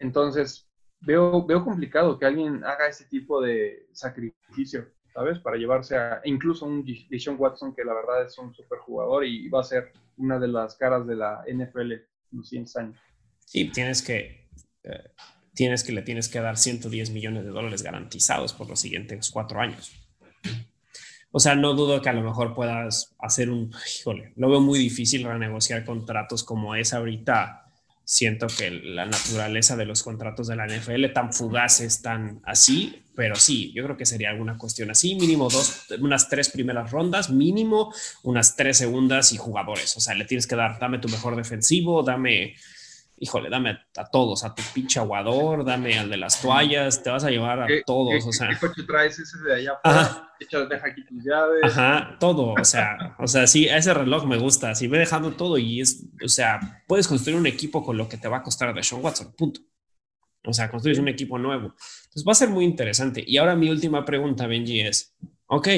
Entonces, 0.00 0.68
veo, 1.00 1.46
veo 1.46 1.64
complicado 1.64 2.18
que 2.18 2.26
alguien 2.26 2.64
haga 2.64 2.88
ese 2.88 3.04
tipo 3.04 3.40
de 3.40 3.86
sacrificio, 3.92 4.88
¿sabes? 5.14 5.38
Para 5.38 5.58
llevarse 5.58 5.96
a 5.96 6.20
incluso 6.24 6.66
un 6.66 6.84
Deshaun 6.84 7.36
Watson, 7.38 7.72
que 7.72 7.84
la 7.84 7.94
verdad 7.94 8.26
es 8.26 8.36
un 8.36 8.52
super 8.52 8.80
jugador 8.80 9.24
y 9.24 9.48
va 9.48 9.60
a 9.60 9.64
ser 9.64 9.92
una 10.16 10.40
de 10.40 10.48
las 10.48 10.74
caras 10.74 11.06
de 11.06 11.14
la 11.14 11.44
NFL 11.46 11.92
en 11.92 12.06
los 12.32 12.48
100 12.48 12.64
años. 12.78 13.00
Sí, 13.46 13.70
tienes 13.70 14.02
que, 14.02 14.48
eh, 14.82 15.10
tienes 15.54 15.84
que 15.84 15.92
le 15.92 16.02
tienes 16.02 16.28
que 16.28 16.40
dar 16.40 16.56
110 16.56 17.10
millones 17.10 17.44
de 17.44 17.50
dólares 17.50 17.84
garantizados 17.84 18.52
por 18.52 18.68
los 18.68 18.80
siguientes 18.80 19.30
cuatro 19.30 19.60
años. 19.60 20.09
O 21.32 21.40
sea, 21.40 21.54
no 21.54 21.74
dudo 21.74 22.02
que 22.02 22.08
a 22.08 22.12
lo 22.12 22.22
mejor 22.22 22.54
puedas 22.54 23.14
hacer 23.18 23.50
un, 23.50 23.72
híjole, 23.98 24.32
lo 24.36 24.50
veo 24.50 24.60
muy 24.60 24.78
difícil 24.78 25.24
renegociar 25.24 25.84
contratos 25.84 26.42
como 26.42 26.74
es 26.74 26.92
ahorita. 26.92 27.66
Siento 28.04 28.48
que 28.48 28.70
la 28.72 29.06
naturaleza 29.06 29.76
de 29.76 29.86
los 29.86 30.02
contratos 30.02 30.48
de 30.48 30.56
la 30.56 30.66
NFL 30.66 31.12
tan 31.12 31.32
fugaces, 31.32 32.02
tan 32.02 32.40
así, 32.44 33.04
pero 33.14 33.36
sí, 33.36 33.72
yo 33.72 33.84
creo 33.84 33.96
que 33.96 34.06
sería 34.06 34.30
alguna 34.30 34.58
cuestión 34.58 34.90
así, 34.90 35.14
mínimo 35.14 35.48
dos, 35.48 35.86
unas 36.00 36.28
tres 36.28 36.48
primeras 36.48 36.90
rondas, 36.90 37.30
mínimo 37.30 37.94
unas 38.24 38.56
tres 38.56 38.78
segundas 38.78 39.32
y 39.32 39.36
jugadores. 39.36 39.96
O 39.96 40.00
sea, 40.00 40.14
le 40.14 40.24
tienes 40.24 40.48
que 40.48 40.56
dar, 40.56 40.80
dame 40.80 40.98
tu 40.98 41.08
mejor 41.08 41.36
defensivo, 41.36 42.02
dame 42.02 42.56
híjole, 43.20 43.50
dame 43.50 43.78
a, 43.96 44.10
todos, 44.10 44.44
a 44.44 44.54
tu 44.54 44.62
pinche 44.74 44.98
aguador, 44.98 45.64
dame 45.64 45.98
al 45.98 46.08
de 46.08 46.16
las 46.16 46.40
toallas, 46.40 47.02
te 47.02 47.10
vas 47.10 47.22
a 47.22 47.30
llevar 47.30 47.62
a 47.62 47.66
todos, 47.86 48.26
o 48.26 48.32
sea. 48.32 48.48
¿Qué 48.48 48.66
coche 48.66 48.82
traes 48.84 49.18
ese 49.18 49.38
de 49.46 49.54
allá? 49.56 49.78
Ajá. 49.84 50.32
deja 50.40 50.86
aquí 50.86 51.04
tus 51.04 51.22
llaves. 51.22 51.60
Ajá, 51.62 52.16
todo, 52.18 52.54
o 52.58 52.64
sea, 52.64 53.14
o 53.18 53.26
sea, 53.26 53.46
sí, 53.46 53.66
ese 53.66 53.92
reloj 53.92 54.24
me 54.24 54.38
gusta, 54.38 54.74
si 54.74 54.88
ve 54.88 54.98
dejando 54.98 55.32
todo 55.32 55.58
y 55.58 55.82
es, 55.82 56.06
o 56.24 56.28
sea, 56.28 56.82
puedes 56.88 57.06
construir 57.06 57.38
un 57.38 57.46
equipo 57.46 57.84
con 57.84 57.98
lo 57.98 58.08
que 58.08 58.16
te 58.16 58.26
va 58.26 58.38
a 58.38 58.42
costar 58.42 58.74
de 58.74 58.82
Sean 58.82 59.04
Watson, 59.04 59.34
punto. 59.36 59.60
O 60.46 60.54
sea, 60.54 60.70
construyes 60.70 60.98
un 60.98 61.08
equipo 61.08 61.38
nuevo. 61.38 61.74
Entonces 62.04 62.24
va 62.26 62.32
a 62.32 62.34
ser 62.34 62.48
muy 62.48 62.64
interesante. 62.64 63.22
Y 63.26 63.36
ahora 63.36 63.54
mi 63.54 63.68
última 63.68 64.02
pregunta, 64.06 64.46
Benji, 64.46 64.80
es, 64.80 65.14
ok, 65.46 65.68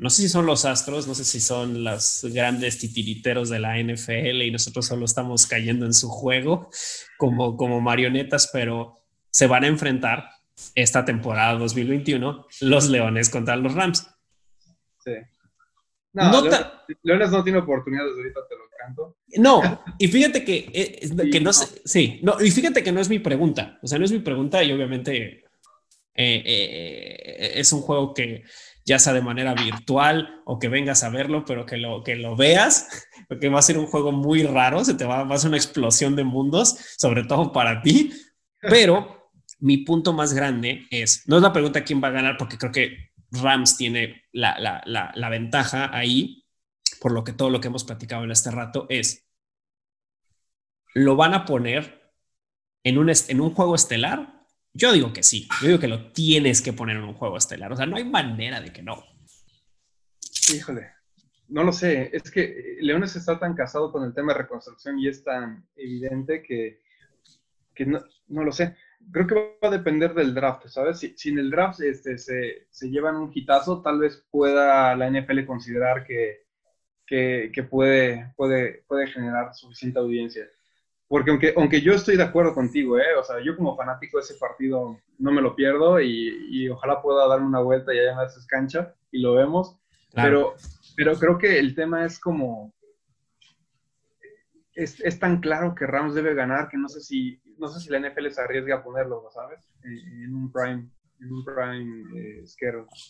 no 0.00 0.08
sé 0.08 0.22
si 0.22 0.28
son 0.30 0.46
los 0.46 0.64
astros, 0.64 1.06
no 1.06 1.14
sé 1.14 1.24
si 1.24 1.40
son 1.40 1.84
los 1.84 2.24
grandes 2.32 2.78
titiriteros 2.78 3.50
de 3.50 3.58
la 3.58 3.78
NFL 3.78 4.42
y 4.42 4.50
nosotros 4.50 4.86
solo 4.86 5.04
estamos 5.04 5.46
cayendo 5.46 5.84
en 5.84 5.92
su 5.92 6.08
juego 6.08 6.70
como, 7.18 7.54
como 7.56 7.82
marionetas, 7.82 8.48
pero 8.50 9.04
se 9.30 9.46
van 9.46 9.64
a 9.64 9.66
enfrentar 9.66 10.30
esta 10.74 11.04
temporada 11.04 11.58
2021 11.58 12.46
los 12.62 12.88
Leones 12.88 13.28
contra 13.28 13.56
los 13.56 13.74
Rams. 13.74 14.08
Sí. 15.04 15.12
No, 16.14 16.42
Leones, 17.02 17.30
no 17.30 17.44
tiene 17.44 17.58
oportunidades, 17.58 18.12
ahorita 18.16 18.40
te 18.48 18.56
lo 18.56 18.62
canto. 18.78 19.16
No, 19.36 19.84
y 19.98 20.08
fíjate 20.08 20.44
que, 20.44 20.70
eh, 20.72 21.10
que 21.30 21.40
no, 21.40 21.52
sé, 21.52 21.82
sí, 21.84 22.20
no, 22.22 22.40
y 22.40 22.50
fíjate 22.50 22.82
que 22.82 22.90
no 22.90 23.00
es 23.00 23.10
mi 23.10 23.18
pregunta, 23.18 23.78
o 23.82 23.86
sea, 23.86 23.98
no 23.98 24.06
es 24.06 24.12
mi 24.12 24.20
pregunta 24.20 24.64
y 24.64 24.72
obviamente 24.72 25.44
eh, 26.14 26.42
eh, 26.44 27.52
es 27.56 27.70
un 27.72 27.82
juego 27.82 28.14
que 28.14 28.44
ya 28.90 28.98
sea 28.98 29.12
de 29.12 29.22
manera 29.22 29.54
virtual 29.54 30.42
o 30.44 30.58
que 30.58 30.68
vengas 30.68 31.04
a 31.04 31.10
verlo, 31.10 31.44
pero 31.44 31.64
que 31.64 31.76
lo, 31.76 32.02
que 32.02 32.16
lo 32.16 32.34
veas, 32.34 33.06
porque 33.28 33.48
va 33.48 33.60
a 33.60 33.62
ser 33.62 33.78
un 33.78 33.86
juego 33.86 34.10
muy 34.10 34.42
raro, 34.42 34.84
se 34.84 34.94
te 34.94 35.04
va, 35.04 35.20
a 35.20 35.32
hacer 35.32 35.46
una 35.46 35.58
explosión 35.58 36.16
de 36.16 36.24
mundos, 36.24 36.76
sobre 36.98 37.22
todo 37.22 37.52
para 37.52 37.82
ti, 37.82 38.12
pero 38.60 39.30
mi 39.60 39.78
punto 39.78 40.12
más 40.12 40.34
grande 40.34 40.88
es, 40.90 41.22
no 41.28 41.36
es 41.36 41.42
la 41.42 41.52
pregunta 41.52 41.84
quién 41.84 42.02
va 42.02 42.08
a 42.08 42.10
ganar, 42.10 42.36
porque 42.36 42.58
creo 42.58 42.72
que 42.72 43.12
Rams 43.30 43.76
tiene 43.76 44.24
la, 44.32 44.58
la, 44.58 44.82
la, 44.84 45.12
la 45.14 45.28
ventaja 45.28 45.96
ahí, 45.96 46.44
por 47.00 47.12
lo 47.12 47.22
que 47.22 47.32
todo 47.32 47.48
lo 47.48 47.60
que 47.60 47.68
hemos 47.68 47.84
platicado 47.84 48.24
en 48.24 48.32
este 48.32 48.50
rato 48.50 48.86
es, 48.88 49.24
lo 50.94 51.14
van 51.14 51.34
a 51.34 51.44
poner 51.44 52.12
en 52.82 52.98
un, 52.98 53.08
en 53.08 53.40
un 53.40 53.54
juego 53.54 53.76
estelar 53.76 54.39
yo 54.72 54.92
digo 54.92 55.12
que 55.12 55.22
sí. 55.22 55.48
Yo 55.60 55.68
digo 55.68 55.80
que 55.80 55.88
lo 55.88 56.12
tienes 56.12 56.62
que 56.62 56.72
poner 56.72 56.96
en 56.96 57.04
un 57.04 57.14
juego 57.14 57.36
estelar. 57.36 57.72
O 57.72 57.76
sea, 57.76 57.86
no 57.86 57.96
hay 57.96 58.04
manera 58.04 58.60
de 58.60 58.72
que 58.72 58.82
no. 58.82 59.02
Híjole, 60.54 60.90
no 61.48 61.64
lo 61.64 61.72
sé. 61.72 62.10
Es 62.12 62.30
que 62.30 62.76
Leones 62.80 63.16
está 63.16 63.38
tan 63.38 63.54
casado 63.54 63.90
con 63.90 64.04
el 64.04 64.14
tema 64.14 64.32
de 64.32 64.40
reconstrucción 64.40 64.98
y 64.98 65.08
es 65.08 65.24
tan 65.24 65.66
evidente 65.76 66.42
que, 66.42 66.80
que 67.74 67.86
no, 67.86 68.04
no, 68.28 68.44
lo 68.44 68.52
sé. 68.52 68.76
Creo 69.12 69.26
que 69.26 69.34
va 69.34 69.68
a 69.68 69.70
depender 69.70 70.14
del 70.14 70.34
draft, 70.34 70.66
¿sabes? 70.68 70.98
Si, 70.98 71.28
en 71.30 71.38
el 71.38 71.50
draft 71.50 71.80
este, 71.80 72.18
se, 72.18 72.66
se, 72.70 72.90
llevan 72.90 73.16
un 73.16 73.32
hitazo, 73.34 73.82
tal 73.82 73.98
vez 73.98 74.24
pueda 74.30 74.94
la 74.94 75.10
NFL 75.10 75.46
considerar 75.46 76.04
que, 76.04 76.46
que, 77.06 77.50
que 77.52 77.62
puede, 77.64 78.32
puede, 78.36 78.84
puede 78.86 79.08
generar 79.08 79.54
suficiente 79.54 79.98
audiencia 79.98 80.46
porque 81.10 81.32
aunque, 81.32 81.54
aunque 81.56 81.80
yo 81.80 81.92
estoy 81.92 82.16
de 82.16 82.22
acuerdo 82.22 82.54
contigo, 82.54 82.96
¿eh? 82.96 83.16
o 83.18 83.24
sea, 83.24 83.42
yo 83.44 83.56
como 83.56 83.76
fanático 83.76 84.18
de 84.18 84.22
ese 84.22 84.34
partido 84.34 84.96
no 85.18 85.32
me 85.32 85.42
lo 85.42 85.56
pierdo 85.56 86.00
y, 86.00 86.46
y 86.48 86.68
ojalá 86.68 87.02
pueda 87.02 87.26
darme 87.26 87.48
una 87.48 87.58
vuelta 87.58 87.92
y 87.92 87.98
allá 87.98 88.12
en 88.12 88.26
es 88.28 88.46
cancha 88.46 88.94
y 89.10 89.20
lo 89.20 89.34
vemos, 89.34 89.76
pero, 90.14 90.54
pero 90.96 91.18
creo 91.18 91.36
que 91.36 91.58
el 91.58 91.74
tema 91.74 92.06
es 92.06 92.20
como, 92.20 92.72
es, 94.72 95.00
es, 95.00 95.18
tan 95.18 95.40
claro 95.40 95.74
que 95.74 95.84
Rams 95.84 96.14
debe 96.14 96.32
ganar 96.32 96.68
que 96.68 96.76
no 96.76 96.88
sé 96.88 97.00
si, 97.00 97.40
no 97.58 97.66
sé 97.66 97.80
si 97.80 97.90
la 97.90 97.98
NFL 97.98 98.28
se 98.30 98.42
arriesga 98.42 98.76
a 98.76 98.84
ponerlo, 98.84 99.28
¿sabes? 99.34 99.58
En, 99.82 100.32
un 100.32 100.52
prime. 100.52 100.88
En 101.20 101.32
un 101.32 101.44
prime 101.44 102.04
eh, 102.20 102.44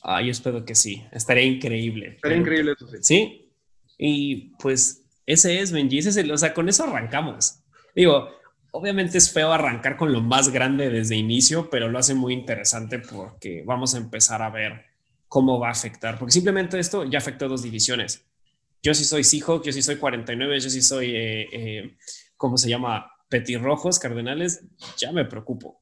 Ah, 0.04 0.22
yo 0.22 0.30
espero 0.30 0.64
que 0.64 0.74
sí. 0.74 1.06
Estaría 1.12 1.44
increíble. 1.44 2.14
Estaría 2.14 2.38
increíble 2.38 2.72
eso 2.72 2.86
sí. 2.88 2.98
Sí. 3.02 3.52
Y 3.98 4.56
pues 4.56 5.04
ese 5.26 5.60
es, 5.60 5.70
Benji. 5.70 5.98
Ese 5.98 6.08
es 6.08 6.16
el, 6.16 6.32
o 6.32 6.38
sea, 6.38 6.54
con 6.54 6.68
eso 6.68 6.84
arrancamos. 6.84 7.59
Digo, 7.94 8.28
obviamente 8.72 9.18
es 9.18 9.32
feo 9.32 9.52
arrancar 9.52 9.96
con 9.96 10.12
lo 10.12 10.20
más 10.20 10.50
grande 10.50 10.90
desde 10.90 11.16
inicio, 11.16 11.70
pero 11.70 11.88
lo 11.88 11.98
hace 11.98 12.14
muy 12.14 12.34
interesante 12.34 12.98
porque 12.98 13.62
vamos 13.66 13.94
a 13.94 13.98
empezar 13.98 14.42
a 14.42 14.50
ver 14.50 14.86
cómo 15.28 15.58
va 15.58 15.68
a 15.68 15.72
afectar, 15.72 16.18
porque 16.18 16.32
simplemente 16.32 16.78
esto 16.78 17.04
ya 17.04 17.18
afectó 17.18 17.48
dos 17.48 17.62
divisiones. 17.62 18.26
Yo 18.82 18.94
sí 18.94 19.04
soy 19.04 19.24
Seahawks, 19.24 19.66
yo 19.66 19.72
sí 19.72 19.82
soy 19.82 19.96
49, 19.96 20.58
yo 20.60 20.70
sí 20.70 20.82
soy, 20.82 21.14
eh, 21.14 21.48
eh, 21.52 21.96
¿cómo 22.36 22.56
se 22.56 22.68
llama? 22.68 23.12
Petirrojos, 23.28 23.98
Cardenales, 23.98 24.64
ya 24.96 25.12
me 25.12 25.24
preocupo. 25.24 25.80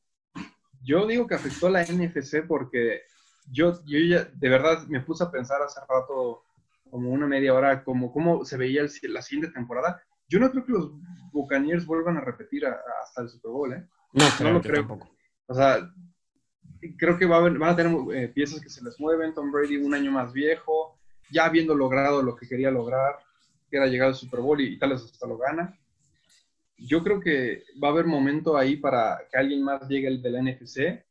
Yo 0.83 1.07
digo 1.07 1.27
que 1.27 1.35
afectó 1.35 1.69
a 1.69 1.71
la 1.71 1.85
NFC 1.85 2.47
porque 2.47 3.03
yo, 3.51 3.83
yo 3.87 3.99
ya 3.99 4.25
de 4.25 4.49
verdad 4.49 4.87
me 4.89 5.01
puse 5.01 5.25
a 5.25 5.31
pensar 5.31 5.63
hace 5.63 5.81
rato, 5.89 6.45
como 6.91 7.11
una 7.11 7.27
media 7.27 7.55
hora, 7.55 7.85
como 7.85 8.13
cómo 8.13 8.45
se 8.45 8.57
veía 8.57 8.83
la 9.03 9.23
siguiente 9.23 9.53
temporada 9.53 10.03
yo 10.29 10.39
no 10.39 10.51
creo 10.51 10.65
que 10.65 10.73
los 10.73 10.93
Buccaneers 11.33 11.87
vuelvan 11.87 12.17
a 12.17 12.21
repetir 12.21 12.67
hasta 12.67 13.23
el 13.23 13.29
Super 13.29 13.51
Bowl, 13.51 13.73
¿eh? 13.73 13.87
No, 14.13 14.25
no 14.43 14.53
lo 14.53 14.63
creo. 14.63 14.87
Tampoco. 14.87 15.11
O 15.47 15.55
sea, 15.55 15.91
creo 16.97 17.19
que 17.19 17.27
van 17.27 17.63
a 17.63 17.77
tener 17.77 17.97
eh, 18.15 18.29
piezas 18.29 18.61
que 18.61 18.69
se 18.69 18.85
les 18.85 18.99
mueven. 19.01 19.35
Tom 19.35 19.51
Brady 19.51 19.77
un 19.77 19.95
año 19.95 20.13
más 20.13 20.33
viejo, 20.33 20.99
ya 21.31 21.47
habiendo 21.47 21.75
logrado 21.75 22.23
lo 22.23 22.37
que 22.37 22.49
quería 22.49 22.71
lograr, 22.71 23.17
que 23.71 23.77
era 23.77 23.87
llegar 23.87 24.09
al 24.09 24.15
Super 24.15 24.41
Bowl 24.41 24.61
y, 24.61 24.79
tal 24.79 24.91
vez 24.91 25.05
hasta 25.05 25.27
lo 25.27 25.39
gana. 25.39 25.79
Yo 26.77 27.03
creo 27.03 27.21
que 27.21 27.65
va 27.83 27.89
a 27.89 27.91
haber 27.91 28.07
momento 28.07 28.57
ahí 28.57 28.77
para 28.77 29.21
que 29.31 29.37
alguien 29.37 29.63
más 29.63 29.89
llegue 29.89 30.09
el 30.09 30.23
del 30.23 30.45
NFC 30.45 31.05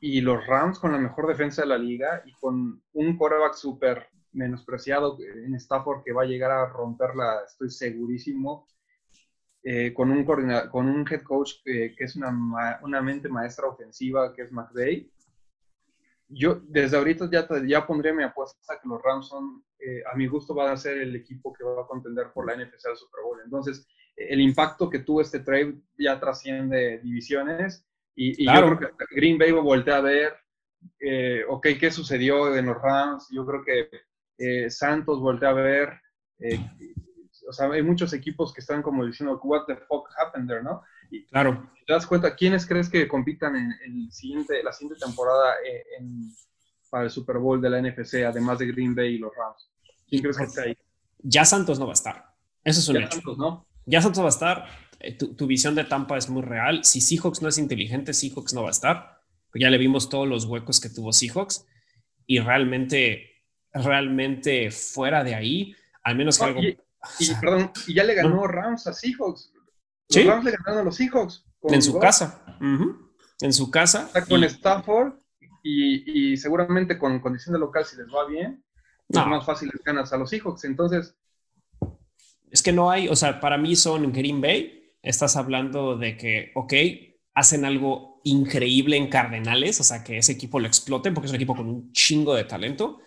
y 0.00 0.20
los 0.20 0.46
Rams 0.46 0.78
con 0.78 0.92
la 0.92 0.98
mejor 0.98 1.26
defensa 1.26 1.62
de 1.62 1.68
la 1.68 1.78
liga 1.78 2.22
y 2.24 2.32
con 2.32 2.82
un 2.92 3.16
quarterback 3.16 3.54
súper 3.54 4.08
menospreciado 4.36 5.18
en 5.20 5.54
Stafford 5.54 6.02
que 6.04 6.12
va 6.12 6.22
a 6.22 6.26
llegar 6.26 6.50
a 6.50 6.66
romperla, 6.66 7.40
estoy 7.46 7.70
segurísimo, 7.70 8.68
eh, 9.62 9.92
con, 9.92 10.10
un 10.10 10.24
con 10.24 10.88
un 10.88 11.04
head 11.10 11.22
coach 11.22 11.54
que, 11.64 11.94
es 11.98 12.14
una, 12.14 12.78
una, 12.82 13.02
mente 13.02 13.28
maestra 13.28 13.66
ofensiva 13.66 14.32
que 14.32 14.42
es 14.42 14.52
McVay. 14.52 15.10
Yo 16.28 16.60
desde 16.68 16.96
ahorita 16.96 17.28
ya, 17.30 17.48
ya 17.66 17.86
pondré 17.86 18.12
mi 18.12 18.22
apuesta 18.22 18.78
que 18.80 18.88
los 18.88 19.02
Rams 19.02 19.26
son, 19.26 19.64
eh, 19.80 20.02
a 20.12 20.16
mi 20.16 20.26
gusto, 20.26 20.54
van 20.54 20.72
a 20.72 20.76
ser 20.76 20.98
el 20.98 21.16
equipo 21.16 21.52
que 21.52 21.64
va 21.64 21.82
a 21.82 21.86
contender 21.86 22.32
por 22.32 22.46
la 22.46 22.54
NFC 22.54 22.86
al 22.86 22.96
Super 22.96 23.22
Bowl. 23.24 23.40
Entonces, 23.44 23.88
el 24.16 24.40
impacto 24.40 24.88
que 24.88 25.00
tuvo 25.00 25.20
este 25.20 25.40
trade 25.40 25.80
ya 25.98 26.18
trasciende 26.20 27.00
divisiones 27.00 27.84
y, 28.14 28.42
y 28.42 28.46
yo 28.46 28.76
creo 28.76 28.96
que 28.96 29.14
Green 29.14 29.36
Bay 29.36 29.52
voltea 29.52 29.98
a 29.98 30.00
ver, 30.00 30.32
eh, 31.00 31.44
ok, 31.48 31.66
¿qué 31.78 31.90
sucedió 31.90 32.54
en 32.56 32.66
los 32.66 32.80
Rams? 32.80 33.28
Yo 33.30 33.44
creo 33.44 33.64
que 33.64 33.88
eh, 34.38 34.70
Santos 34.70 35.20
voltea 35.20 35.50
a 35.50 35.54
ver, 35.54 36.00
eh, 36.38 36.60
o 37.48 37.52
sea, 37.52 37.70
hay 37.70 37.82
muchos 37.82 38.12
equipos 38.12 38.52
que 38.52 38.60
están 38.60 38.82
como 38.82 39.04
diciendo, 39.04 39.40
what 39.42 39.64
the 39.66 39.76
fuck 39.76 40.08
happened 40.18 40.48
there, 40.48 40.62
¿no? 40.62 40.82
Y 41.10 41.24
claro. 41.26 41.70
Te 41.86 41.92
das 41.92 42.06
cuenta, 42.06 42.34
¿quiénes 42.34 42.66
crees 42.66 42.88
que 42.88 43.06
compitan 43.06 43.54
en, 43.54 43.72
el 43.84 44.10
siguiente, 44.10 44.62
la 44.62 44.72
siguiente 44.72 45.04
temporada 45.04 45.54
eh, 45.64 46.02
para 46.90 47.04
el 47.04 47.10
Super 47.10 47.38
Bowl 47.38 47.60
de 47.60 47.70
la 47.70 47.80
NFC, 47.80 48.24
además 48.26 48.58
de 48.58 48.66
Green 48.66 48.94
Bay 48.94 49.14
y 49.14 49.18
los 49.18 49.32
Rams? 49.36 49.70
¿Quién 50.08 50.22
crees 50.22 50.36
que 50.36 50.44
está 50.44 50.62
ahí? 50.62 50.76
Ya 51.18 51.44
Santos 51.44 51.78
no 51.78 51.86
va 51.86 51.92
a 51.92 51.94
estar. 51.94 52.34
Eso 52.64 52.80
es 52.80 52.88
un 52.88 52.96
ya 52.96 53.02
hecho. 53.02 53.16
Santos, 53.16 53.38
¿no? 53.38 53.66
Ya 53.84 54.02
Santos 54.02 54.22
va 54.22 54.26
a 54.26 54.28
estar. 54.30 54.66
Tu, 55.18 55.34
tu, 55.34 55.46
visión 55.46 55.76
de 55.76 55.84
Tampa 55.84 56.16
es 56.16 56.28
muy 56.28 56.42
real. 56.42 56.84
Si 56.84 57.00
Seahawks 57.00 57.42
no 57.42 57.48
es 57.48 57.58
inteligente, 57.58 58.12
Seahawks 58.12 58.54
no 58.54 58.62
va 58.62 58.68
a 58.68 58.72
estar. 58.72 59.22
Ya 59.54 59.70
le 59.70 59.78
vimos 59.78 60.08
todos 60.08 60.26
los 60.26 60.44
huecos 60.44 60.80
que 60.80 60.88
tuvo 60.88 61.12
Seahawks 61.12 61.66
y 62.26 62.40
realmente 62.40 63.35
realmente 63.82 64.70
fuera 64.70 65.22
de 65.24 65.34
ahí, 65.34 65.74
al 66.02 66.16
menos 66.16 66.38
que 66.38 66.44
algo... 66.44 66.60
Y, 67.20 67.34
perdón, 67.40 67.70
y 67.86 67.94
ya 67.94 68.04
le 68.04 68.14
ganó 68.14 68.46
Rams 68.46 68.86
a 68.86 68.92
Seahawks. 68.92 69.52
Los 70.08 70.26
Rams 70.26 70.44
le 70.44 70.50
ganaron 70.52 70.78
a 70.78 70.82
los 70.82 70.96
Seahawks. 70.96 71.44
En 71.62 71.82
su 71.82 71.98
casa. 71.98 72.56
En 73.40 73.52
su 73.52 73.70
casa. 73.70 74.06
Está 74.06 74.24
con 74.24 74.42
Stafford 74.44 75.14
y, 75.62 76.36
seguramente 76.36 76.98
con 76.98 77.20
condición 77.20 77.52
de 77.52 77.60
local, 77.60 77.84
si 77.84 77.96
les 77.96 78.06
va 78.06 78.26
bien, 78.28 78.64
es 79.08 79.26
más 79.26 79.44
fácil 79.46 79.70
ganas 79.84 80.12
a 80.12 80.16
los 80.16 80.30
Seahawks. 80.30 80.64
Entonces. 80.64 81.16
Es 82.50 82.62
que 82.62 82.72
no 82.72 82.90
hay, 82.90 83.08
o 83.08 83.16
sea, 83.16 83.40
para 83.40 83.58
mí 83.58 83.76
son 83.76 84.12
Green 84.12 84.40
Bay. 84.40 84.92
Estás 85.02 85.36
hablando 85.36 85.96
de 85.96 86.16
que, 86.16 86.50
ok, 86.54 86.72
hacen 87.34 87.64
algo 87.64 88.20
increíble 88.24 88.96
en 88.96 89.08
Cardenales, 89.08 89.78
o 89.80 89.84
sea, 89.84 90.02
que 90.02 90.18
ese 90.18 90.32
equipo 90.32 90.58
lo 90.58 90.66
exploten 90.66 91.14
porque 91.14 91.26
es 91.26 91.30
un 91.30 91.36
equipo 91.36 91.54
con 91.54 91.68
un 91.68 91.92
chingo 91.92 92.34
de 92.34 92.44
talento. 92.44 93.00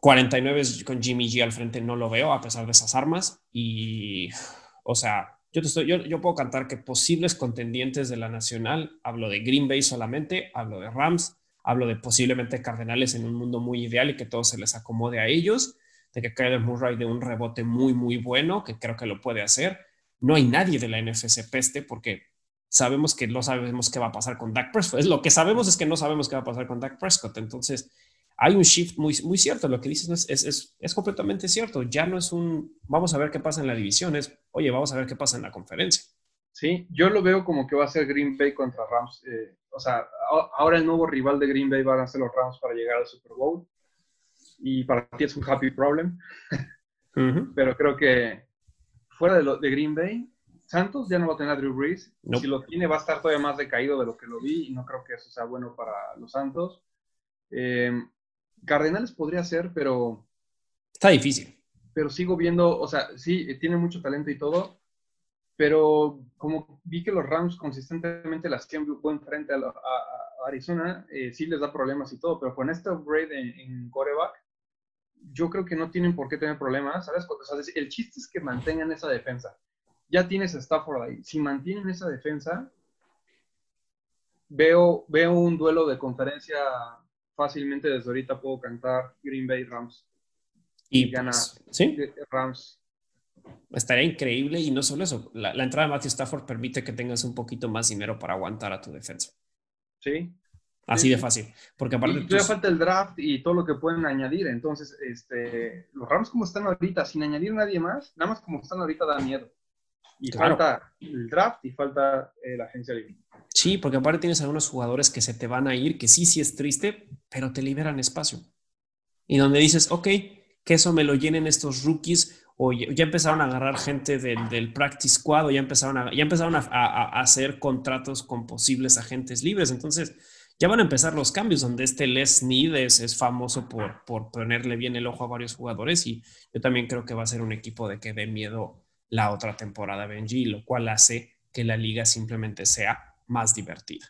49 0.00 0.62
con 0.84 1.02
Jimmy 1.02 1.28
G 1.28 1.42
al 1.42 1.52
frente 1.52 1.80
no 1.80 1.96
lo 1.96 2.10
veo 2.10 2.32
a 2.32 2.40
pesar 2.40 2.64
de 2.64 2.72
esas 2.72 2.94
armas 2.94 3.42
y, 3.52 4.28
o 4.84 4.94
sea, 4.94 5.38
yo, 5.52 5.62
te 5.62 5.68
estoy, 5.68 5.86
yo, 5.86 5.96
yo, 5.98 6.20
puedo 6.20 6.34
cantar 6.34 6.68
que 6.68 6.76
posibles 6.76 7.34
contendientes 7.34 8.08
de 8.08 8.16
la 8.16 8.28
Nacional, 8.28 8.98
hablo 9.02 9.28
de 9.28 9.40
Green 9.40 9.68
Bay 9.68 9.82
solamente, 9.82 10.50
hablo 10.54 10.80
de 10.80 10.90
Rams, 10.90 11.36
hablo 11.64 11.86
de 11.86 11.96
posiblemente 11.96 12.62
Cardenales 12.62 13.14
en 13.14 13.24
un 13.24 13.34
mundo 13.34 13.60
muy 13.60 13.86
ideal 13.86 14.10
y 14.10 14.16
que 14.16 14.26
todo 14.26 14.44
se 14.44 14.58
les 14.58 14.74
acomode 14.74 15.18
a 15.18 15.26
ellos, 15.26 15.76
de 16.14 16.22
que 16.22 16.32
Kyler 16.32 16.60
Murray 16.60 16.96
de 16.96 17.04
un 17.04 17.20
rebote 17.20 17.64
muy, 17.64 17.92
muy 17.92 18.16
bueno, 18.16 18.64
que 18.64 18.78
creo 18.78 18.96
que 18.96 19.06
lo 19.06 19.20
puede 19.20 19.42
hacer. 19.42 19.78
No 20.20 20.34
hay 20.34 20.44
nadie 20.44 20.78
de 20.78 20.88
la 20.88 21.02
NFC 21.02 21.50
peste 21.50 21.82
porque 21.82 22.22
sabemos 22.68 23.14
que 23.14 23.26
no 23.26 23.42
sabemos 23.42 23.90
qué 23.90 23.98
va 23.98 24.06
a 24.06 24.12
pasar 24.12 24.38
con 24.38 24.52
Dak 24.52 24.72
Prescott. 24.72 25.02
Lo 25.02 25.22
que 25.22 25.30
sabemos 25.30 25.68
es 25.68 25.76
que 25.76 25.86
no 25.86 25.96
sabemos 25.96 26.28
qué 26.28 26.36
va 26.36 26.42
a 26.42 26.44
pasar 26.44 26.66
con 26.66 26.80
Dak 26.80 26.98
Prescott. 26.98 27.36
Entonces, 27.38 27.90
hay 28.36 28.54
un 28.54 28.62
shift 28.62 28.98
muy, 28.98 29.14
muy 29.24 29.38
cierto. 29.38 29.68
Lo 29.68 29.80
que 29.80 29.88
dices 29.88 30.26
es, 30.28 30.44
es, 30.44 30.76
es, 30.78 30.94
completamente 30.94 31.48
cierto. 31.48 31.82
Ya 31.82 32.06
no 32.06 32.18
es 32.18 32.32
un, 32.32 32.78
vamos 32.82 33.14
a 33.14 33.18
ver 33.18 33.30
qué 33.30 33.40
pasa 33.40 33.60
en 33.60 33.66
la 33.66 33.74
división, 33.74 34.14
es, 34.16 34.38
oye, 34.50 34.70
vamos 34.70 34.92
a 34.92 34.96
ver 34.96 35.06
qué 35.06 35.16
pasa 35.16 35.36
en 35.36 35.42
la 35.42 35.50
conferencia. 35.50 36.02
Sí, 36.52 36.86
yo 36.90 37.10
lo 37.10 37.22
veo 37.22 37.44
como 37.44 37.66
que 37.66 37.76
va 37.76 37.84
a 37.84 37.88
ser 37.88 38.06
Green 38.06 38.36
Bay 38.36 38.54
contra 38.54 38.84
Rams. 38.90 39.22
Eh, 39.26 39.56
o 39.70 39.78
sea, 39.78 40.06
ahora 40.56 40.78
el 40.78 40.86
nuevo 40.86 41.06
rival 41.06 41.38
de 41.38 41.46
Green 41.46 41.68
Bay 41.68 41.82
van 41.82 42.00
a 42.00 42.06
ser 42.06 42.20
los 42.20 42.30
Rams 42.34 42.58
para 42.60 42.74
llegar 42.74 42.96
al 42.98 43.06
Super 43.06 43.32
Bowl. 43.32 43.66
Y 44.58 44.84
para 44.84 45.06
ti 45.06 45.24
es 45.24 45.36
un 45.36 45.44
happy 45.48 45.70
problem. 45.70 46.18
Pero 47.54 47.76
creo 47.76 47.96
que 47.96 48.46
fuera 49.08 49.36
de, 49.36 49.42
lo, 49.42 49.58
de 49.58 49.70
Green 49.70 49.94
Bay, 49.94 50.30
Santos 50.66 51.08
ya 51.08 51.18
no 51.18 51.28
va 51.28 51.34
a 51.34 51.36
tener 51.36 51.52
a 51.52 51.56
Drew 51.56 51.74
Brees. 51.74 52.12
Si 52.40 52.46
lo 52.46 52.62
tiene, 52.62 52.86
va 52.86 52.96
a 52.96 53.00
estar 53.00 53.20
todavía 53.22 53.42
más 53.42 53.56
decaído 53.56 53.98
de 54.00 54.06
lo 54.06 54.16
que 54.16 54.26
lo 54.26 54.40
vi. 54.40 54.68
Y 54.68 54.72
no 54.72 54.84
creo 54.84 55.04
que 55.04 55.14
eso 55.14 55.30
sea 55.30 55.44
bueno 55.44 55.74
para 55.76 55.92
los 56.16 56.32
Santos. 56.32 56.82
Eh, 57.50 57.92
Cardenales 58.64 59.12
podría 59.12 59.44
ser, 59.44 59.72
pero... 59.74 60.26
Está 60.92 61.08
difícil. 61.10 61.56
Pero 61.92 62.10
sigo 62.10 62.36
viendo, 62.36 62.78
o 62.78 62.88
sea, 62.88 63.16
sí, 63.16 63.58
tiene 63.58 63.76
mucho 63.76 64.02
talento 64.02 64.30
y 64.30 64.38
todo, 64.38 64.78
pero 65.56 66.20
como 66.36 66.80
vi 66.84 67.02
que 67.02 67.12
los 67.12 67.24
Rams 67.24 67.56
consistentemente 67.56 68.48
las 68.48 68.66
hacían 68.66 68.86
buen 69.00 69.20
frente 69.20 69.54
a, 69.54 69.58
Arizona, 70.46 71.04
eh, 71.10 71.32
sí 71.32 71.46
les 71.46 71.58
da 71.58 71.72
problemas 71.72 72.12
y 72.12 72.20
todo, 72.20 72.38
pero 72.38 72.54
con 72.54 72.70
este 72.70 72.88
upgrade 72.88 73.36
en, 73.36 73.58
en 73.58 73.90
coreback, 73.90 74.40
yo 75.32 75.50
creo 75.50 75.64
que 75.64 75.74
no 75.74 75.90
tienen 75.90 76.14
por 76.14 76.28
qué 76.28 76.36
tener 76.36 76.58
problemas, 76.58 77.06
¿sabes? 77.06 77.26
O 77.28 77.44
sea, 77.44 77.58
el 77.74 77.88
chiste 77.88 78.20
es 78.20 78.28
que 78.28 78.40
mantengan 78.40 78.92
esa 78.92 79.08
defensa. 79.08 79.56
Ya 80.08 80.28
tienes 80.28 80.54
a 80.54 80.58
Stafford 80.58 81.02
ahí. 81.02 81.24
Si 81.24 81.40
mantienen 81.40 81.88
esa 81.88 82.08
defensa, 82.08 82.70
veo, 84.48 85.04
veo 85.08 85.32
un 85.32 85.58
duelo 85.58 85.86
de 85.86 85.98
conferencia 85.98 86.56
fácilmente 87.36 87.88
desde 87.88 88.08
ahorita 88.08 88.40
puedo 88.40 88.58
cantar 88.58 89.14
Green 89.22 89.46
Bay 89.46 89.64
Rams. 89.64 90.04
Y, 90.88 91.10
gana 91.10 91.30
pues, 91.30 91.62
¿sí? 91.70 91.96
Rams. 92.30 92.80
Estaría 93.70 94.04
increíble 94.04 94.58
y 94.60 94.70
no 94.70 94.82
solo 94.82 95.04
eso, 95.04 95.30
la, 95.34 95.50
entrada 95.62 95.86
de 95.86 95.94
Matthew 95.94 96.08
Stafford 96.08 96.46
permite 96.46 96.82
que 96.82 96.92
tengas 96.92 97.22
un 97.22 97.34
poquito 97.34 97.68
más 97.68 97.88
dinero 97.88 98.18
para 98.18 98.34
aguantar 98.34 98.72
a 98.72 98.80
tu 98.80 98.90
defensa. 98.90 99.32
Sí. 100.00 100.32
Así 100.86 101.08
de 101.08 101.18
fácil. 101.18 101.46
Porque 101.76 101.96
aparte. 101.96 102.20
Y 102.20 102.26
todavía 102.26 102.46
falta 102.46 102.68
el 102.68 102.78
draft 102.78 103.18
y 103.18 103.42
todo 103.42 103.54
lo 103.54 103.64
que 103.64 103.74
pueden 103.74 104.06
añadir. 104.06 104.46
Entonces, 104.46 104.96
este, 105.00 105.88
los 105.92 106.08
Rams 106.08 106.30
como 106.30 106.44
están 106.44 106.64
ahorita, 106.64 107.04
sin 107.04 107.24
añadir 107.24 107.52
nadie 107.52 107.80
más, 107.80 108.16
nada 108.16 108.30
más 108.30 108.40
como 108.40 108.60
están 108.60 108.80
ahorita 108.80 109.04
da 109.04 109.18
miedo. 109.18 109.50
Y 110.18 110.32
falta 110.32 110.94
el 111.00 111.28
draft 111.28 111.64
y 111.64 111.70
falta 111.72 112.32
eh, 112.42 112.56
la 112.56 112.64
agencia 112.64 112.94
libre. 112.94 113.16
Sí, 113.52 113.78
porque 113.78 113.96
aparte 113.96 114.20
tienes 114.20 114.40
algunos 114.40 114.68
jugadores 114.68 115.10
que 115.10 115.20
se 115.20 115.34
te 115.34 115.46
van 115.46 115.66
a 115.68 115.74
ir, 115.74 115.98
que 115.98 116.08
sí, 116.08 116.26
sí 116.26 116.40
es 116.40 116.56
triste, 116.56 117.08
pero 117.28 117.52
te 117.52 117.62
liberan 117.62 117.98
espacio. 117.98 118.40
Y 119.26 119.38
donde 119.38 119.58
dices, 119.58 119.90
ok, 119.90 120.08
que 120.64 120.74
eso 120.74 120.92
me 120.92 121.04
lo 121.04 121.14
llenen 121.14 121.46
estos 121.46 121.84
rookies, 121.84 122.44
o 122.58 122.72
ya 122.72 123.04
empezaron 123.04 123.40
a 123.40 123.44
agarrar 123.44 123.78
gente 123.78 124.18
del, 124.18 124.72
practice 124.72 125.16
squad, 125.16 125.46
o 125.46 125.50
ya 125.50 125.60
empezaron, 125.60 125.98
a, 125.98 126.14
ya 126.14 126.22
empezaron 126.22 126.54
a, 126.54 127.20
hacer 127.20 127.58
contratos 127.58 128.22
con 128.22 128.46
posibles 128.46 128.96
agentes 128.96 129.42
libres. 129.42 129.70
Entonces, 129.70 130.16
ya 130.58 130.68
van 130.68 130.80
a 130.80 130.82
empezar 130.82 131.14
los 131.14 131.32
cambios, 131.32 131.60
donde 131.60 131.84
este 131.84 132.06
Les 132.06 132.42
Need 132.42 132.74
es, 132.74 133.16
famoso 133.16 133.68
por, 133.68 134.04
por 134.06 134.30
ponerle 134.30 134.76
bien 134.76 134.96
el 134.96 135.06
ojo 135.06 135.24
a 135.24 135.28
varios 135.28 135.54
jugadores, 135.54 136.06
y 136.06 136.22
yo 136.52 136.60
también 136.60 136.86
creo 136.86 137.04
que 137.04 137.14
va 137.14 137.24
a 137.24 137.26
ser 137.26 137.42
un 137.42 137.52
equipo 137.52 137.88
de 137.88 138.00
que 138.00 138.14
dé 138.14 138.26
miedo 138.26 138.85
la 139.08 139.30
otra 139.30 139.56
temporada 139.56 140.06
Benji, 140.06 140.46
lo 140.46 140.64
cual 140.64 140.88
hace 140.88 141.36
que 141.52 141.64
la 141.64 141.76
liga 141.76 142.04
simplemente 142.04 142.66
sea 142.66 143.14
más 143.26 143.54
divertida. 143.54 144.06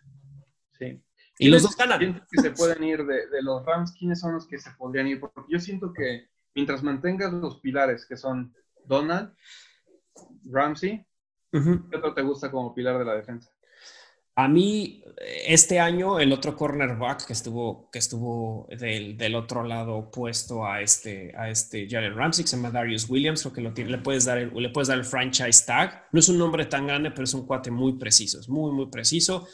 Sí. 0.79 1.03
Y 1.39 1.49
los 1.49 1.63
dos 1.63 1.77
ganan. 1.77 2.27
que 2.31 2.41
se 2.41 2.51
pueden 2.51 2.83
ir 2.83 3.05
de, 3.05 3.43
los 3.43 3.65
Rams? 3.65 3.93
¿Quiénes 3.93 4.21
son 4.21 4.33
los 4.33 4.47
que 4.47 4.59
se 4.59 4.71
podrían 4.73 5.07
ir? 5.07 5.21
Porque 5.21 5.43
yo 5.49 5.59
siento 5.59 5.93
que 5.93 6.29
mientras 6.55 6.83
mantengas 6.83 7.33
los 7.33 7.61
pilares 7.61 8.07
que 8.07 8.17
son 8.17 8.55
Donald, 8.87 9.35
Ramsey, 10.45 11.07
¿qué 11.53 11.97
otro 11.97 12.15
te 12.15 12.23
gusta 12.23 12.51
como 12.51 12.75
pilar 12.75 12.99
de 12.99 13.05
la 13.05 13.15
defensa? 13.15 13.51
A 14.39 14.49
mí, 14.49 15.03
este 15.47 15.81
año, 15.81 16.21
el 16.21 16.31
otro 16.31 16.55
cornerback 16.55 17.27
que 17.27 17.33
estuvo, 17.33 17.89
que 17.91 17.99
estuvo 17.99 18.69
del, 18.69 19.17
del 19.17 19.35
otro 19.35 19.65
lado 19.65 19.97
opuesto 19.97 20.67
a 20.67 20.83
este, 20.83 21.33
a 21.37 21.49
este 21.49 21.89
Jalen 21.89 22.15
Ramsey, 22.15 22.45
que 22.45 22.51
se 22.51 22.57
llama 22.57 22.71
Darius 22.71 23.09
Williams, 23.09 23.45
lo 23.47 23.53
que 23.53 23.63
lo 23.63 23.73
tiene, 23.73 23.93
le, 23.93 23.99
puedes 23.99 24.27
dar 24.27 24.37
el, 24.37 24.53
le 24.55 24.69
puedes 24.69 24.89
dar 24.89 24.99
el 24.99 25.07
franchise 25.07 25.65
tag. 25.65 26.09
No 26.13 26.21
es 26.21 26.29
un 26.29 26.39
nombre 26.39 26.67
tan 26.67 26.87
grande, 26.87 27.11
pero 27.13 27.25
es 27.25 27.33
un 27.33 27.47
cuate 27.47 27.71
muy 27.71 27.95
preciso, 27.95 28.39
es 28.39 28.49
muy, 28.49 28.73
muy 28.73 28.87
preciso. 28.91 29.49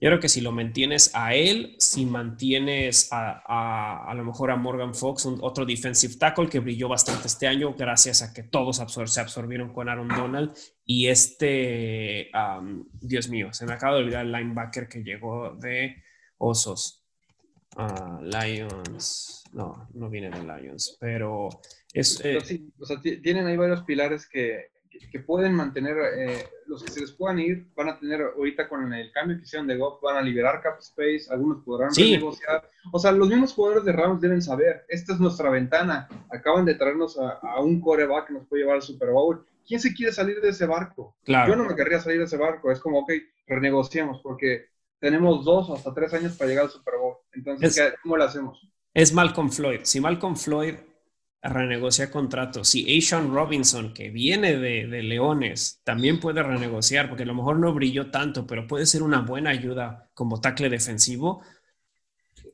Yo 0.00 0.10
creo 0.10 0.20
que 0.20 0.28
si 0.28 0.40
lo 0.40 0.52
mantienes 0.52 1.10
a 1.12 1.34
él, 1.34 1.74
si 1.78 2.06
mantienes 2.06 3.08
a, 3.12 4.08
a, 4.08 4.14
lo 4.14 4.24
mejor 4.24 4.52
a 4.52 4.56
Morgan 4.56 4.94
Fox, 4.94 5.24
un, 5.24 5.38
otro 5.40 5.66
defensive 5.66 6.14
tackle 6.16 6.48
que 6.48 6.60
brilló 6.60 6.88
bastante 6.88 7.26
este 7.26 7.48
año 7.48 7.74
gracias 7.74 8.22
a 8.22 8.32
que 8.32 8.44
todos 8.44 8.76
se 8.76 9.20
absorbieron 9.20 9.72
con 9.72 9.88
Aaron 9.88 10.06
Donald 10.06 10.56
y 10.84 11.08
este, 11.08 12.30
Dios 13.00 13.28
mío, 13.28 13.52
se 13.52 13.66
me 13.66 13.72
acaba 13.72 13.96
de 13.96 14.02
olvidar 14.04 14.24
el 14.24 14.30
linebacker 14.30 14.88
que 14.88 15.02
llegó 15.02 15.56
de 15.56 15.96
Osos. 16.38 17.04
Ah, 17.76 18.20
Lions, 18.22 19.42
no, 19.52 19.88
no 19.94 20.08
viene 20.08 20.30
de 20.30 20.42
Lions, 20.42 20.96
pero 21.00 21.48
es... 21.92 22.20
Eh, 22.24 22.38
o 22.78 22.86
sea, 22.86 23.00
tienen 23.00 23.46
ahí 23.46 23.56
varios 23.56 23.82
pilares 23.82 24.28
que, 24.28 24.70
que 25.10 25.20
pueden 25.20 25.54
mantener, 25.54 25.96
eh, 26.16 26.48
los 26.66 26.82
que 26.82 26.90
se 26.90 27.00
les 27.00 27.12
puedan 27.12 27.38
ir, 27.38 27.66
van 27.74 27.88
a 27.88 27.98
tener 27.98 28.20
ahorita 28.20 28.68
con 28.68 28.92
el 28.92 29.10
cambio 29.12 29.36
que 29.36 29.44
hicieron 29.44 29.66
de 29.66 29.76
Goff, 29.76 30.00
van 30.02 30.16
a 30.16 30.22
liberar 30.22 30.60
cap 30.60 30.78
space, 30.80 31.26
algunos 31.30 31.64
podrán 31.64 31.90
negociar. 31.96 32.68
O 32.92 32.98
sea, 32.98 33.12
los 33.12 33.28
mismos 33.28 33.52
jugadores 33.52 33.84
de 33.84 33.92
Rams 33.92 34.20
deben 34.20 34.42
saber, 34.42 34.84
esta 34.88 35.14
es 35.14 35.20
nuestra 35.20 35.50
ventana, 35.50 36.08
acaban 36.30 36.64
de 36.64 36.74
traernos 36.74 37.18
a, 37.18 37.60
un 37.60 37.80
coreback 37.80 38.28
que 38.28 38.34
nos 38.34 38.46
puede 38.46 38.62
llevar 38.62 38.76
al 38.76 38.82
Super 38.82 39.10
Bowl. 39.10 39.44
¿Quién 39.66 39.80
se 39.80 39.92
quiere 39.94 40.12
salir 40.12 40.40
de 40.40 40.48
ese 40.48 40.66
barco? 40.66 41.16
Claro. 41.24 41.50
Yo 41.50 41.56
no 41.56 41.68
me 41.68 41.74
querría 41.74 42.00
salir 42.00 42.18
de 42.18 42.24
ese 42.24 42.36
barco, 42.36 42.70
es 42.70 42.80
como, 42.80 43.00
ok, 43.00 43.12
renegociemos, 43.46 44.20
porque 44.22 44.66
tenemos 44.98 45.44
dos 45.44 45.70
o 45.70 45.74
hasta 45.74 45.94
tres 45.94 46.12
años 46.14 46.36
para 46.36 46.48
llegar 46.48 46.64
al 46.64 46.70
Super 46.70 46.94
Bowl. 46.98 47.16
Entonces, 47.32 47.94
¿cómo 48.02 48.16
lo 48.16 48.24
hacemos? 48.24 48.60
Es 48.94 49.12
Malcolm 49.12 49.50
Floyd. 49.50 49.80
Si 49.82 50.00
Malcolm 50.00 50.36
Floyd 50.36 50.74
renegocia 51.42 52.10
contratos. 52.10 52.68
Si 52.68 52.98
Ashawn 52.98 53.32
Robinson, 53.32 53.94
que 53.94 54.10
viene 54.10 54.56
de, 54.56 55.02
Leones, 55.02 55.80
también 55.84 56.20
puede 56.20 56.42
renegociar, 56.42 57.08
porque 57.08 57.22
a 57.22 57.26
lo 57.26 57.34
mejor 57.34 57.58
no 57.58 57.72
brilló 57.72 58.10
tanto, 58.10 58.46
pero 58.46 58.66
puede 58.66 58.86
ser 58.86 59.02
una 59.02 59.20
buena 59.20 59.50
ayuda 59.50 60.10
como 60.14 60.40
tackle 60.40 60.68
defensivo. 60.68 61.42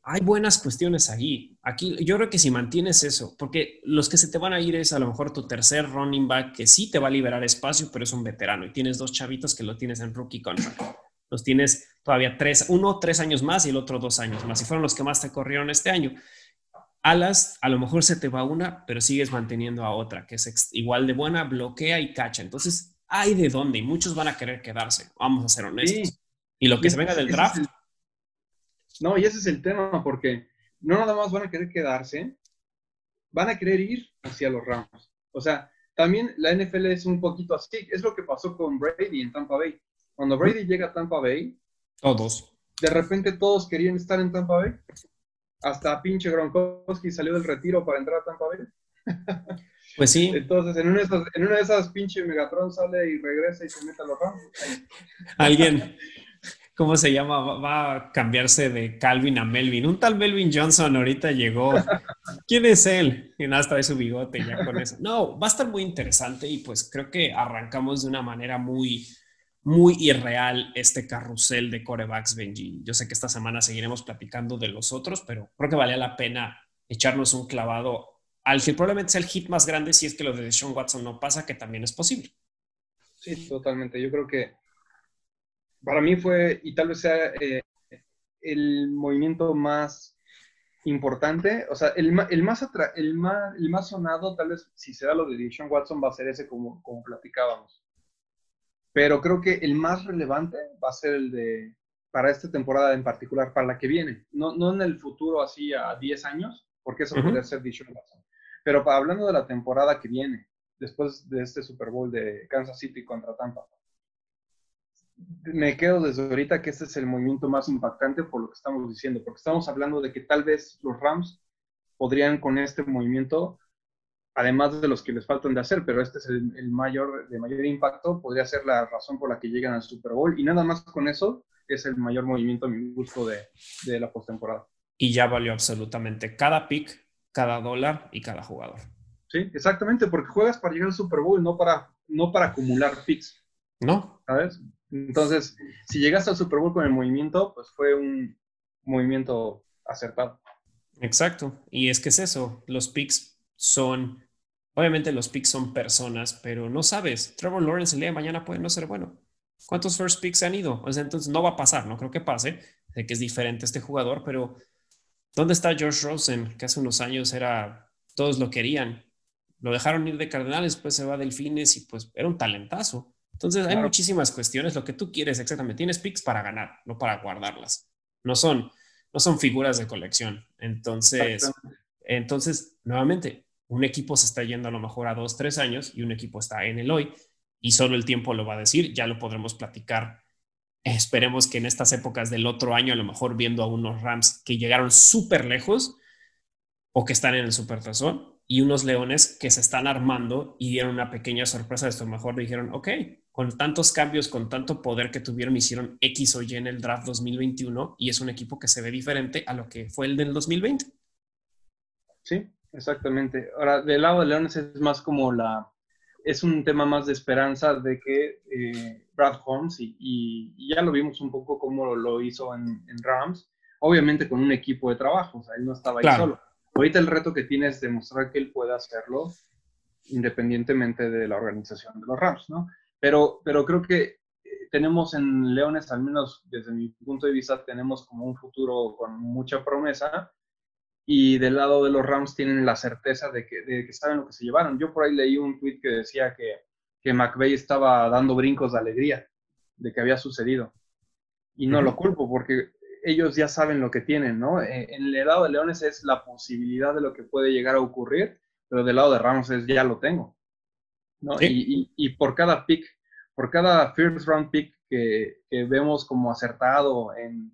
Hay 0.03 0.21
buenas 0.21 0.59
cuestiones 0.59 1.09
ahí. 1.09 1.57
Aquí 1.63 1.97
yo 2.05 2.17
creo 2.17 2.29
que 2.29 2.39
si 2.39 2.51
mantienes 2.51 3.03
eso, 3.05 3.35
porque 3.39 3.81
los 3.85 4.11
que 4.11 4.19
se 4.19 4.29
te 4.29 4.37
van 4.37 4.53
a 4.53 4.61
ir 4.61 4.77
es 4.77 4.93
a 4.93 4.99
lo 4.99 5.07
mejor 5.07 5.33
tu 5.33 5.47
tercer 5.47 5.91
running 5.91 6.29
back 6.29 6.55
que 6.55 6.67
sí 6.67 6.91
te 6.91 6.99
va 6.99 7.09
a 7.09 7.11
liberar 7.11 7.43
espacio, 7.43 7.89
pero 7.91 8.05
es 8.05 8.13
un 8.13 8.23
veterano 8.23 8.67
y 8.67 8.73
tienes 8.73 8.99
dos 8.99 9.13
chavitos 9.13 9.55
que 9.55 9.63
lo 9.63 9.79
tienes 9.79 10.01
en 10.01 10.13
rookie 10.13 10.43
contract. 10.43 10.79
Los 11.31 11.43
tienes 11.43 11.97
todavía 12.03 12.37
tres, 12.37 12.67
uno 12.69 12.99
tres 13.01 13.19
años 13.19 13.43
más 13.43 13.65
y 13.65 13.71
el 13.71 13.79
otro 13.79 13.99
dos 13.99 14.21
años 14.21 14.45
más. 14.45 14.61
Y 14.61 14.67
fueron 14.67 14.83
los 14.83 14.95
que 14.95 15.03
más 15.03 15.23
te 15.23 15.33
corrieron 15.33 15.71
este 15.71 15.89
año 15.89 16.15
alas, 17.05 17.59
a 17.61 17.69
lo 17.69 17.79
mejor 17.79 18.03
se 18.03 18.17
te 18.17 18.29
va 18.29 18.43
una, 18.43 18.85
pero 18.87 19.01
sigues 19.01 19.31
manteniendo 19.31 19.85
a 19.85 19.95
otra, 19.95 20.27
que 20.27 20.35
es 20.37 20.71
igual 20.73 21.07
de 21.07 21.13
buena, 21.13 21.45
bloquea 21.45 22.01
y 22.01 22.15
cacha. 22.15 22.43
Entonces, 22.43 22.97
hay 23.07 23.35
de 23.35 23.49
dónde 23.51 23.79
y 23.79 23.83
muchos 23.83 24.15
van 24.15 24.27
a 24.27 24.37
querer 24.37 24.63
quedarse, 24.63 25.13
vamos 25.19 25.45
a 25.45 25.49
ser 25.49 25.67
honestos. 25.67 26.19
Y 26.59 26.67
lo 26.67 26.81
que 26.81 26.91
se 26.91 26.97
venga 26.97 27.15
del 27.15 27.29
draft. 27.29 27.59
no, 29.01 29.19
y 29.19 29.25
ese 29.25 29.39
es 29.39 29.47
el 29.47 29.61
tema, 29.61 30.03
porque 30.03 30.49
no 30.81 30.99
nada 30.99 31.15
más 31.15 31.31
van 31.31 31.45
a 31.45 31.51
querer 31.51 31.69
quedarse, 31.69 32.37
van 33.31 33.51
a 33.51 33.59
querer 33.59 33.81
ir 33.81 34.09
hacia 34.23 34.49
los 34.49 34.65
Rams. 34.65 35.13
O 35.33 35.41
sea, 35.41 35.71
también 35.95 36.33
la 36.39 36.55
NFL 36.55 36.87
es 36.87 37.05
un 37.05 37.21
poquito 37.21 37.55
así. 37.55 37.87
Es 37.91 38.03
lo 38.03 38.15
que 38.15 38.23
pasó 38.23 38.57
con 38.57 38.79
Brady 38.79 39.21
en 39.21 39.31
Tampa 39.31 39.59
Bay. 39.59 39.79
Cuando 40.15 40.39
Brady 40.39 40.65
llega 40.65 40.87
a 40.87 40.93
Tampa 40.93 41.21
Bay, 41.21 41.59
todos. 42.01 42.51
De 42.81 42.89
repente 42.89 43.33
todos 43.33 43.69
querían 43.69 43.97
estar 43.97 44.21
en 44.21 44.33
Tampa 44.33 44.57
Bay. 44.57 44.75
Hasta 45.65 46.01
pinche 46.03 46.31
Gronkowski 46.31 47.11
salió 47.11 47.35
del 47.35 47.45
retiro 47.45 47.85
para 47.85 47.99
entrar 47.99 48.21
a 48.21 48.25
Tampa 48.25 48.45
Bay. 48.47 48.67
Pues 49.97 50.11
sí. 50.11 50.33
Entonces, 50.35 50.77
en 50.77 50.89
una 50.89 50.99
de 50.99 51.05
esas, 51.05 51.25
en 51.35 51.47
una 51.47 51.57
de 51.57 51.63
esas 51.63 51.89
pinche 51.91 52.25
Megatron 52.25 52.73
sale 52.73 53.11
y 53.11 53.19
regresa 53.19 53.65
y 53.65 53.69
se 53.69 53.85
mete 53.85 54.03
a 54.03 54.07
los 54.07 54.19
Rams. 54.19 54.43
Alguien, 55.39 55.97
¿cómo 56.77 56.97
se 56.97 57.13
llama? 57.13 57.61
Va 57.61 57.95
a 57.95 58.13
cambiarse 58.13 58.71
de 58.71 58.99
Calvin 58.99 59.39
a 59.39 59.45
Melvin. 59.45 59.87
Un 59.87 60.01
tal 60.01 60.17
Melvin 60.17 60.51
Johnson 60.53 60.97
ahorita 60.97 61.31
llegó. 61.31 61.75
¿Quién 62.49 62.67
es 62.67 62.87
él? 62.87 63.35
Y 63.39 63.47
nada, 63.47 63.77
de 63.77 63.83
su 63.83 63.97
bigote 63.97 64.45
ya 64.45 64.65
con 64.65 64.81
eso. 64.81 64.97
No, 64.99 65.39
va 65.39 65.47
a 65.47 65.51
estar 65.51 65.69
muy 65.69 65.83
interesante 65.83 66.49
y 66.49 66.59
pues 66.59 66.89
creo 66.91 67.11
que 67.11 67.33
arrancamos 67.33 68.03
de 68.03 68.09
una 68.09 68.23
manera 68.23 68.59
muy, 68.59 69.07
muy 69.65 69.97
irreal 69.99 70.73
este 70.75 71.07
carrusel 71.07 71.71
de 71.71 71.83
corebacks, 71.83 72.37
Benji. 72.37 72.83
Yo 72.85 72.95
sé 72.95 73.09
que 73.09 73.15
esta 73.15 73.29
semana 73.29 73.61
seguiremos 73.61 74.03
platicando 74.03 74.59
de 74.59 74.69
los 74.69 74.93
otros, 74.93 75.23
pero 75.23 75.51
creo 75.57 75.71
que 75.71 75.77
valía 75.77 75.97
la 75.97 76.17
pena 76.17 76.61
echarnos 76.89 77.35
un 77.35 77.47
clavado 77.47 78.15
al 78.45 78.63
que 78.63 78.75
probablemente 78.75 79.13
sea 79.13 79.23
el 79.23 79.27
hit 79.27 79.49
más 79.49 79.67
grande 79.67 79.95
si 79.95 80.05
es 80.05 80.15
que 80.15 80.25
lo 80.25 80.35
de 80.35 80.53
Sean 80.53 80.73
Watson 80.73 81.03
no 81.03 81.19
pasa, 81.19 81.47
que 81.47 81.55
también 81.55 81.83
es 81.83 81.93
posible. 81.93 82.31
Sí, 83.15 83.49
totalmente. 83.49 84.01
Yo 84.01 84.11
creo 84.11 84.27
que 84.27 84.53
para 85.83 86.03
mí 86.03 86.17
fue, 86.17 86.61
y 86.63 86.75
tal 86.75 86.89
vez 86.89 87.01
sea 87.01 87.33
eh, 87.41 87.63
el 88.43 88.91
movimiento 88.91 89.55
más 89.55 90.19
importante, 90.85 91.67
o 91.71 91.75
sea, 91.75 91.89
el, 91.97 92.07
el, 92.29 92.43
más 92.43 92.69
el, 92.97 93.15
más, 93.15 93.55
el 93.57 93.71
más 93.71 93.89
sonado, 93.89 94.37
tal 94.37 94.49
vez 94.49 94.71
si 94.75 94.93
se 94.93 95.07
da 95.07 95.15
lo 95.15 95.25
de 95.25 95.51
Sean 95.51 95.71
Watson, 95.71 96.03
va 96.05 96.09
a 96.09 96.13
ser 96.13 96.29
ese 96.29 96.47
como, 96.47 96.83
como 96.83 97.03
platicábamos. 97.03 97.84
Pero 98.95 99.21
creo 99.21 99.43
que 99.43 99.55
el 99.57 99.75
más 99.75 100.07
relevante 100.07 100.57
va 100.83 100.89
a 100.89 100.93
ser 100.93 101.15
el 101.17 101.31
de, 101.31 101.75
para 102.11 102.31
esta 102.31 102.51
temporada 102.51 102.95
en 102.95 103.05
particular, 103.05 103.53
para 103.53 103.67
la 103.67 103.77
que 103.77 103.89
viene, 103.89 104.25
no, 104.33 104.57
no 104.57 104.73
en 104.73 104.81
el 104.81 104.99
futuro 104.99 105.43
así 105.43 105.75
a 105.75 105.97
10 105.97 106.25
años, 106.25 106.67
porque 106.83 107.03
eso 107.03 107.17
puede 107.21 107.43
ser 107.43 107.61
Watson 107.61 108.25
pero 108.63 108.89
hablando 108.91 109.27
de 109.27 109.33
la 109.33 109.47
temporada 109.47 110.01
que 110.01 110.09
viene, 110.09 110.47
después 110.79 111.29
de 111.29 111.43
este 111.43 111.63
Super 111.63 111.91
Bowl 111.91 112.11
de 112.11 112.47
Kansas 112.49 112.79
City 112.79 113.05
contra 113.05 113.37
Tampa, 113.37 113.67
me 115.45 115.77
quedo 115.77 116.01
desde 116.01 116.23
ahorita 116.23 116.63
que 116.63 116.71
este 116.71 116.85
es 116.85 116.97
el 116.97 117.07
movimiento 117.07 117.49
más 117.49 117.69
impactante 117.69 118.25
por 118.25 118.41
lo 118.41 118.49
que 118.49 118.55
estamos 118.55 118.89
diciendo, 118.89 119.23
porque 119.23 119.39
estamos 119.39 119.69
hablando 119.69 120.01
de 120.01 120.13
que 120.13 120.21
tal 120.21 120.45
vez 120.45 120.79
los 120.83 120.99
Rams 120.99 121.43
podrían 121.97 122.39
con 122.39 122.59
este 122.59 122.83
movimiento, 122.83 123.59
además 124.35 124.81
de 124.81 124.89
los 124.89 125.03
que 125.03 125.13
les 125.13 125.27
faltan 125.27 125.55
de 125.55 125.61
hacer, 125.61 125.85
pero 125.85 126.03
este 126.03 126.19
es 126.19 126.27
el, 126.27 126.71
mayor 126.71 127.29
de 127.29 127.39
mayor 127.39 127.65
impacto, 127.65 128.21
podría 128.21 128.45
ser 128.45 128.65
la 128.67 128.87
razón 128.87 129.19
por 129.19 129.31
la 129.31 129.39
que 129.39 129.49
llegan 129.49 129.75
al 129.75 129.83
Super 129.83 130.13
Bowl 130.13 130.39
y 130.39 130.45
nada 130.45 130.65
más 130.65 130.83
con 130.83 131.09
eso 131.09 131.45
es 131.69 131.87
el 131.87 131.97
mayor 131.97 132.25
movimiento 132.25 132.67
a 132.67 132.69
mi 132.69 132.93
gusto 132.93 133.27
de, 133.27 133.39
de 133.87 134.01
la 134.01 134.13
postemporada. 134.13 134.67
Y 134.99 135.13
ya 135.13 135.27
valió 135.27 135.53
absolutamente 135.53 136.37
cada 136.37 136.69
pick 136.69 137.05
cada 137.35 137.61
dólar 137.61 138.09
y 138.13 138.23
cada 138.23 138.43
jugador. 138.43 138.79
Sí, 139.27 139.51
exactamente, 139.53 140.07
porque 140.07 140.29
juegas 140.29 140.57
para 140.59 140.73
llegar 140.73 140.89
al 140.89 140.95
Super 140.95 141.21
Bowl, 141.21 141.43
no 141.43 141.59
para, 141.59 141.93
no 142.07 142.31
para 142.31 142.47
acumular 142.47 143.05
picks. 143.05 143.45
No. 143.81 144.23
¿Sabes? 144.25 144.61
Entonces, 144.93 145.57
si 145.89 145.99
llegaste 145.99 146.31
al 146.31 146.37
Super 146.37 146.61
Bowl 146.61 146.73
con 146.73 146.85
el 146.85 146.93
movimiento, 146.93 147.53
pues 147.53 147.69
fue 147.75 147.95
un 147.95 148.39
movimiento 148.85 149.65
acertado. 149.85 150.41
Exacto. 151.01 151.61
Y 151.71 151.89
es 151.89 151.99
que 151.99 152.11
es 152.11 152.21
eso, 152.21 152.63
los 152.69 152.89
picks 152.89 153.34
son, 153.65 154.23
obviamente 154.75 155.13
los 155.13 155.29
picks 155.29 155.49
son 155.49 155.73
personas, 155.73 156.35
pero 156.43 156.69
no 156.69 156.83
sabes, 156.83 157.35
Trevor 157.37 157.63
Lawrence 157.63 157.97
el 157.97 158.01
día 158.01 158.09
de 158.11 158.15
mañana 158.15 158.45
puede 158.45 158.61
no 158.61 158.69
ser 158.69 158.87
bueno. 158.87 159.19
¿Cuántos 159.67 159.97
first 159.97 160.21
picks 160.21 160.43
han 160.43 160.55
ido? 160.55 160.83
O 160.85 160.93
sea, 160.93 161.03
entonces 161.03 161.33
no 161.33 161.43
va 161.43 161.51
a 161.51 161.57
pasar, 161.57 161.87
no 161.87 161.97
creo 161.97 162.11
que 162.11 162.21
pase, 162.21 162.61
sé 162.93 163.07
que 163.07 163.15
es 163.15 163.21
diferente 163.21 163.65
este 163.65 163.81
jugador, 163.81 164.23
pero 164.25 164.57
¿Dónde 165.35 165.53
está 165.53 165.75
Josh 165.79 166.03
Rosen? 166.03 166.57
Que 166.57 166.67
hace 166.67 166.81
unos 166.81 167.01
años 167.01 167.33
era, 167.33 167.91
todos 168.15 168.39
lo 168.39 168.51
querían. 168.51 169.05
Lo 169.61 169.73
dejaron 169.73 170.07
ir 170.07 170.17
de 170.17 170.29
Cardenales, 170.29 170.75
después 170.75 170.95
se 170.95 171.05
va 171.05 171.15
a 171.15 171.19
Delfines 171.19 171.77
y 171.77 171.81
pues 171.87 172.11
era 172.15 172.29
un 172.29 172.39
talentazo. 172.39 173.15
Entonces 173.33 173.67
hay 173.67 173.77
muchísimas 173.77 174.31
cuestiones. 174.31 174.75
Lo 174.75 174.85
que 174.85 174.93
tú 174.93 175.11
quieres 175.11 175.41
exactamente, 175.41 175.79
tienes 175.79 175.99
picks 175.99 176.23
para 176.23 176.43
ganar, 176.43 176.79
no 176.85 176.99
para 176.99 177.21
guardarlas. 177.21 177.89
No 178.23 178.37
son, 178.37 178.71
no 179.13 179.21
son 179.21 179.41
figuras 179.41 179.79
de 179.79 179.87
colección. 179.87 180.47
Entonces, 180.59 181.51
entonces, 182.03 182.77
nuevamente, 182.85 183.44
un 183.69 183.85
equipo 183.85 184.17
se 184.17 184.27
está 184.27 184.43
yendo 184.43 184.69
a 184.69 184.73
lo 184.73 184.81
mejor 184.81 185.07
a 185.09 185.15
dos, 185.15 185.37
tres 185.37 185.59
años 185.59 185.93
y 185.95 186.03
un 186.03 186.13
equipo 186.13 186.39
está 186.39 186.65
en 186.67 186.79
el 186.79 186.91
hoy 186.91 187.13
y 187.61 187.73
solo 187.73 187.97
el 187.97 188.05
tiempo 188.05 188.35
lo 188.35 188.45
va 188.45 188.55
a 188.55 188.59
decir. 188.59 188.93
Ya 188.93 189.07
lo 189.07 189.19
podremos 189.19 189.55
platicar 189.55 190.25
Esperemos 190.85 191.47
que 191.47 191.57
en 191.57 191.65
estas 191.65 191.93
épocas 191.95 192.29
del 192.29 192.47
otro 192.47 192.75
año, 192.75 192.93
a 192.93 192.97
lo 192.97 193.05
mejor 193.05 193.37
viendo 193.37 193.63
a 193.63 193.67
unos 193.67 194.03
Rams 194.03 194.43
que 194.45 194.59
llegaron 194.59 194.91
súper 194.91 195.47
lejos 195.47 195.97
o 196.93 197.07
que 197.07 197.15
están 197.15 197.35
en 197.35 197.47
el 197.47 197.53
super 197.53 197.83
tazón 197.83 198.35
y 198.47 198.61
unos 198.61 198.85
Leones 198.85 199.39
que 199.41 199.51
se 199.51 199.63
están 199.63 199.87
armando 199.87 200.57
y 200.61 200.71
dieron 200.71 200.93
una 200.93 201.11
pequeña 201.11 201.47
sorpresa 201.47 201.87
de 201.87 201.91
esto. 201.91 202.05
A 202.05 202.07
lo 202.07 202.13
mejor 202.13 202.37
dijeron, 202.37 202.69
ok, 202.75 202.89
con 203.33 203.57
tantos 203.57 203.93
cambios, 203.93 204.29
con 204.29 204.51
tanto 204.51 204.83
poder 204.83 205.11
que 205.11 205.21
tuvieron, 205.21 205.57
hicieron 205.57 205.97
X 206.03 206.37
o 206.37 206.43
Y 206.43 206.55
en 206.55 206.67
el 206.67 206.83
draft 206.83 207.07
2021 207.07 207.97
y 207.99 208.11
es 208.11 208.21
un 208.21 208.29
equipo 208.29 208.59
que 208.59 208.69
se 208.69 208.83
ve 208.83 208.91
diferente 208.91 209.43
a 209.47 209.55
lo 209.55 209.71
que 209.71 209.89
fue 209.89 210.05
el 210.05 210.19
del 210.19 210.35
2020. 210.35 210.85
Sí, 212.23 212.47
exactamente. 212.75 213.51
Ahora, 213.59 213.83
del 213.83 214.03
lado 214.03 214.21
de 214.21 214.27
Leones 214.27 214.57
es 214.57 214.81
más 214.81 215.01
como 215.01 215.33
la, 215.33 215.71
es 216.25 216.43
un 216.43 216.65
tema 216.65 216.87
más 216.87 217.07
de 217.07 217.13
esperanza 217.13 217.75
de 217.75 218.01
que 218.01 218.43
eh, 218.51 219.07
Brad 219.15 219.41
Holmes 219.45 219.77
y, 219.79 220.75
ya 220.75 220.83
lo 220.83 220.93
vimos 220.93 221.21
un 221.21 221.31
poco 221.31 221.59
como 221.59 221.95
lo 221.95 222.21
hizo 222.21 222.55
en, 222.55 222.83
Rams, 223.03 223.51
obviamente 223.81 224.29
con 224.29 224.41
un 224.41 224.53
equipo 224.53 224.91
de 224.91 224.97
trabajo, 224.97 225.39
o 225.39 225.43
sea, 225.43 225.55
él 225.57 225.65
no 225.65 225.75
estaba 225.75 226.01
ahí 226.01 226.17
solo. 226.17 226.41
Ahorita 226.75 226.99
el 226.99 227.07
reto 227.07 227.33
que 227.33 227.45
tiene 227.45 227.69
es 227.69 227.81
demostrar 227.81 228.31
que 228.31 228.39
él 228.39 228.51
puede 228.51 228.75
hacerlo 228.75 229.33
independientemente 230.07 231.09
de 231.09 231.29
la 231.29 231.37
organización 231.37 232.01
de 232.01 232.07
los 232.07 232.19
Rams, 232.19 232.47
¿no? 232.49 232.67
Pero, 232.99 233.41
pero 233.45 233.65
creo 233.65 233.83
que 233.83 234.03
eh, 234.03 234.19
tenemos 234.71 235.15
en 235.15 235.55
Leones, 235.55 235.93
al 235.93 236.03
menos 236.03 236.43
desde 236.47 236.73
mi 236.73 236.89
punto 236.89 237.27
de 237.27 237.33
vista, 237.33 237.65
tenemos 237.65 238.07
como 238.07 238.25
un 238.25 238.37
futuro 238.37 238.97
con 238.99 239.19
mucha 239.19 239.65
promesa 239.65 240.33
y 241.07 241.39
del 241.39 241.57
lado 241.57 241.85
de 241.85 241.91
los 241.91 242.05
Rams 242.05 242.35
tienen 242.35 242.65
la 242.65 242.77
certeza 242.77 243.31
de 243.31 243.47
que, 243.47 243.63
de 243.63 243.87
que 243.87 243.93
saben 243.93 244.19
lo 244.19 244.27
que 244.27 244.33
se 244.33 244.45
llevaron. 244.45 244.79
Yo 244.79 244.93
por 244.93 245.05
ahí 245.05 245.15
leí 245.15 245.37
un 245.37 245.59
tweet 245.59 245.81
que 245.81 245.89
decía 245.89 246.35
que 246.35 246.65
que 247.05 247.13
McVeigh 247.13 247.53
estaba 247.53 248.09
dando 248.09 248.35
brincos 248.35 248.73
de 248.73 248.79
alegría 248.79 249.29
de 249.77 249.93
que 249.93 250.01
había 250.01 250.17
sucedido. 250.17 250.73
Y 251.55 251.67
no 251.67 251.83
lo 251.83 251.95
culpo 251.95 252.29
porque 252.29 252.71
ellos 253.05 253.37
ya 253.37 253.47
saben 253.47 253.81
lo 253.81 253.91
que 253.91 254.01
tienen, 254.01 254.41
¿no? 254.41 254.63
Eh, 254.63 254.89
en 254.91 255.15
el 255.15 255.27
lado 255.27 255.45
de 255.45 255.51
Leones 255.51 255.83
es 255.83 256.03
la 256.03 256.25
posibilidad 256.25 256.95
de 256.95 257.03
lo 257.03 257.13
que 257.13 257.23
puede 257.23 257.53
llegar 257.53 257.77
a 257.77 257.81
ocurrir, 257.81 258.41
pero 258.69 258.83
del 258.83 258.97
lado 258.97 259.13
de 259.13 259.19
Ramos 259.19 259.51
es 259.51 259.67
ya 259.67 259.85
lo 259.85 259.99
tengo, 259.99 260.35
¿no? 261.21 261.37
Y, 261.41 262.09
por 262.17 262.35
cada 262.35 262.65
pick, 262.65 262.87
por 263.35 263.51
cada 263.51 263.93
first 263.93 264.27
round 264.27 264.51
pick 264.51 264.75
que, 264.89 265.43
vemos 265.51 266.07
como 266.07 266.33
acertado 266.33 267.15
en, 267.15 267.53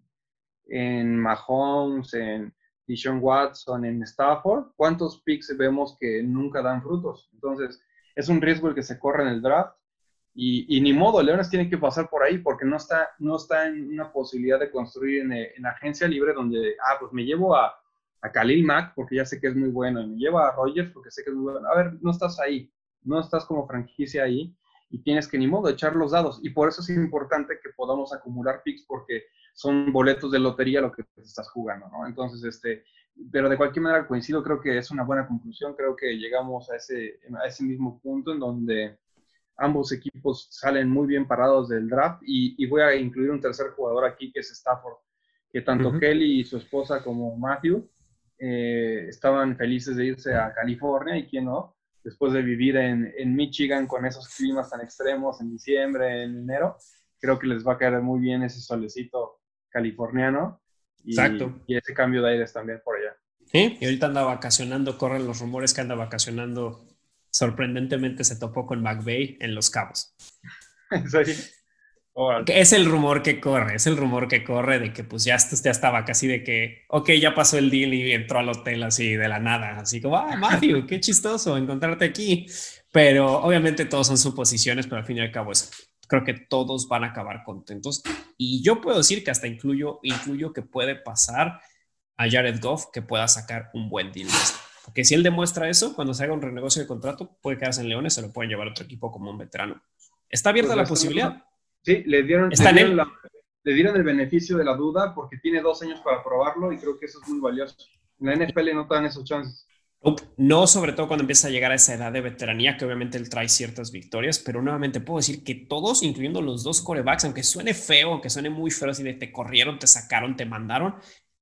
en 0.67 1.19
Mahomes, 1.19 2.15
en 2.15 2.55
Deshaun 2.91 3.21
Watson, 3.23 3.85
en 3.85 4.03
Stafford, 4.03 4.73
¿cuántos 4.75 5.23
picks 5.23 5.57
vemos 5.57 5.97
que 6.01 6.23
nunca 6.25 6.61
dan 6.61 6.83
frutos? 6.83 7.31
Entonces, 7.33 7.81
es 8.17 8.29
un 8.29 8.41
riesgo 8.41 8.69
el 8.69 8.75
que 8.75 8.83
se 8.83 8.99
corre 8.99 9.23
en 9.23 9.29
el 9.29 9.43
draft. 9.43 9.77
Y, 10.35 10.81
ni 10.81 10.93
modo, 10.93 11.23
Leones 11.23 11.51
tiene 11.51 11.69
que 11.69 11.77
pasar 11.77 12.09
por 12.09 12.23
ahí 12.23 12.39
porque 12.39 12.65
no 12.65 12.77
está, 12.77 13.11
no 13.19 13.37
está 13.37 13.67
en 13.67 13.93
una 13.93 14.13
posibilidad 14.13 14.59
de 14.59 14.71
construir 14.71 15.23
en, 15.23 15.33
en 15.33 15.67
agencia 15.67 16.09
libre 16.09 16.33
donde, 16.33 16.77
ah, 16.81 16.97
pues 16.99 17.13
me 17.13 17.25
llevo 17.25 17.55
a, 17.55 17.75
a 18.23 18.33
Khalil 18.33 18.65
Mack 18.65 18.95
porque 18.95 19.17
ya 19.17 19.25
sé 19.25 19.41
que 19.41 19.49
es 19.49 19.57
muy 19.57 19.69
bueno 19.69 20.01
y 20.01 20.07
me 20.07 20.17
llevo 20.17 20.39
a 20.39 20.53
Rogers 20.53 20.91
porque 20.93 21.11
sé 21.11 21.23
que 21.25 21.31
es 21.31 21.37
muy 21.37 21.53
bueno. 21.53 21.69
A 21.69 21.77
ver, 21.77 21.99
no 22.01 22.11
estás 22.11 22.39
ahí, 22.41 22.73
no 23.03 23.21
estás 23.21 23.45
como 23.45 23.67
franquicia 23.67 24.25
ahí 24.25 24.57
y 24.89 25.03
tienes 25.03 25.29
que 25.29 25.39
ni 25.39 25.47
modo 25.47 25.69
echar 25.69 25.95
los 25.95 26.13
dados. 26.13 26.41
Y 26.43 26.51
por 26.51 26.69
eso 26.69 26.81
es 26.81 26.91
importante 26.91 27.59
que 27.63 27.71
podamos 27.71 28.13
acumular 28.13 28.63
picks 28.65 28.85
porque 28.87 29.25
son 29.55 29.93
boletos 29.93 30.31
de 30.33 30.39
lotería 30.39 30.81
lo 30.81 30.93
que 30.93 31.05
estás 31.17 31.49
jugando, 31.51 31.89
¿no? 31.89 32.07
Entonces, 32.07 32.43
este, 32.45 32.85
pero 33.31 33.49
de 33.49 33.57
cualquier 33.57 33.83
manera 33.83 34.07
coincido, 34.07 34.43
creo 34.43 34.61
que 34.61 34.79
es 34.79 34.91
una 34.91 35.03
buena 35.03 35.27
conclusión, 35.27 35.75
creo 35.75 35.95
que 35.97 36.17
llegamos 36.17 36.71
a 36.71 36.77
ese, 36.77 37.21
a 37.43 37.47
ese 37.47 37.65
mismo 37.65 38.01
punto 38.01 38.33
en 38.33 38.39
donde 38.39 38.99
ambos 39.57 39.93
equipos 39.93 40.49
salen 40.51 40.89
muy 40.89 41.07
bien 41.07 41.27
parados 41.27 41.69
del 41.69 41.89
draft 41.89 42.23
y, 42.25 42.67
voy 42.67 42.81
a 42.83 42.95
incluir 42.95 43.31
un 43.31 43.41
tercer 43.41 43.69
jugador 43.71 44.07
aquí 44.07 44.33
que 44.33 44.41
es 44.41 44.51
Stafford, 44.51 44.97
que 45.53 45.61
tanto 45.61 45.99
Kelly 45.99 46.41
y 46.41 46.45
su 46.45 46.57
esposa 46.57 47.03
como 47.03 47.37
Matthew 47.37 47.89
eh, 48.39 49.07
estaban 49.09 49.57
felices 49.57 49.97
de 49.97 50.07
irse 50.07 50.35
a 50.35 50.55
California 50.55 51.19
y 51.19 51.27
quién 51.27 51.45
no, 51.45 51.77
después 52.03 52.33
de 52.33 52.41
vivir 52.41 52.77
en, 52.79 53.13
en, 53.19 53.35
Michigan 53.35 53.87
con 53.87 54.07
esos 54.07 54.29
climas 54.35 54.71
tan 54.71 54.81
extremos 54.81 55.41
en 55.43 55.51
diciembre, 55.51 56.25
en 56.25 56.39
enero, 56.39 56.77
creo 57.19 57.39
que 57.39 57.47
les 57.47 57.67
va 57.67 57.75
a 57.75 57.79
caer 57.79 58.01
muy 58.01 58.21
bien 58.21 58.43
ese 58.43 58.61
solecito 58.61 59.40
californiano 59.71 60.61
y, 61.05 61.13
Exacto. 61.13 61.61
Y 61.67 61.77
ese 61.77 61.95
cambio 61.95 62.23
de 62.23 62.33
aires 62.33 62.53
también 62.53 62.81
por 62.85 62.97
allá. 62.97 63.17
Y 63.53 63.85
ahorita 63.85 64.07
anda 64.07 64.23
vacacionando, 64.23 64.97
corren 64.99 65.27
los 65.27 65.41
rumores 65.41 65.75
que 65.75 65.81
anda 65.81 65.95
vacacionando. 65.95 66.85
Sorprendentemente 67.31 68.25
se 68.25 68.37
topó 68.37 68.67
con 68.67 68.83
McVeigh 68.83 69.39
en 69.41 69.55
Los 69.55 69.71
Cabos. 69.71 70.15
Es 72.47 72.73
el 72.73 72.87
rumor 72.87 73.23
que 73.23 73.41
corre, 73.41 73.77
es 73.77 73.87
el 73.87 73.97
rumor 73.97 74.29
que 74.29 74.45
corre 74.45 74.79
de 74.79 74.93
que 74.93 75.05
pues 75.05 75.25
ya, 75.25 75.39
ya 75.39 75.71
estaba 75.71 76.05
casi 76.05 76.27
de 76.27 76.43
que, 76.43 76.85
ok, 76.89 77.13
ya 77.13 77.35
pasó 77.35 77.57
el 77.57 77.71
deal 77.71 77.95
y 77.95 78.13
entró 78.13 78.41
al 78.41 78.49
hotel 78.49 78.83
así 78.83 79.15
de 79.15 79.29
la 79.29 79.39
nada, 79.39 79.79
así 79.79 80.03
como, 80.03 80.17
ah, 80.17 80.37
Mario, 80.37 80.87
qué 80.87 81.01
chistoso 81.01 81.57
encontrarte 81.57 82.05
aquí. 82.05 82.47
Pero 82.93 83.41
obviamente 83.41 83.85
todos 83.85 84.09
son 84.09 84.19
suposiciones, 84.19 84.87
pero 84.87 84.99
al 84.99 85.07
fin 85.07 85.19
y 85.19 85.21
al 85.21 85.31
cabo 85.31 85.53
es, 85.53 85.90
creo 86.11 86.25
que 86.25 86.35
todos 86.35 86.89
van 86.89 87.05
a 87.05 87.09
acabar 87.09 87.45
contentos. 87.45 88.03
Y 88.37 88.63
yo 88.63 88.81
puedo 88.81 88.99
decir 88.99 89.23
que 89.23 89.31
hasta 89.31 89.47
incluyo, 89.47 90.01
incluyo 90.03 90.53
que 90.53 90.61
puede 90.61 90.97
pasar 90.97 91.61
a 92.17 92.29
Jared 92.29 92.61
Goff 92.61 92.87
que 92.93 93.01
pueda 93.01 93.29
sacar 93.29 93.71
un 93.73 93.89
buen 93.89 94.11
deal. 94.11 94.29
Porque 94.85 95.05
si 95.05 95.15
él 95.15 95.23
demuestra 95.23 95.71
eso, 95.71 95.95
cuando 95.95 96.13
se 96.13 96.25
haga 96.25 96.35
un 96.35 96.43
renegocio 96.43 96.83
de 96.83 96.89
contrato, 96.89 97.39
puede 97.41 97.59
quedarse 97.59 97.83
en 97.83 97.89
Leones, 97.89 98.15
se 98.15 98.23
lo 98.23 98.33
pueden 98.33 98.51
llevar 98.51 98.67
a 98.67 98.71
otro 98.73 98.85
equipo 98.85 99.13
como 99.13 99.31
un 99.31 99.39
veterano. 99.39 99.81
Está 100.29 100.51
abierta 100.51 100.75
pues 100.75 100.83
la 100.83 100.89
posibilidad. 100.89 101.45
Sí, 101.83 102.03
le 102.05 102.25
dieron, 102.25 102.51
le 103.63 103.73
dieron, 103.73 103.97
el 103.97 104.03
beneficio 104.03 104.59
de 104.59 104.65
la 104.65 104.75
duda 104.75 105.15
porque 105.15 105.39
tiene 105.39 105.61
dos 105.61 105.81
años 105.83 106.01
para 106.01 106.25
probarlo 106.25 106.73
y 106.73 106.79
creo 106.79 106.99
que 106.99 107.07
eso 107.07 107.21
es 107.23 107.29
muy 107.29 107.41
valioso. 107.41 107.77
En 108.19 108.27
la 108.27 108.35
NFL 108.35 108.75
no 108.75 108.89
te 108.89 108.95
dan 108.97 109.07
esos 109.07 109.25
chances. 109.25 109.65
No, 110.39 110.67
sobre 110.67 110.95
todo 110.95 111.09
cuando 111.09 111.25
empieza 111.25 111.49
a 111.49 111.51
llegar 111.51 111.73
a 111.73 111.75
esa 111.75 111.95
edad 111.95 112.11
de 112.11 112.23
veteranía, 112.23 112.79
que 112.79 112.87
obviamente 112.87 113.19
él 113.19 113.29
trae 113.29 113.49
ciertas 113.49 113.93
victorias, 113.93 114.39
pero 114.39 114.63
nuevamente 114.63 115.01
puedo 115.01 115.19
decir 115.19 115.45
que 115.45 115.55
todos, 115.55 116.03
incluyendo 116.03 116.41
los 116.41 116.65
dos 116.65 116.81
corebacks, 116.81 117.25
aunque 117.27 117.43
suene 117.43 117.75
feo, 117.75 118.13
aunque 118.13 118.31
suene 118.31 118.49
muy 118.49 118.71
feo, 118.71 118.91
así 118.91 119.03
de 119.03 119.13
te 119.13 119.31
corrieron, 119.31 119.79
te 119.79 119.87
sacaron, 119.87 120.37
te 120.37 120.47
mandaron, 120.47 120.95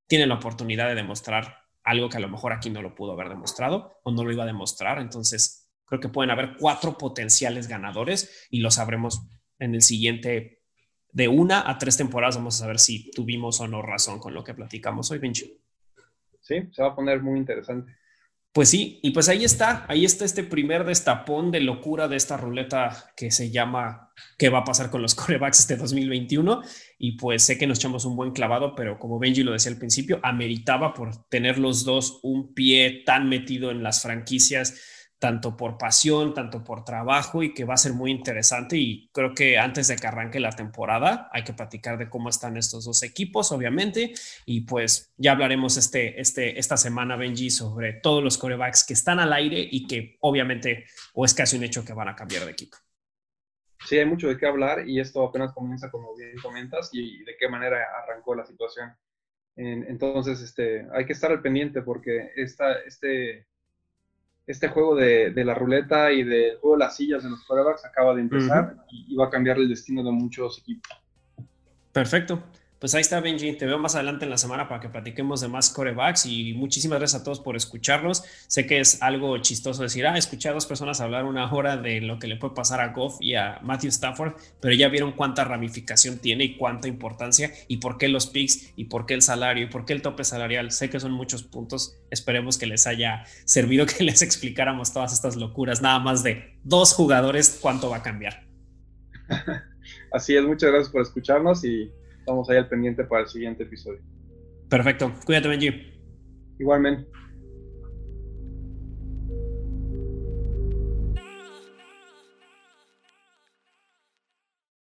tienen 0.09 0.29
la 0.29 0.35
oportunidad 0.35 0.89
de 0.89 0.97
demostrar 0.97 1.59
algo 1.85 2.09
que 2.09 2.17
a 2.17 2.21
lo 2.21 2.29
mejor 2.29 2.53
aquí 2.53 2.69
no 2.69 2.83
lo 2.83 2.97
pudo 2.97 3.13
haber 3.13 3.29
demostrado 3.29 4.01
o 4.03 4.11
no 4.11 4.25
lo 4.25 4.33
iba 4.33 4.43
a 4.43 4.47
demostrar. 4.47 4.99
Entonces, 4.99 5.71
creo 5.85 6.01
que 6.01 6.09
pueden 6.09 6.31
haber 6.31 6.57
cuatro 6.59 6.99
potenciales 6.99 7.69
ganadores 7.69 8.49
y 8.51 8.59
lo 8.59 8.73
sabremos 8.73 9.23
en 9.61 9.77
el 9.77 9.83
siguiente, 9.83 10.63
de 11.13 11.29
una 11.29 11.69
a 11.71 11.79
tres 11.79 11.97
temporadas, 11.97 12.37
vamos 12.37 12.57
a 12.57 12.65
saber 12.65 12.81
si 12.81 13.11
tuvimos 13.13 13.61
o 13.61 13.69
no 13.69 13.83
razón 13.83 14.19
con 14.19 14.35
lo 14.35 14.43
que 14.43 14.55
platicamos 14.55 15.11
hoy, 15.13 15.19
Vinci. 15.21 15.61
Sí, 16.41 16.69
se 16.73 16.83
va 16.83 16.89
a 16.89 16.95
poner 16.97 17.23
muy 17.23 17.39
interesante. 17.39 17.93
Pues 18.53 18.71
sí, 18.71 18.99
y 19.03 19.11
pues 19.11 19.29
ahí 19.29 19.45
está, 19.45 19.85
ahí 19.89 20.05
está 20.05 20.25
este 20.25 20.43
primer 20.43 20.85
destapón 20.85 21.51
de 21.51 21.61
locura 21.61 22.09
de 22.09 22.17
esta 22.17 22.37
ruleta 22.37 23.13
que 23.17 23.31
se 23.31 23.51
llama 23.51 24.13
¿Qué 24.37 24.49
va 24.49 24.61
a 24.61 24.65
pasar 24.65 24.91
con 24.91 25.03
los 25.03 25.15
corebacks 25.15 25.61
este 25.61 25.77
2021? 25.77 26.63
Y 26.99 27.13
pues 27.13 27.43
sé 27.43 27.59
que 27.59 27.67
nos 27.67 27.79
echamos 27.79 28.05
un 28.05 28.17
buen 28.17 28.33
clavado, 28.33 28.75
pero 28.75 28.99
como 28.99 29.19
Benji 29.19 29.43
lo 29.43 29.53
decía 29.53 29.73
al 29.73 29.79
principio, 29.79 30.19
ameritaba 30.23 30.95
por 30.95 31.29
tener 31.29 31.59
los 31.59 31.85
dos 31.85 32.21
un 32.23 32.55
pie 32.55 33.03
tan 33.05 33.29
metido 33.29 33.71
en 33.71 33.83
las 33.83 34.03
franquicias 34.03 34.98
tanto 35.19 35.57
por 35.57 35.79
pasión, 35.79 36.33
tanto 36.33 36.63
por 36.63 36.85
trabajo 36.85 37.43
y 37.43 37.53
que 37.53 37.65
va 37.65 37.75
a 37.75 37.79
ser 37.79 37.93
muy 37.93 38.11
interesante. 38.11 38.77
Y 38.77 39.11
creo 39.13 39.35
que 39.35 39.59
antes 39.59 39.89
de 39.89 39.97
que 39.97 40.07
arranque 40.07 40.41
la 40.41 40.51
temporada 40.51 41.29
hay 41.33 41.45
que 41.45 41.53
platicar 41.53 41.99
de 41.99 42.09
cómo 42.09 42.29
están 42.29 42.57
estos 42.57 42.85
dos 42.85 43.03
equipos, 43.03 43.51
obviamente. 43.53 44.13
Y 44.47 44.63
pues 44.63 45.13
ya 45.17 45.33
hablaremos 45.33 45.77
este, 45.77 46.21
este, 46.21 46.59
esta 46.59 46.77
semana, 46.77 47.17
Benji, 47.17 47.51
sobre 47.51 47.95
todos 47.95 48.23
los 48.23 48.39
corebacks 48.39 48.85
que 48.85 48.95
están 48.95 49.19
al 49.19 49.33
aire 49.33 49.67
y 49.71 49.87
que 49.87 50.17
obviamente 50.21 50.85
o 51.15 51.25
es 51.25 51.35
casi 51.35 51.57
un 51.57 51.65
hecho 51.65 51.85
que 51.85 51.93
van 51.93 52.09
a 52.09 52.17
cambiar 52.17 52.45
de 52.45 52.53
equipo. 52.53 52.77
Sí, 53.87 53.99
hay 53.99 54.07
mucho 54.07 54.29
de 54.29 54.37
qué 54.37 54.47
hablar 54.47 54.89
y 54.89 55.01
esto 55.01 55.25
apenas 55.25 55.53
comienza, 55.53 55.91
como 55.91 56.15
bien 56.17 56.37
comentas, 56.43 56.91
y 56.93 57.23
de 57.25 57.37
qué 57.37 57.49
manera 57.49 57.79
arrancó 58.03 58.35
la 58.35 58.45
situación. 58.45 58.93
Entonces, 59.57 60.41
este, 60.41 60.87
hay 60.93 61.05
que 61.05 61.13
estar 61.13 61.33
al 61.33 61.43
pendiente 61.43 61.83
porque 61.83 62.31
esta, 62.37 62.75
este, 62.81 63.49
este 64.49 64.69
juego 64.69 64.97
de, 64.97 65.31
la 65.45 65.55
ruleta 65.55 66.11
y 66.11 66.25
del 66.25 66.57
juego 66.57 66.77
de 66.77 66.85
las 66.85 66.97
sillas 66.97 67.23
de 67.23 67.29
los 67.29 67.45
quarterbacks 67.45 67.85
acaba 67.85 68.15
de 68.15 68.23
empezar 68.23 68.77
y, 68.91 69.15
va 69.15 69.27
a 69.27 69.31
cambiar 69.31 69.59
el 69.59 69.69
destino 69.69 70.03
de 70.03 70.11
muchos 70.11 70.59
equipos. 70.59 70.91
Perfecto. 71.93 72.43
Pues 72.79 72.95
ahí 72.95 73.01
está, 73.01 73.21
Benji. 73.21 73.55
Te 73.55 73.67
veo 73.67 73.77
más 73.79 73.97
adelante 73.97 74.25
en 74.25 74.31
la 74.31 74.39
semana 74.39 74.69
para 74.69 74.81
que 74.81 74.89
platiquemos 74.89 75.41
de 75.41 75.49
más 75.49 75.71
corebacks 75.71 76.27
y 76.27 76.55
muchísimas 76.55 77.01
gracias 77.01 77.21
a 77.21 77.25
todos 77.25 77.41
por 77.41 77.57
escucharnos. 77.57 78.23
Sé 78.47 78.67
que 78.67 78.79
es 78.79 79.03
algo 79.03 79.37
chistoso 79.39 79.83
decir, 79.83 80.07
ah, 80.07 80.17
escuché 80.17 80.49
a 80.49 80.53
dos 80.53 80.65
personas 80.65 81.01
hablar 81.01 81.25
una 81.25 81.53
hora 81.53 81.77
de 81.77 82.01
lo 82.01 82.21
que 82.21 82.29
le 82.29 82.37
puede 82.37 82.55
pasar 82.55 82.81
a 82.81 82.93
Goff 82.93 83.17
y 83.21 83.35
a 83.35 83.59
Matthew 83.63 83.89
Stafford, 83.89 84.35
pero 84.61 84.75
ya 84.75 84.89
vieron 84.89 85.11
cuánta 85.13 85.43
ramificación 85.43 86.19
tiene 86.19 86.45
y 86.45 86.57
cuánta 86.57 86.87
importancia 86.87 87.51
y 87.67 87.79
por 87.79 87.99
qué 87.99 88.07
los 88.07 88.29
picks 88.29 88.73
y 88.77 88.85
por 88.85 89.07
qué 89.07 89.15
el 89.15 89.23
salario 89.23 89.65
y 89.65 89.69
por 89.69 89.85
qué 89.85 89.93
el 89.93 90.03
tope 90.03 90.23
salarial. 90.23 90.71
Sé 90.71 90.89
que 90.89 91.01
son 91.01 91.11
muchos 91.11 91.43
puntos. 91.43 91.97
Esperemos 92.13 92.59
que 92.59 92.67
les 92.67 92.87
haya 92.87 93.25
servido 93.45 93.87
que 93.87 94.05
les 94.05 94.23
explicáramos 94.23 94.93
todas 94.93 95.13
estas 95.13 95.35
locuras, 95.35 95.83
nada 95.83 95.99
más 95.99 96.23
de 96.23 96.57
dos 96.63 96.93
jugadores, 96.93 97.59
cuánto 97.61 97.91
va 97.91 97.97
a 97.97 98.03
cambiar. 98.05 98.47
Así 100.13 100.37
es, 100.37 100.45
muchas 100.45 100.71
gracias 100.71 100.93
por 100.93 101.03
escucharnos 101.03 101.65
y 101.65 101.91
estamos 102.29 102.51
ahí 102.51 102.59
al 102.59 102.69
pendiente 102.69 103.05
para 103.05 103.23
el 103.23 103.29
siguiente 103.29 103.63
episodio. 103.63 104.01
Perfecto. 104.69 105.11
Cuídate, 105.25 105.49
Benji. 105.49 105.71
Igualmente. 106.59 107.07